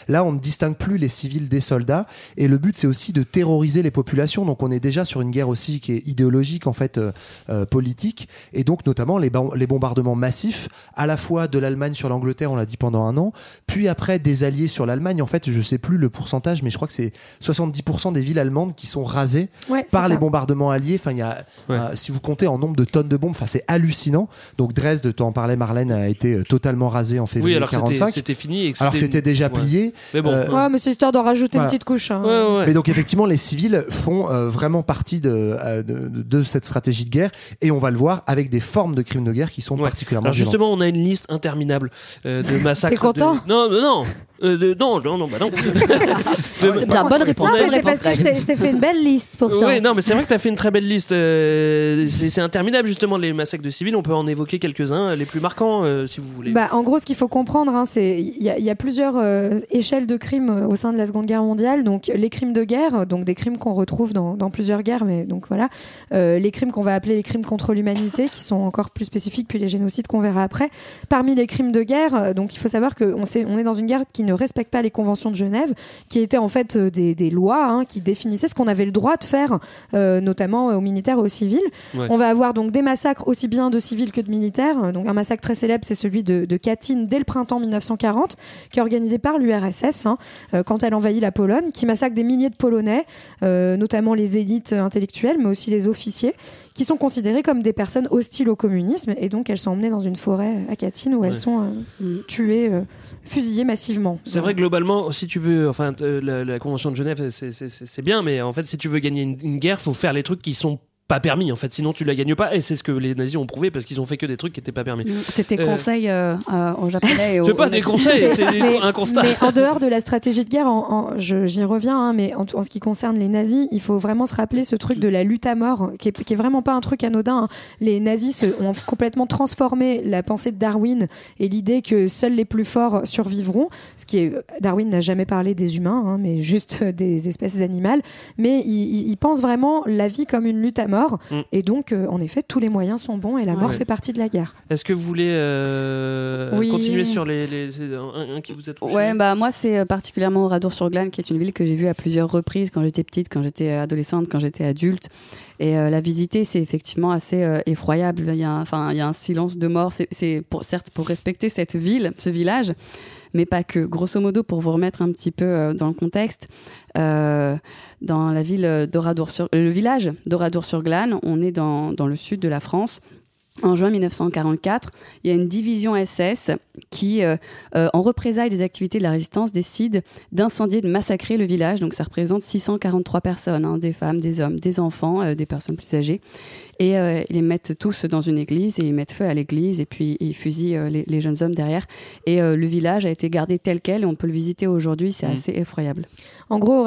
[0.07, 2.05] Là, on ne distingue plus les civils des soldats,
[2.37, 4.45] et le but c'est aussi de terroriser les populations.
[4.45, 7.11] Donc on est déjà sur une guerre aussi qui est idéologique en fait, euh,
[7.49, 12.07] euh, politique, et donc notamment les, les bombardements massifs, à la fois de l'Allemagne sur
[12.07, 13.33] l'Angleterre, on l'a dit pendant un an,
[13.67, 15.21] puis après des alliés sur l'Allemagne.
[15.21, 17.11] En fait, je sais plus le pourcentage, mais je crois que c'est
[17.41, 20.19] 70% des villes allemandes qui sont rasées Ouais, par les ça.
[20.19, 20.97] bombardements alliés.
[20.99, 21.77] Enfin, il y a, Ouais.
[21.77, 24.27] euh, si vous comptez en nombre de tonnes de bombes, enfin c'est hallucinant.
[24.57, 27.69] Donc Dresde, tu en parlais, Marlène, a été euh, totalement rasée en février Oui alors
[27.69, 28.13] que c'était 45.
[28.13, 28.65] c'était fini.
[28.67, 29.51] Et que Alors que c'était déjà ouais.
[29.59, 29.93] plié.
[30.13, 30.31] Mais bon.
[30.31, 31.65] Euh, Ouais, mais c'est histoire d'en rajouter Voilà.
[31.65, 32.11] une petite couche.
[32.11, 32.21] hein.
[32.23, 32.65] Ouais, ouais.
[32.67, 36.65] Mais donc effectivement, les civils font euh, vraiment partie de, euh, de, de- de cette
[36.65, 37.31] stratégie de guerre,
[37.61, 39.83] et on va le voir avec des formes de crimes de guerre qui sont Ouais.
[39.83, 40.51] particulièrement Alors violentes.
[40.51, 41.89] justement, on a une liste interminable
[42.25, 42.91] euh, de massacres.
[42.93, 43.35] T'es content?
[43.35, 44.05] De- Non, non, non.
[44.43, 45.49] Euh, de- non, non, non, bah non.
[46.79, 47.47] C'est bien, bonne réponse.
[47.47, 49.67] Non, mais bonne c'est parce que je t'ai- fait une belle liste pourtant.
[49.67, 51.11] Oui, non, mais c'est vrai que tu as fait une très belle liste.
[51.11, 53.95] euh, c'est interminable, justement, les massacres de civils.
[53.95, 56.51] On peut en évoquer quelques-uns, les plus marquants, euh, si vous voulez.
[56.51, 58.75] Bah, en gros, ce qu'il faut comprendre, hein, c'est il y, a- il y a
[58.75, 61.83] plusieurs euh, échelles de crimes euh, au sein de la Seconde Guerre mondiale.
[61.83, 65.05] Donc, les crimes de guerre, euh, donc des crimes qu'on retrouve dans, dans plusieurs guerres,
[65.05, 65.69] mais donc voilà,
[66.13, 69.47] Euh, les crimes qu'on va appeler les crimes contre l'humanité, qui sont encore plus spécifiques,
[69.47, 70.69] puis les génocides qu'on verra après.
[71.09, 73.85] Parmi les crimes de guerre, euh, donc il faut savoir qu'on on est dans une
[73.87, 75.73] guerre qui ne respecte pas les conventions de Genève,
[76.09, 78.85] qui étaient en fait fait euh, des, des lois hein, qui définissaient ce qu'on avait
[78.85, 79.59] le droit de faire,
[79.93, 81.59] euh, notamment aux militaires et aux civils.
[81.93, 82.07] Ouais.
[82.09, 84.93] On va avoir donc des massacres aussi bien de civils que de militaires.
[84.93, 88.35] Donc un massacre très célèbre, c'est celui de, de Katyn dès le printemps 1940,
[88.71, 90.17] qui est organisé par l'URSS hein,
[90.53, 93.05] euh, quand elle envahit la Pologne, qui massacre des milliers de Polonais,
[93.43, 96.33] euh, notamment les élites intellectuelles, mais aussi les officiers,
[96.73, 99.99] qui sont considérés comme des personnes hostiles au communisme, et donc elles sont emmenées dans
[99.99, 101.69] une forêt à Katyn où elles sont
[102.01, 102.81] euh, tuées, euh,
[103.23, 104.19] fusillées massivement.
[104.23, 108.01] C'est vrai que globalement, si tu veux, enfin, euh, la, la convention de Genève, c'est
[108.01, 110.41] bien, mais en fait, si tu veux gagner une, une guerre, faut faire les trucs
[110.41, 112.91] qui sont pas permis en fait sinon tu la gagnes pas et c'est ce que
[112.93, 115.05] les nazis ont prouvé parce qu'ils ont fait que des trucs qui étaient pas permis
[115.21, 117.39] C'était Euh, conseil euh, à- aux Japonais.
[117.45, 118.45] C'est pas des conseils, c'est
[118.81, 119.21] un constat.
[119.23, 120.67] mais en dehors de la stratégie de guerre,
[121.17, 124.33] j'y reviens, hein, mais en, en ce qui concerne les nazis, il faut vraiment se
[124.35, 126.81] rappeler ce truc de la lutte à mort, qui est, qui est vraiment pas un
[126.81, 127.43] truc anodin.
[127.43, 127.47] hein.
[127.81, 131.07] Les nazis se- ont complètement transformé la pensée de Darwin
[131.39, 133.69] et l'idée que seuls les plus forts survivront.
[133.97, 137.61] Ce qui est, Darwin n'a jamais parlé des humains, hein, mais juste euh, des espèces
[137.61, 138.01] animales.
[138.37, 140.92] Mais il, il- il pense vraiment la vie comme une lutte à mort,
[141.31, 141.41] Mm.
[141.51, 143.75] et donc, euh, en effet, tous les moyens sont bons et la mort Ouais.
[143.75, 144.55] fait partie de la guerre.
[144.69, 146.69] est-ce que vous voulez euh, Oui.
[146.69, 148.93] continuer sur les, les- un, un qui vous a touché?
[148.95, 151.93] Ouais, bah moi c'est euh, particulièrement Oradour-sur-Glane, qui est une ville que j'ai vue à
[151.93, 155.09] plusieurs reprises quand j'étais petite, quand j'étais adolescente, quand j'étais adulte.
[155.59, 158.23] Et euh, la visiter, c'est effectivement assez euh, effroyable.
[158.29, 159.93] Il y, a, un- enfin, il y a un silence de mort.
[159.93, 162.71] C'est- C'est pour, certes pour respecter cette ville, ce village,
[163.33, 163.79] mais pas que.
[163.79, 166.47] Grosso modo, pour vous remettre un petit peu euh, dans le contexte,
[166.97, 167.55] euh,
[168.01, 172.59] dans la ville d'Oradour-sur, le village d'Oradour-sur-Glane, on est dans, dans le sud de la
[172.59, 173.01] France.
[173.61, 174.89] En juin 1944,
[175.23, 176.49] il y a une division SS
[176.89, 177.37] qui, euh,
[177.71, 181.79] en représailles des activités de la résistance, décide d'incendier, de massacrer le village.
[181.79, 185.93] Donc ça représente 643 personnes, hein, des femmes, des hommes, des enfants, des personnes plus
[185.93, 186.19] âgées.
[186.83, 189.79] Et euh, ils les mettent tous dans une église et ils mettent feu à l'église
[189.79, 191.85] et puis ils fusillent euh, les, les jeunes hommes derrière.
[192.25, 195.13] Et euh, le village a été gardé tel quel et on peut le visiter aujourd'hui.
[195.13, 196.03] C'est assez effroyable.
[196.49, 196.85] En gros,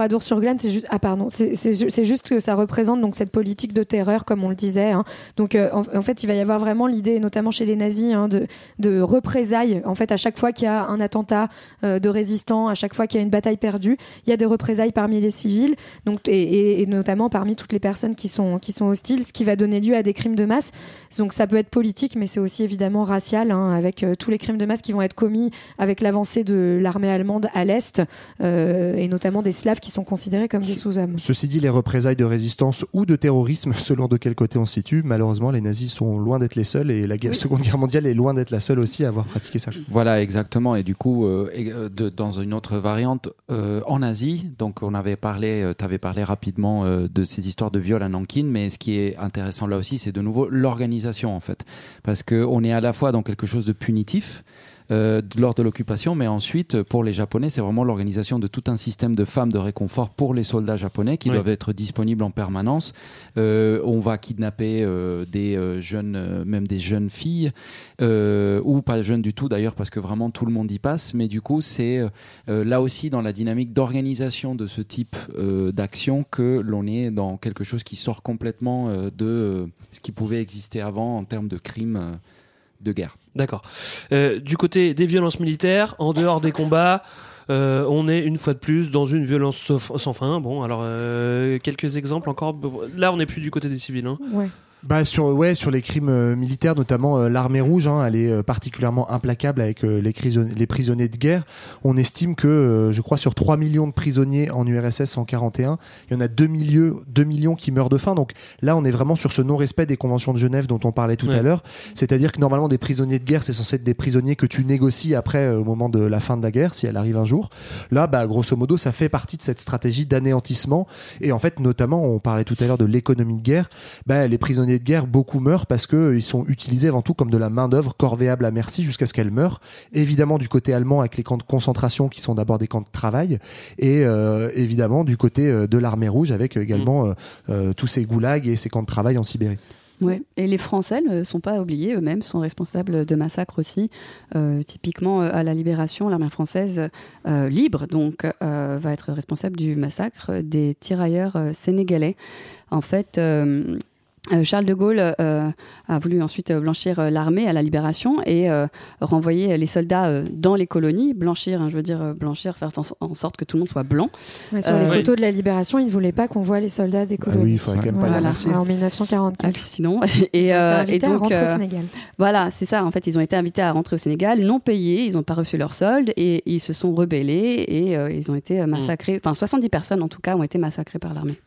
[0.59, 3.72] c'est juste, ah pardon, c'est- c'est ju- c'est juste que ça représente donc cette politique
[3.72, 4.90] de terreur, comme on le disait.
[4.92, 5.05] hein.
[5.38, 8.12] Donc, euh, en, en fait, il va y avoir vraiment l'idée, notamment chez les nazis,
[8.12, 8.47] hein, de,
[8.78, 9.82] de représailles.
[9.86, 11.49] En fait, à chaque fois qu'il y a un attentat
[11.84, 14.36] euh, de résistants, à chaque fois qu'il y a une bataille perdue, il y a
[14.36, 15.74] des représailles parmi les civils,
[16.05, 19.32] donc et, et- et notamment parmi toutes les personnes qui sont qui sont hostiles, ce
[19.32, 20.72] qui va donner lieu à des crimes de masse.
[21.18, 24.39] Donc, ça peut être politique, mais c'est aussi évidemment racial, hein, avec euh, tous les
[24.39, 28.03] crimes de masse qui vont être commis avec l'avancée de l'armée allemande à l'est,
[28.41, 31.18] euh, et notamment des Slaves qui sont considérés comme des sous-hommes.
[31.18, 34.74] Ceci dit, les représailles de résistance ou de terrorisme, selon de quel côté on se
[34.74, 38.07] situe, malheureusement, les nazis sont loin d'être les seuls et la guerre- Seconde Guerre mondiale
[38.07, 39.70] est loin d'être la seule aussi à avoir pratiqué ça.
[39.91, 40.74] Voilà, exactement.
[40.76, 44.82] Et du coup, euh, et, euh, de- dans une autre variante, euh, en Asie, donc
[44.82, 48.45] on avait parlé, tu avais parlé rapidement euh, de ces histoires de viol à Nankin,
[48.45, 51.64] mais ce qui est intéressant là aussi, c'est de nouveau l'organisation en fait,
[52.02, 54.44] parce que on est à la fois dans quelque chose de punitif.
[54.91, 58.76] Euh, lors de l'occupation, mais ensuite pour les Japonais, c'est vraiment l'organisation de tout un
[58.76, 62.93] système de femmes de réconfort pour les soldats japonais qui doivent être disponibles en permanence.
[63.37, 67.53] Euh, on va kidnapper euh, des euh, jeunes, euh, même des jeunes filles,
[68.01, 71.14] euh, ou pas jeunes du tout d'ailleurs, parce que vraiment tout le monde y passe.
[71.14, 71.99] Mais du coup, c'est
[72.49, 77.11] euh, là aussi dans la dynamique d'organisation de ce type euh, d'action que l'on est
[77.11, 81.24] dans quelque chose qui sort complètement euh, de euh, ce qui pouvait exister avant en
[81.24, 82.16] termes de crimes euh,
[82.81, 83.16] de guerre.
[83.35, 83.62] D'accord.
[84.12, 87.03] Euh, du côté des violences militaires, en dehors des combats,
[87.49, 90.41] euh, on est une fois de plus dans une violence sans, fin.
[90.41, 92.57] Bon, alors euh, quelques exemples encore.
[92.97, 94.07] Là, on n'est plus du côté des civils.
[94.07, 94.18] Hein.
[94.33, 94.49] Ouais.
[94.83, 98.31] Bah sur ouais sur les crimes euh, militaires notamment euh, l'armée rouge hein, elle est
[98.31, 101.45] euh, particulièrement implacable avec les, les prisonniers de guerre.
[101.83, 106.14] On estime que je crois sur 3 millions de prisonniers en URSS en 41 il
[106.14, 108.14] y en a 2 millions 2 millions qui meurent de faim.
[108.14, 110.93] Donc là on est vraiment sur ce non respect des conventions de Genève dont on
[110.93, 111.35] parlait tout Ouais.
[111.37, 111.62] à l'heure.
[111.95, 115.14] C'est-à-dire que normalement des prisonniers de guerre c'est censé être des prisonniers que tu négocies
[115.16, 117.49] après au moment de la fin de la guerre si elle arrive un jour.
[117.91, 120.87] Là bah grosso modo ça fait partie de cette stratégie d'anéantissement.
[121.22, 123.68] Et en fait notamment on parlait tout à l'heure de l'économie de guerre.
[124.07, 127.14] Bah, les prisonniers de guerre, beaucoup meurent parce que euh, ils sont utilisés avant tout
[127.14, 129.61] comme de la main d'œuvre corvéable à merci jusqu'à ce qu'elles meurent.
[129.93, 132.91] Évidemment du côté allemand avec les camps de concentration qui sont d'abord des camps de
[132.91, 133.39] travail,
[133.79, 137.12] et euh, évidemment du côté euh, de l'armée rouge avec également euh,
[137.49, 139.59] euh, tous ces goulags et ces camps de travail en Sibérie.
[140.03, 140.22] Ouais.
[140.37, 143.91] Et les Français ne sont pas oubliés, eux-mêmes sont responsables de massacres aussi.
[144.35, 146.91] Euh, typiquement, à la Libération, l'armée française
[147.27, 152.16] euh, libre donc euh, va être responsable du massacre des tirailleurs sénégalais.
[152.70, 153.79] En fait, euh,
[154.45, 155.49] Charles de Gaulle euh,
[155.89, 158.66] a voulu ensuite euh, blanchir euh, l'armée à la libération et euh,
[159.01, 161.14] renvoyer les soldats euh, dans les colonies.
[161.14, 163.68] Blanchir, hein, je veux dire euh, blanchir, faire en, en sorte que tout le monde
[163.68, 164.09] soit blanc.
[164.53, 166.68] Ouais, sur les Euh, photos de la libération, ils ne voulaient pas qu'on voie les
[166.68, 167.45] soldats des colonies.
[167.45, 168.55] oui, il faudrait quand même pas les Voilà, remercier.
[168.55, 169.57] en 1944.
[169.64, 171.83] Sinon, Ils ont et, été euh, invités et à rentrer au euh, Sénégal.
[172.18, 172.85] Voilà, c'est ça.
[172.85, 175.35] En fait, ils ont été invités à rentrer au Sénégal, non payés, ils n'ont pas
[175.35, 179.20] reçu leur solde et ils se sont rebellés et euh, ils ont été euh, massacrés.
[179.24, 181.39] Enfin, 70 personnes en tout cas ont été massacrées par l'armée.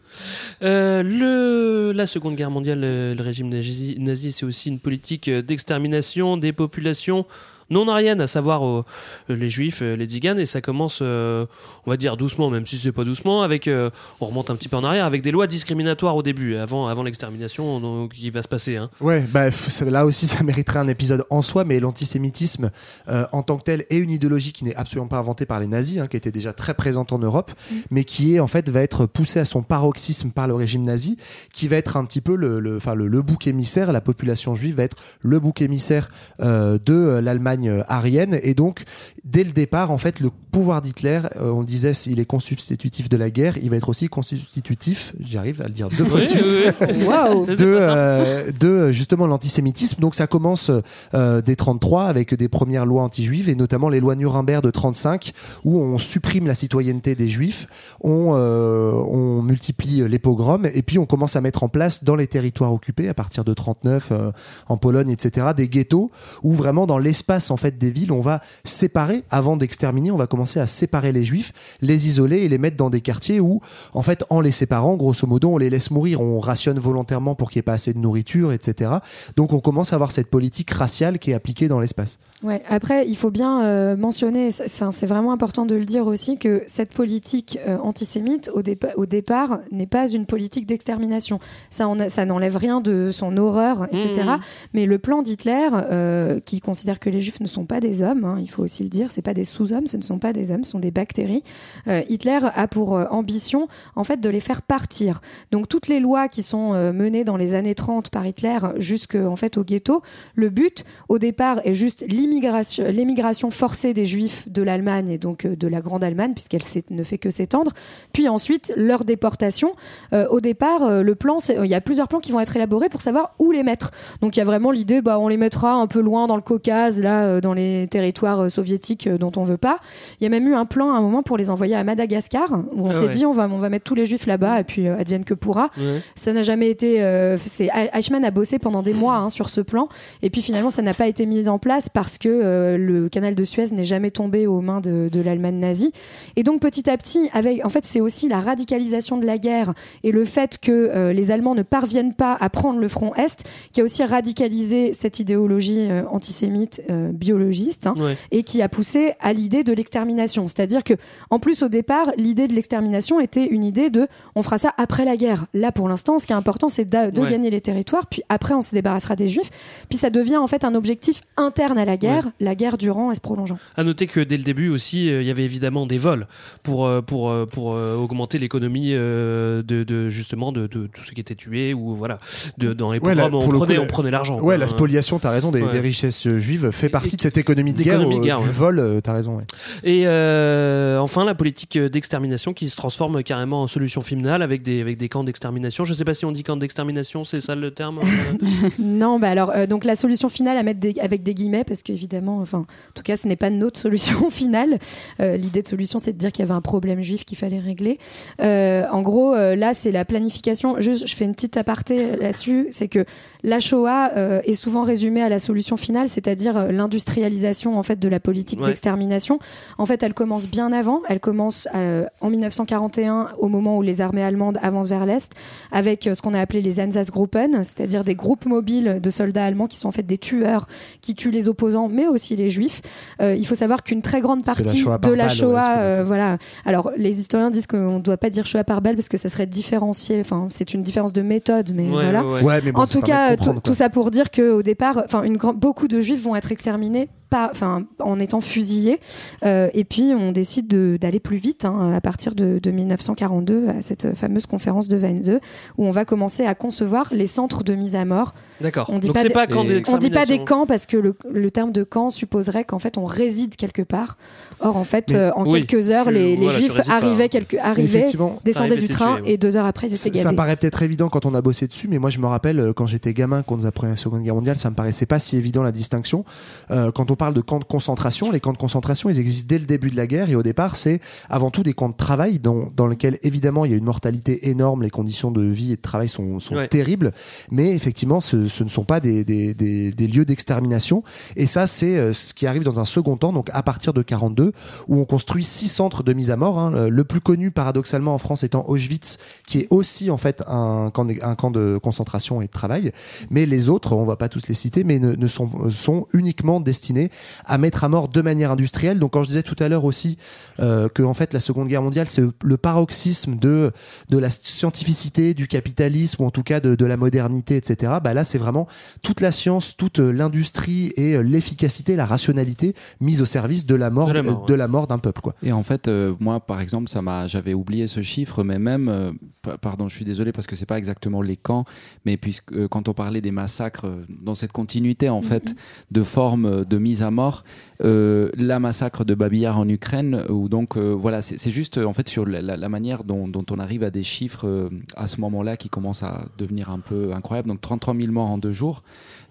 [0.61, 5.41] Euh, la Seconde Guerre mondiale, euh, le régime nazi, nazi, c'est aussi une politique euh,
[5.41, 7.25] d'extermination des populations
[7.69, 8.83] non aryennes, à savoir euh,
[9.29, 11.45] les juifs, euh, les tziganes, et ça commence, euh,
[11.85, 13.89] on va dire doucement, même si c'est pas doucement, avec, euh,
[14.21, 17.03] on remonte un petit peu en arrière, avec des lois discriminatoires au début, avant, avant
[17.03, 18.77] l'extermination donc, qui va se passer.
[18.77, 18.89] Hein.
[19.01, 19.49] Ouais, bah,
[19.87, 22.71] là aussi, ça mériterait un épisode en soi, mais l'antisémitisme
[23.09, 25.67] euh, en tant que tel est une idéologie qui n'est absolument pas inventée par les
[25.67, 27.51] nazis, hein, qui était déjà très présente en Europe,
[27.91, 31.17] mais qui est en fait va être poussée à son paroxysme par le régime nazi,
[31.53, 33.91] qui va être un petit peu le, le, enfin, le, le bouc émissaire.
[33.91, 36.09] La population juive va être le bouc émissaire
[36.41, 38.83] euh, de l'Allemagne euh, aryenne, et donc
[39.23, 43.17] dès le départ, en fait, le pouvoir d'Hitler, euh, on disait, il est constitutif de
[43.17, 46.49] la guerre, il va être aussi constitutif, j'arrive à le dire deux fois Oui, de
[46.49, 50.01] suite, de, euh, de justement l'antisémitisme.
[50.01, 50.71] Donc ça commence
[51.13, 55.31] euh, dès 33 avec des premières lois anti-juives et notamment les lois Nuremberg de 35
[55.63, 57.67] où on supprime la citoyenneté des juifs,
[58.01, 62.15] on, euh, on multiplie les pogroms et puis on commence à mettre en place dans
[62.15, 64.31] les territoires occupés à partir de 39 euh,
[64.67, 66.11] en Pologne etc des ghettos
[66.43, 70.27] où vraiment dans l'espace en fait des villes on va séparer avant d'exterminer on va
[70.27, 71.51] commencer à séparer les juifs
[71.81, 73.61] les isoler et les mettre dans des quartiers où
[73.93, 77.49] en fait en les séparant grosso modo on les laisse mourir on rationne volontairement pour
[77.49, 78.91] qu'il n'y ait pas assez de nourriture etc
[79.35, 82.61] donc on commence à avoir cette politique raciale qui est appliquée dans l'espace Ouais.
[82.69, 86.93] Après, il faut bien euh, mentionner, c'est- vraiment important de le dire aussi, que cette
[86.93, 91.39] politique euh, antisémite, au, dépa- au départ, n'est pas une politique d'extermination.
[91.69, 94.21] Ça, a- ça n'enlève rien de son horreur, etc.
[94.25, 94.39] Mhm.
[94.73, 98.25] Mais le plan d'Hitler, euh, qui considère que les juifs ne sont pas des hommes,
[98.25, 100.51] hein, il faut aussi le dire, c'est pas des sous-hommes, ce ne sont pas des
[100.51, 101.43] hommes, ce sont des bactéries.
[101.87, 105.21] Euh, Hitler a pour euh, ambition, en fait, de les faire partir.
[105.51, 109.25] Donc toutes les lois qui sont euh, menées dans les années 30 par Hitler jusqu'en
[109.25, 110.01] en fait au ghetto,
[110.35, 115.45] le but au départ est juste l'immigration, l'émigration forcée des juifs de l'Allemagne et donc
[115.45, 117.71] de la Grande Allemagne puisqu'elle ne fait que s'étendre.
[118.13, 119.73] Puis ensuite leur déportation.
[120.11, 123.35] Au départ, le plan, il y a plusieurs plans qui vont être élaborés pour savoir
[123.39, 123.91] où les mettre.
[124.21, 126.41] Donc il y a vraiment l'idée, bah on les mettra un peu loin dans le
[126.41, 129.77] Caucase, là euh, dans les territoires euh, soviétiques euh, dont on veut pas.
[130.19, 132.51] Il y a même eu un plan à un moment pour les envoyer à Madagascar
[132.73, 133.09] où on Ah s'est ouais.
[133.09, 135.69] dit on va on va mettre tous les juifs là-bas et puis advienne que pourra.
[135.77, 136.01] Ouais.
[136.15, 137.01] Ça n'a jamais été.
[137.01, 139.87] euh, c'est Eichmann a bossé pendant des mois hein, sur ce plan,
[140.21, 143.35] et puis finalement ça n'a pas été mis en place parce que euh, le canal
[143.35, 145.91] de Suez n'est jamais tombé aux mains de, de l'Allemagne nazie.
[146.35, 149.73] Et donc petit à petit, avec, en fait, c'est aussi la radicalisation de la guerre
[150.03, 153.43] et le fait que euh, les Allemands ne parviennent pas à prendre le front est,
[153.71, 158.17] qui a aussi radicalisé cette idéologie antisémite euh, biologiste hein, Ouais.
[158.31, 160.47] et qui a poussé à l'idée de l'extermination.
[160.47, 160.93] C'est-à-dire que,
[161.29, 165.05] en plus, au départ, l'idée de l'extermination était une idée de on fera ça après
[165.05, 165.45] la guerre.
[165.53, 167.29] Là, pour l'instant, ce qui est important, c'est de Ouais.
[167.29, 169.49] gagner les territoires, puis après, on se débarrassera des juifs.
[169.89, 172.31] Puis ça devient en fait un objectif interne à la guerre, Ouais.
[172.39, 173.57] la guerre durant et se prolongeant.
[173.75, 176.27] À noter que dès le début aussi, euh, il y avait évidemment des vols
[176.63, 181.03] pour, euh, pour, euh, pour euh, augmenter l'économie euh, de, de, justement de, de tout
[181.03, 182.19] ce qui était tué ou voilà.
[182.57, 184.35] De, dans les Ouais, là, programmes, pour on, le coup, prenait, la- on prenait l'argent.
[184.35, 184.57] Ouais, quoi.
[184.57, 185.69] la spoliation, t'as raison, des, Ouais.
[185.71, 188.43] des richesses euh, juives fait partie de cette économie de guerre, de euh, guerre, du
[188.45, 188.49] ouais.
[188.49, 189.37] vol, euh, t'as raison.
[189.37, 189.43] Ouais.
[189.83, 194.81] Et euh, enfin, la politique d'extermination qui se transforme carrément en solution finale avec des,
[194.81, 195.83] avec des camps d'extermination.
[195.83, 199.29] Je sais pas si on dit camp d'extermination, c'est ça le terme euh non, bah
[199.29, 202.59] alors, euh, donc la solution finale à mettre des- avec des guillemets, parce qu'évidemment, enfin,
[202.59, 204.79] en tout cas, ce n'est pas notre solution finale.
[205.19, 207.59] Euh, L'idée de solution, c'est de dire qu'il y avait un problème juif qu'il fallait
[207.59, 207.97] régler.
[208.41, 210.79] Euh, en gros, euh, là, c'est la planification.
[210.79, 213.05] Juste, je fais une petite aparté là-dessus, c'est que
[213.43, 217.99] la Shoah euh, est souvent résumée à la solution finale, c'est-à-dire euh, l'industrialisation en fait
[217.99, 218.67] de la politique Ouais.
[218.67, 219.39] d'extermination.
[219.77, 221.01] En fait, elle commence bien avant.
[221.07, 225.31] Elle commence euh, en 1941, au moment où les armées allemandes avancent vers l'est,
[225.71, 229.67] avec euh, ce qu'on a appelé les Einsatzgruppen, c'est-à-dire des groupes mobiles de soldats allemands
[229.67, 230.67] qui sont en fait des tueurs
[231.01, 232.81] qui tuent les opposants, mais aussi les juifs.
[233.21, 236.37] Euh, il faut savoir qu'une très grande la partie Shoah de la Shoah, euh, voilà.
[236.65, 239.29] Alors, les historiens disent qu'on ne doit pas dire Shoah par balle parce que ça
[239.29, 240.19] serait différencié.
[240.19, 242.25] Enfin, c'est une différence de méthode, mais voilà.
[242.25, 245.53] Ouais, mais bon, en tout cas, tout ça pour dire qu'au départ, enfin, une grand-
[245.53, 248.99] beaucoup de juifs vont être exterminés terminé pas, enfin, en étant fusillés.
[249.45, 253.69] Euh, et puis, on décide de- d'aller plus vite hein, à partir de, de 1942
[253.69, 255.39] à cette fameuse conférence de Wannsee
[255.77, 258.33] où on va commencer à concevoir les centres de mise à mort.
[258.61, 258.89] D'accord.
[258.91, 261.15] On dit Donc pas des- pas camp on dit pas des camps parce que le,
[261.31, 264.17] le terme de camp supposerait qu'en fait on réside quelque part.
[264.59, 266.89] Or en fait Mais- euh, en Oui, quelques heures tu- les, les voilà, tu juifs
[266.89, 267.27] arrivaient hein.
[267.29, 268.05] quelque, arrivaient
[268.43, 269.31] descendaient du train tué, ouais.
[269.33, 270.23] et deux heures après ils étaient Ça, gazés.
[270.23, 272.73] ça paraît peut-être évident quand on a bossé dessus, mais moi je me rappelle euh,
[272.73, 275.37] quand j'étais gamin, quand nous apprenait la Seconde Guerre mondiale, ça me paraissait pas si
[275.37, 276.25] évident la distinction.
[276.71, 279.59] Euh, quand on parle de camps de concentration, les camps de concentration, ils existent dès
[279.59, 282.39] le début de la guerre et au départ c'est avant tout des camps de travail
[282.39, 285.75] dans, dans lesquels évidemment il y a une mortalité énorme, les conditions de vie et
[285.75, 286.67] de travail sont, sont Ouais.
[286.67, 287.11] terribles,
[287.51, 291.03] mais effectivement ce, ce ne sont pas des, des, des, des lieux d'extermination
[291.35, 294.01] et ça c'est euh, ce qui arrive dans un second temps, donc à partir de
[294.01, 294.53] 42
[294.87, 296.57] où on construit six centres de mise à mort.
[296.57, 296.71] hein.
[296.71, 300.89] Le- Le plus connu paradoxalement en France étant Auschwitz, qui est aussi en fait un
[300.93, 302.91] camp de, un camp de concentration et de travail.
[303.29, 306.59] Mais les autres, on va pas tous les citer, mais ne, ne sont, sont uniquement
[306.59, 307.08] destinés
[307.45, 308.99] à mettre à mort de manière industrielle.
[308.99, 310.17] Donc quand je disais tout à l'heure aussi
[310.59, 313.71] euh, que en fait la Seconde Guerre mondiale c'est le paroxysme de
[314.09, 317.93] de la scientificité, du capitalisme ou en tout cas de, de la modernité, etc.
[318.03, 318.67] Bah là c'est vraiment
[319.01, 323.75] toute la science, toute euh, l'industrie et euh, l'efficacité, la rationalité mise au service de
[323.75, 324.07] la mort
[324.47, 325.35] De la mort, d'un peuple quoi.
[325.43, 328.89] Et en fait, euh, moi, par exemple, ça m'a, j'avais oublié ce chiffre, mais même,
[328.89, 329.11] euh,
[329.41, 331.65] pa- pardon, je suis désolé parce que c'est pas exactement les camps,
[332.05, 333.87] mais puisque euh, quand on parlait des massacres
[334.21, 335.55] dans cette continuité en fait
[335.91, 337.43] de formes euh, de mise à mort,
[337.83, 341.93] euh, la massacre de Babillard en Ukraine, où donc euh, voilà, c'est juste euh, en
[341.93, 345.57] fait sur la, manière dont, dont on arrive à des chiffres euh, à ce moment-là
[345.57, 347.47] qui commencent à devenir un peu incroyables.
[347.47, 348.83] Donc 33 000 morts en deux jours.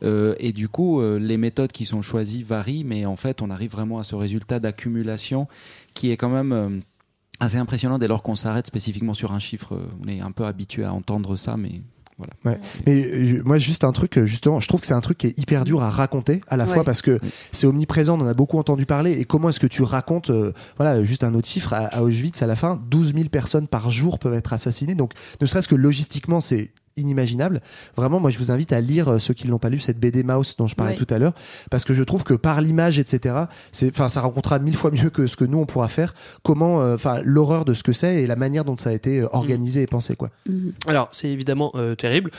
[0.03, 3.51] Euh, et du coup, euh, les méthodes qui sont choisies varient, mais en fait, on
[3.51, 5.49] arrive vraiment à ce résultat d'accumulation
[5.95, 6.69] qui est quand même euh,
[7.40, 9.74] assez impressionnant dès lors qu'on s'arrête spécifiquement sur un chiffre.
[9.74, 11.82] Euh, On est un peu habitué à entendre ça, mais
[12.19, 12.32] voilà.
[12.45, 12.59] Ouais.
[12.86, 15.28] Mais euh, moi, juste un truc, euh, justement, je trouve que c'est un truc qui
[15.28, 16.74] est hyper dur à raconter à la Ouais.
[16.74, 17.19] fois parce que
[17.53, 19.12] c'est omniprésent, on en a beaucoup entendu parler.
[19.12, 22.43] Et comment est-ce que tu racontes, euh, voilà, juste un autre chiffre, à, à Auschwitz,
[22.43, 24.95] à la fin, 12 000 personnes par jour peuvent être assassinées.
[24.95, 27.61] Donc, ne serait-ce que logistiquement, c'est inimaginable.
[27.97, 29.99] Vraiment, moi, je vous invite à lire, euh, ceux qui ne l'ont pas lu, cette
[29.99, 31.05] BD Mouse dont je parlais Oui.
[31.05, 31.33] tout à l'heure,
[31.70, 33.35] parce que je trouve que par l'image, etc.,
[33.73, 36.81] c'est, enfin, ça racontera mille fois mieux que ce que nous, on pourra faire, comment,
[36.83, 39.27] euh, enfin, l'horreur de ce que c'est et la manière dont ça a été euh,
[39.33, 40.31] organisé et pensé, quoi.
[40.87, 42.31] Alors, c'est évidemment euh, terrible.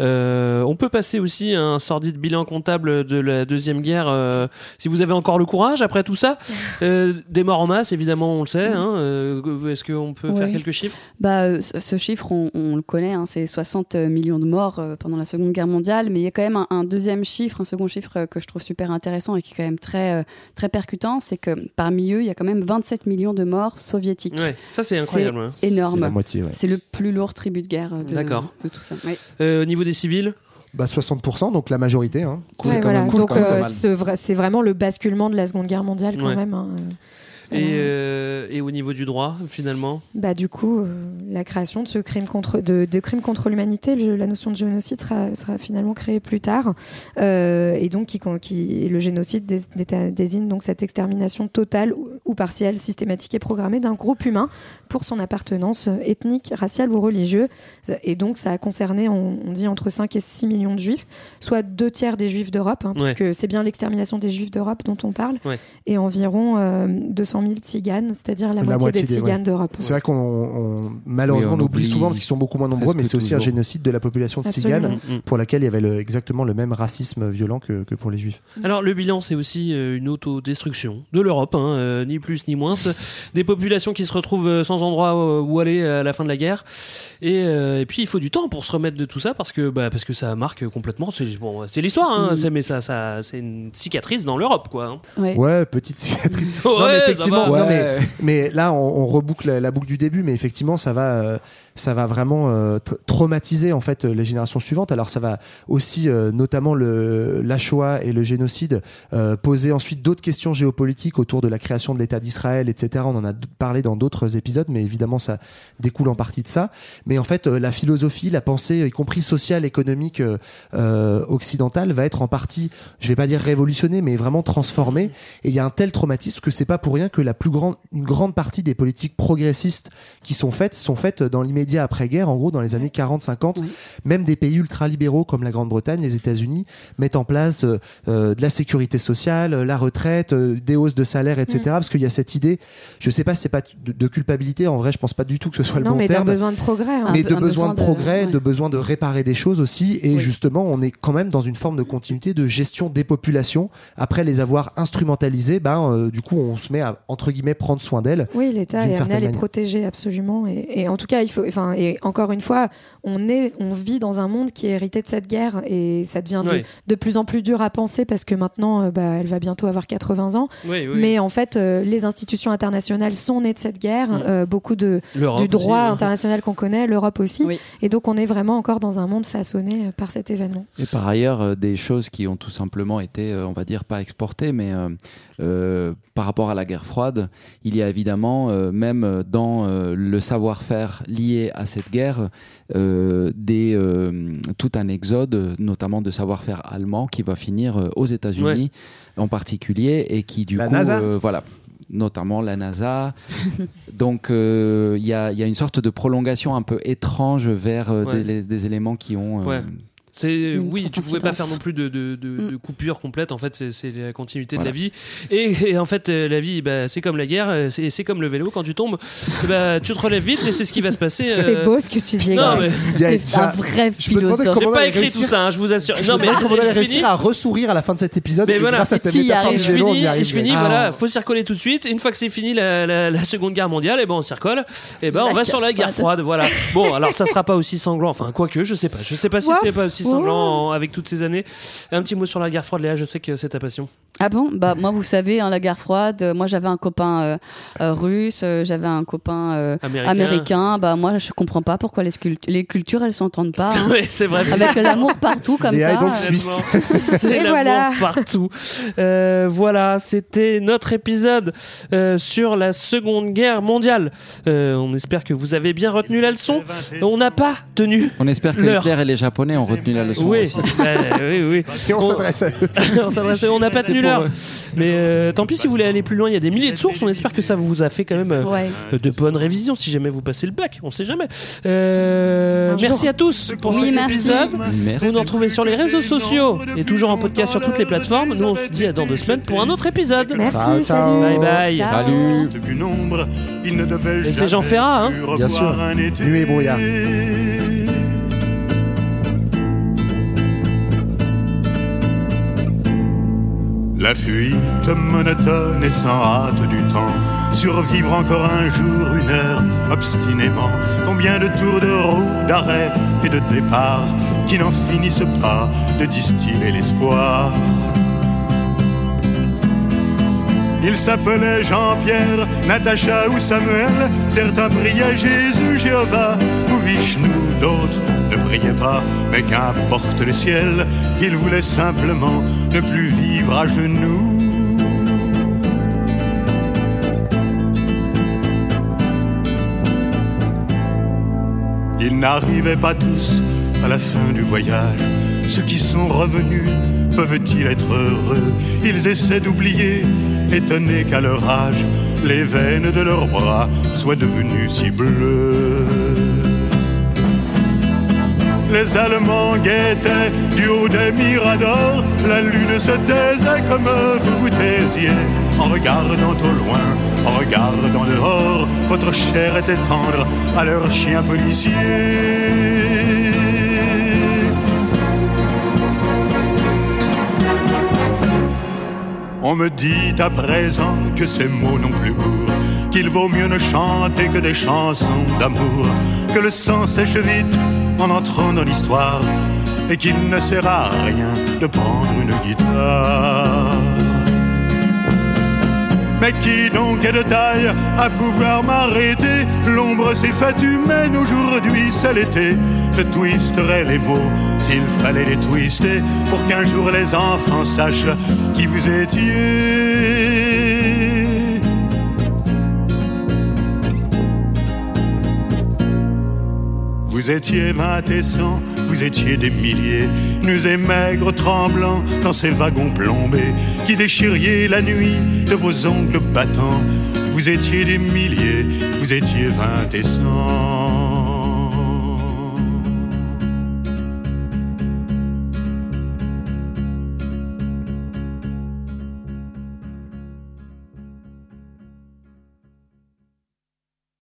[0.00, 4.46] Euh, on peut passer aussi à un sordide bilan comptable de la Deuxième Guerre, euh,
[4.78, 6.38] si vous avez encore le courage après tout ça.
[6.82, 8.66] Euh, des morts en masse, évidemment, on le sait.
[8.66, 8.94] hein.
[8.96, 10.96] Euh, Est-ce qu'on peut faire quelques chiffres?
[11.20, 14.78] Bah, euh, ce ce chiffre, on, on le connaît, hein, c'est 60 millions de morts
[14.78, 17.24] euh, pendant la Seconde Guerre mondiale, mais il y a quand même un, un deuxième
[17.24, 19.78] chiffre, un second chiffre euh, que je trouve super intéressant et qui est quand même
[19.78, 20.22] très, euh,
[20.54, 23.78] très percutant, c'est que parmi eux, il y a quand même 27 millions de morts
[23.80, 24.38] soviétiques.
[24.38, 25.46] Ouais, ça, c'est incroyable, hein.
[25.48, 25.94] C'est énorme.
[25.94, 26.50] C'est la moitié, ouais.
[26.52, 28.52] C'est le plus lourd tribut de guerre euh, de, D'accord.
[28.62, 28.94] de tout ça.
[29.40, 30.34] Euh, Au niveau des civils?
[30.74, 32.24] Bah 60%, donc la majorité.
[32.24, 32.42] Hein.
[32.64, 33.06] Ouais, voilà.
[33.06, 33.62] Euh,
[34.16, 36.36] c'est vraiment le basculement de la Seconde Guerre mondiale quand Ouais.
[36.36, 36.52] même.
[36.52, 36.68] hein.
[37.52, 40.86] Et, euh, et au niveau du droit, finalement Bah, du coup, euh,
[41.28, 45.00] la création de ce crime contre, de, de crime contre l'humanité, la notion de génocide
[45.00, 46.74] sera, sera finalement créée plus tard.
[47.18, 52.08] Euh, et donc, qui, qui, le génocide dés- dé- désigne donc cette extermination totale ou,
[52.24, 54.48] ou partielle, systématique et programmée d'un groupe humain
[54.88, 57.48] pour son appartenance ethnique, raciale ou religieuse.
[58.02, 61.06] Et donc, ça a concerné, on, on dit, entre 5 et 6 millions de juifs,
[61.40, 63.14] soit deux tiers des juifs d'Europe, hein, Ouais.
[63.14, 65.58] puisque c'est bien l'extermination des juifs d'Europe dont on parle, Ouais.
[65.86, 66.86] et environ euh,
[67.40, 69.38] 200 000 tziganes, c'est-à-dire la, moitié, des tziganes ouais.
[69.44, 69.76] d'Europe.
[69.78, 72.68] C'est vrai qu'on on- malheureusement Oui, on oublie oublie souvent parce qu'ils sont beaucoup moins
[72.68, 74.42] nombreux, mais c'est aussi un génocide de la population.
[74.42, 75.20] Tziganes Mm, mm.
[75.22, 78.18] pour laquelle il y avait le- exactement le même racisme violent que, que pour les
[78.18, 78.40] juifs.
[78.62, 82.56] Alors le bilan, c'est aussi euh, une autodestruction de l'Europe, hein, euh, ni plus ni
[82.56, 82.74] moins.
[83.34, 86.36] Des populations qui se retrouvent euh, sans endroit où aller à la fin de la
[86.36, 86.64] guerre.
[87.22, 89.52] Et, euh, et puis il faut du temps pour se remettre de tout ça parce
[89.52, 91.10] que bah, parce que ça marque complètement.
[91.10, 92.36] C'est bon, c'est l'histoire, hein, Mm.
[92.36, 94.86] c'est- mais ça, ça c'est une cicatrice dans l'Europe, quoi.
[94.86, 95.00] hein.
[95.16, 95.36] Ouais.
[95.36, 96.50] Ouais, petite cicatrice.
[96.64, 97.58] Ouais, effectivement, va.
[97.60, 97.66] non,
[98.20, 101.38] mais, là, on, on reboucle la, la boucle du début, mais effectivement, ça va, euh,
[101.76, 104.92] ça va vraiment euh, tra- traumatiser en fait les générations suivantes.
[104.92, 105.38] Alors, ça va
[105.68, 108.82] aussi, euh, notamment le la Shoah et le génocide,
[109.12, 113.04] euh, poser ensuite d'autres questions géopolitiques autour de la création de l'État d'Israël, etc.
[113.06, 115.38] On en a parlé dans d'autres épisodes, mais évidemment, ça
[115.80, 116.70] découle en partie de ça.
[117.06, 120.38] Mais en fait, euh, la philosophie, la pensée, y compris sociale, économique euh,
[120.74, 122.70] euh, occidentale, va être en partie,
[123.00, 125.10] je vais pas dire révolutionnée, mais vraiment transformée.
[125.44, 127.50] Et il y a un tel traumatisme que c'est pas pour rien que la plus
[127.50, 129.90] grande, une grande partie des politiques progressistes
[130.22, 133.56] qui sont faites sont faites dans l'immédiat après-guerre, en gros dans les années 40-50.
[134.04, 136.64] Même des pays ultra-libéraux comme la Grande-Bretagne, les États-Unis
[136.98, 137.78] mettent en place euh,
[138.08, 141.60] euh, de la sécurité sociale, euh, la retraite, euh, des hausses de salaire, etc.
[141.60, 141.68] Mm.
[141.70, 142.58] Parce qu'il y a cette idée,
[143.00, 145.38] je sais pas si c'est pas de, de culpabilité, en vrai je pense pas du
[145.38, 146.94] tout que ce soit le bon mais terme besoin de progrès.
[146.94, 147.10] hein.
[147.12, 148.30] mais de besoin de progrès, ouais.
[148.30, 149.98] de besoin de réparer des choses aussi.
[150.02, 153.70] Et justement, on est quand même dans une forme de continuité de gestion des populations.
[153.96, 157.80] Après les avoir instrumentalisées, ben, euh, du coup, on se met à, entre guillemets, prendre
[157.80, 158.28] soin d'elles.
[158.34, 160.46] Oui, l'État est amené à les protéger absolument.
[160.46, 161.44] Et, et en tout cas, il faut.
[161.56, 162.68] Enfin, et encore une fois,
[163.02, 166.20] on est, on vit dans un monde qui est hérité de cette guerre et ça
[166.20, 166.62] devient de, Oui.
[166.86, 169.66] de plus en plus dur à penser parce que maintenant, euh, bah, elle va bientôt
[169.66, 170.48] avoir 80 ans.
[170.66, 170.98] Oui, oui.
[171.00, 174.08] Mais en fait, euh, les institutions internationales sont nées de cette guerre.
[174.10, 174.22] Mm.
[174.26, 177.46] euh, beaucoup de du droit aussi, international qu'on connaît, l'Europe aussi.
[177.80, 180.66] Et donc, on est vraiment encore dans un monde façonné euh, par cet événement.
[180.78, 183.84] Et par ailleurs, euh, des choses qui ont tout simplement été, euh, on va dire,
[183.84, 184.88] pas exportées, mais euh,
[185.40, 187.28] euh, par rapport à la guerre froide,
[187.64, 192.30] il y a évidemment, euh, même dans euh, le savoir-faire lié à cette guerre,
[192.74, 198.06] euh, des, euh, tout un exode, notamment de savoir-faire allemand, qui va finir euh, aux
[198.06, 198.70] États-Unis
[199.16, 200.98] en particulier, et qui du La coup, NASA.
[201.00, 201.42] euh, voilà
[201.88, 203.14] notamment la NASA.
[203.92, 207.48] Donc euh, il y, a, il y a une sorte de prolongation un peu étrange
[207.48, 208.24] vers euh, Ouais.
[208.24, 209.42] des, des éléments qui ont...
[209.42, 209.62] euh, Ouais.
[210.18, 213.32] C'est Une oui, tu pouvais pas faire non plus de, de, de, de coupure complète.
[213.32, 214.70] En fait, c'est- c'est la continuité Voilà.
[214.70, 214.92] de la vie.
[215.30, 218.02] Et, et en fait, euh, la vie, bah, c'est comme la guerre, euh, c'est c'est
[218.04, 218.50] comme le vélo.
[218.50, 218.96] Quand tu tombes,
[219.44, 221.28] eh bah, tu te relèves vite et c'est ce qui va se passer.
[221.28, 222.32] C'est euh, beau ce que tu dis.
[222.34, 224.58] Non, mais Il y a déjà- un vrai philosophe.
[224.58, 225.96] j'ai pas écrit réussir- tout ça, hein, je vous assure.
[226.00, 228.48] Je Non, mais comment on allait réussir à ressourire à la fin de cet épisode.
[228.48, 228.78] Mais et voilà.
[228.78, 229.58] grâce à ta Si, métaphore arrive.
[229.60, 230.24] du je vélo, on finis, y arrive.
[230.24, 231.84] je finis, mais- voilà, faut s'y recoller tout de suite.
[231.84, 234.32] Une fois que c'est fini la, la, la Seconde Guerre mondiale, et ben on s'y
[234.32, 234.64] recolle.
[235.02, 236.46] Et ben on va sur la guerre froide, voilà.
[236.72, 239.40] Bon, alors ça sera pas aussi sanglant, enfin quoique, je sais pas, je sais pas
[239.40, 241.44] si c'est pas aussi sanglant en- avec toutes ces années.
[241.92, 243.88] Un petit mot sur la guerre froide, Léa, je sais que c'est ta passion.
[244.18, 244.48] Ah bon?
[244.50, 246.22] Bah moi vous savez hein, la guerre froide.
[246.22, 247.38] euh, moi j'avais un copain euh,
[247.82, 250.10] euh, russe, euh, j'avais un copain euh, Américain.
[250.10, 250.78] américain.
[250.78, 252.10] Bah moi je comprends pas pourquoi les,
[252.46, 253.68] les cultures elles s'entendent pas.
[253.74, 253.88] hein.
[253.90, 254.50] Oui, c'est vrai.
[254.50, 255.94] Avec l'amour partout comme Léa ça.
[255.96, 256.48] est donc suisse.
[256.98, 257.90] C'est Et l'amour voilà.
[258.00, 258.48] partout.
[258.98, 261.52] Euh, voilà, c'était notre épisode
[261.92, 264.12] euh, sur la Seconde Guerre mondiale.
[264.46, 266.62] Euh, on espère que vous avez bien retenu la leçon.
[267.02, 268.10] On n'a pas tenu.
[268.18, 268.86] On espère que L'heure.
[268.86, 270.24] Hitler et les Japonais ont retenu la leçon.
[270.26, 270.50] Oui,
[270.80, 271.64] euh, oui, oui.
[271.88, 272.06] Et on Bon.
[272.06, 272.68] s'adresse à eux.
[273.04, 274.26] on s'adresse- on n'a pas tenu l'heure.
[274.76, 276.72] Mais euh, tant pis si vous voulez aller plus loin, il y a des milliers
[276.72, 277.02] de sources.
[277.02, 278.70] On espère que ça vous a fait quand même euh, Ouais.
[278.92, 280.78] de bonnes révisions si jamais vous passez le bac.
[280.82, 281.26] On sait jamais.
[281.66, 284.14] Euh, merci à tous pour Oui, cet merci.
[284.14, 284.50] épisode.
[284.84, 285.04] Merci.
[285.06, 288.34] Vous nous retrouvez sur les réseaux sociaux et toujours en podcast sur toutes les plateformes.
[288.34, 290.32] Nous on se dit à dans deux semaines pour un autre épisode.
[290.36, 291.20] Merci, ciao.
[291.20, 291.20] salut.
[291.20, 291.76] Bye bye.
[291.78, 291.90] Ciao.
[292.06, 293.76] Salut.
[293.76, 295.74] ne Et c'est Jean Ferrat, hein Bien sûr.
[296.20, 296.78] Nuit et brouillard.
[304.06, 307.12] La fuite monotone et sans hâte du temps,
[307.52, 310.70] survivre encore un jour, une heure, obstinément.
[311.04, 312.92] Combien de tours de roue, d'arrêt
[313.24, 314.06] et de départ
[314.46, 315.68] qui n'en finissent pas
[315.98, 317.52] de distiller l'espoir.
[320.84, 324.08] Ils s'appelaient Jean-Pierre, Natacha ou Samuel.
[324.28, 326.38] Certains priaient Jésus, Jéhovah
[326.72, 327.28] ou Vishnu.
[327.60, 328.00] D'autres
[328.30, 329.02] ne priaient pas,
[329.32, 330.86] mais qu'importe le ciel.
[331.22, 334.38] Ils voulaient simplement ne plus vivre à genoux.
[341.98, 343.42] Ils n'arrivaient pas tous
[343.84, 345.00] à la fin du voyage.
[345.48, 346.68] Ceux qui sont revenus
[347.16, 348.54] peuvent-ils être heureux?
[348.84, 350.04] Ils essaient d'oublier,
[350.52, 351.84] étonnés qu'à leur âge,
[352.24, 356.05] les veines de leurs bras soient devenues si bleues.
[358.70, 365.10] Les Allemands guettaient du haut des miradors, la lune se taisait comme vous vous taisiez,
[365.58, 366.80] en regardant au loin,
[367.24, 370.26] en regardant dehors, votre chair était tendre
[370.56, 371.72] à leurs chiens policiers.
[379.42, 382.46] On me dit à présent que ces mots n'ont plus goût,
[382.90, 385.86] qu'il vaut mieux ne chanter que des chansons d'amour,
[386.34, 387.56] que le sang sèche vite
[387.98, 389.20] en entrant dans l'histoire,
[389.90, 393.76] et qu'il ne sert à rien de prendre une guitare.
[396.20, 399.46] Mais qui donc est de taille à pouvoir m'arrêter?
[399.66, 402.56] L'ombre s'est faite humaine aujourd'hui, c'est l'été.
[402.96, 408.06] Je twisterai les mots s'il fallait les twister pour qu'un jour les enfants sachent
[408.54, 410.55] qui vous étiez.
[417.26, 420.08] Vous étiez vingt et cent, vous étiez des milliers,
[420.44, 423.52] nus et maigres, tremblants dans ces wagons plombés,
[423.84, 426.84] qui déchiriez la nuit de vos ongles battants.
[427.32, 428.64] Vous étiez des milliers,
[429.00, 430.75] vous étiez vingt et cent.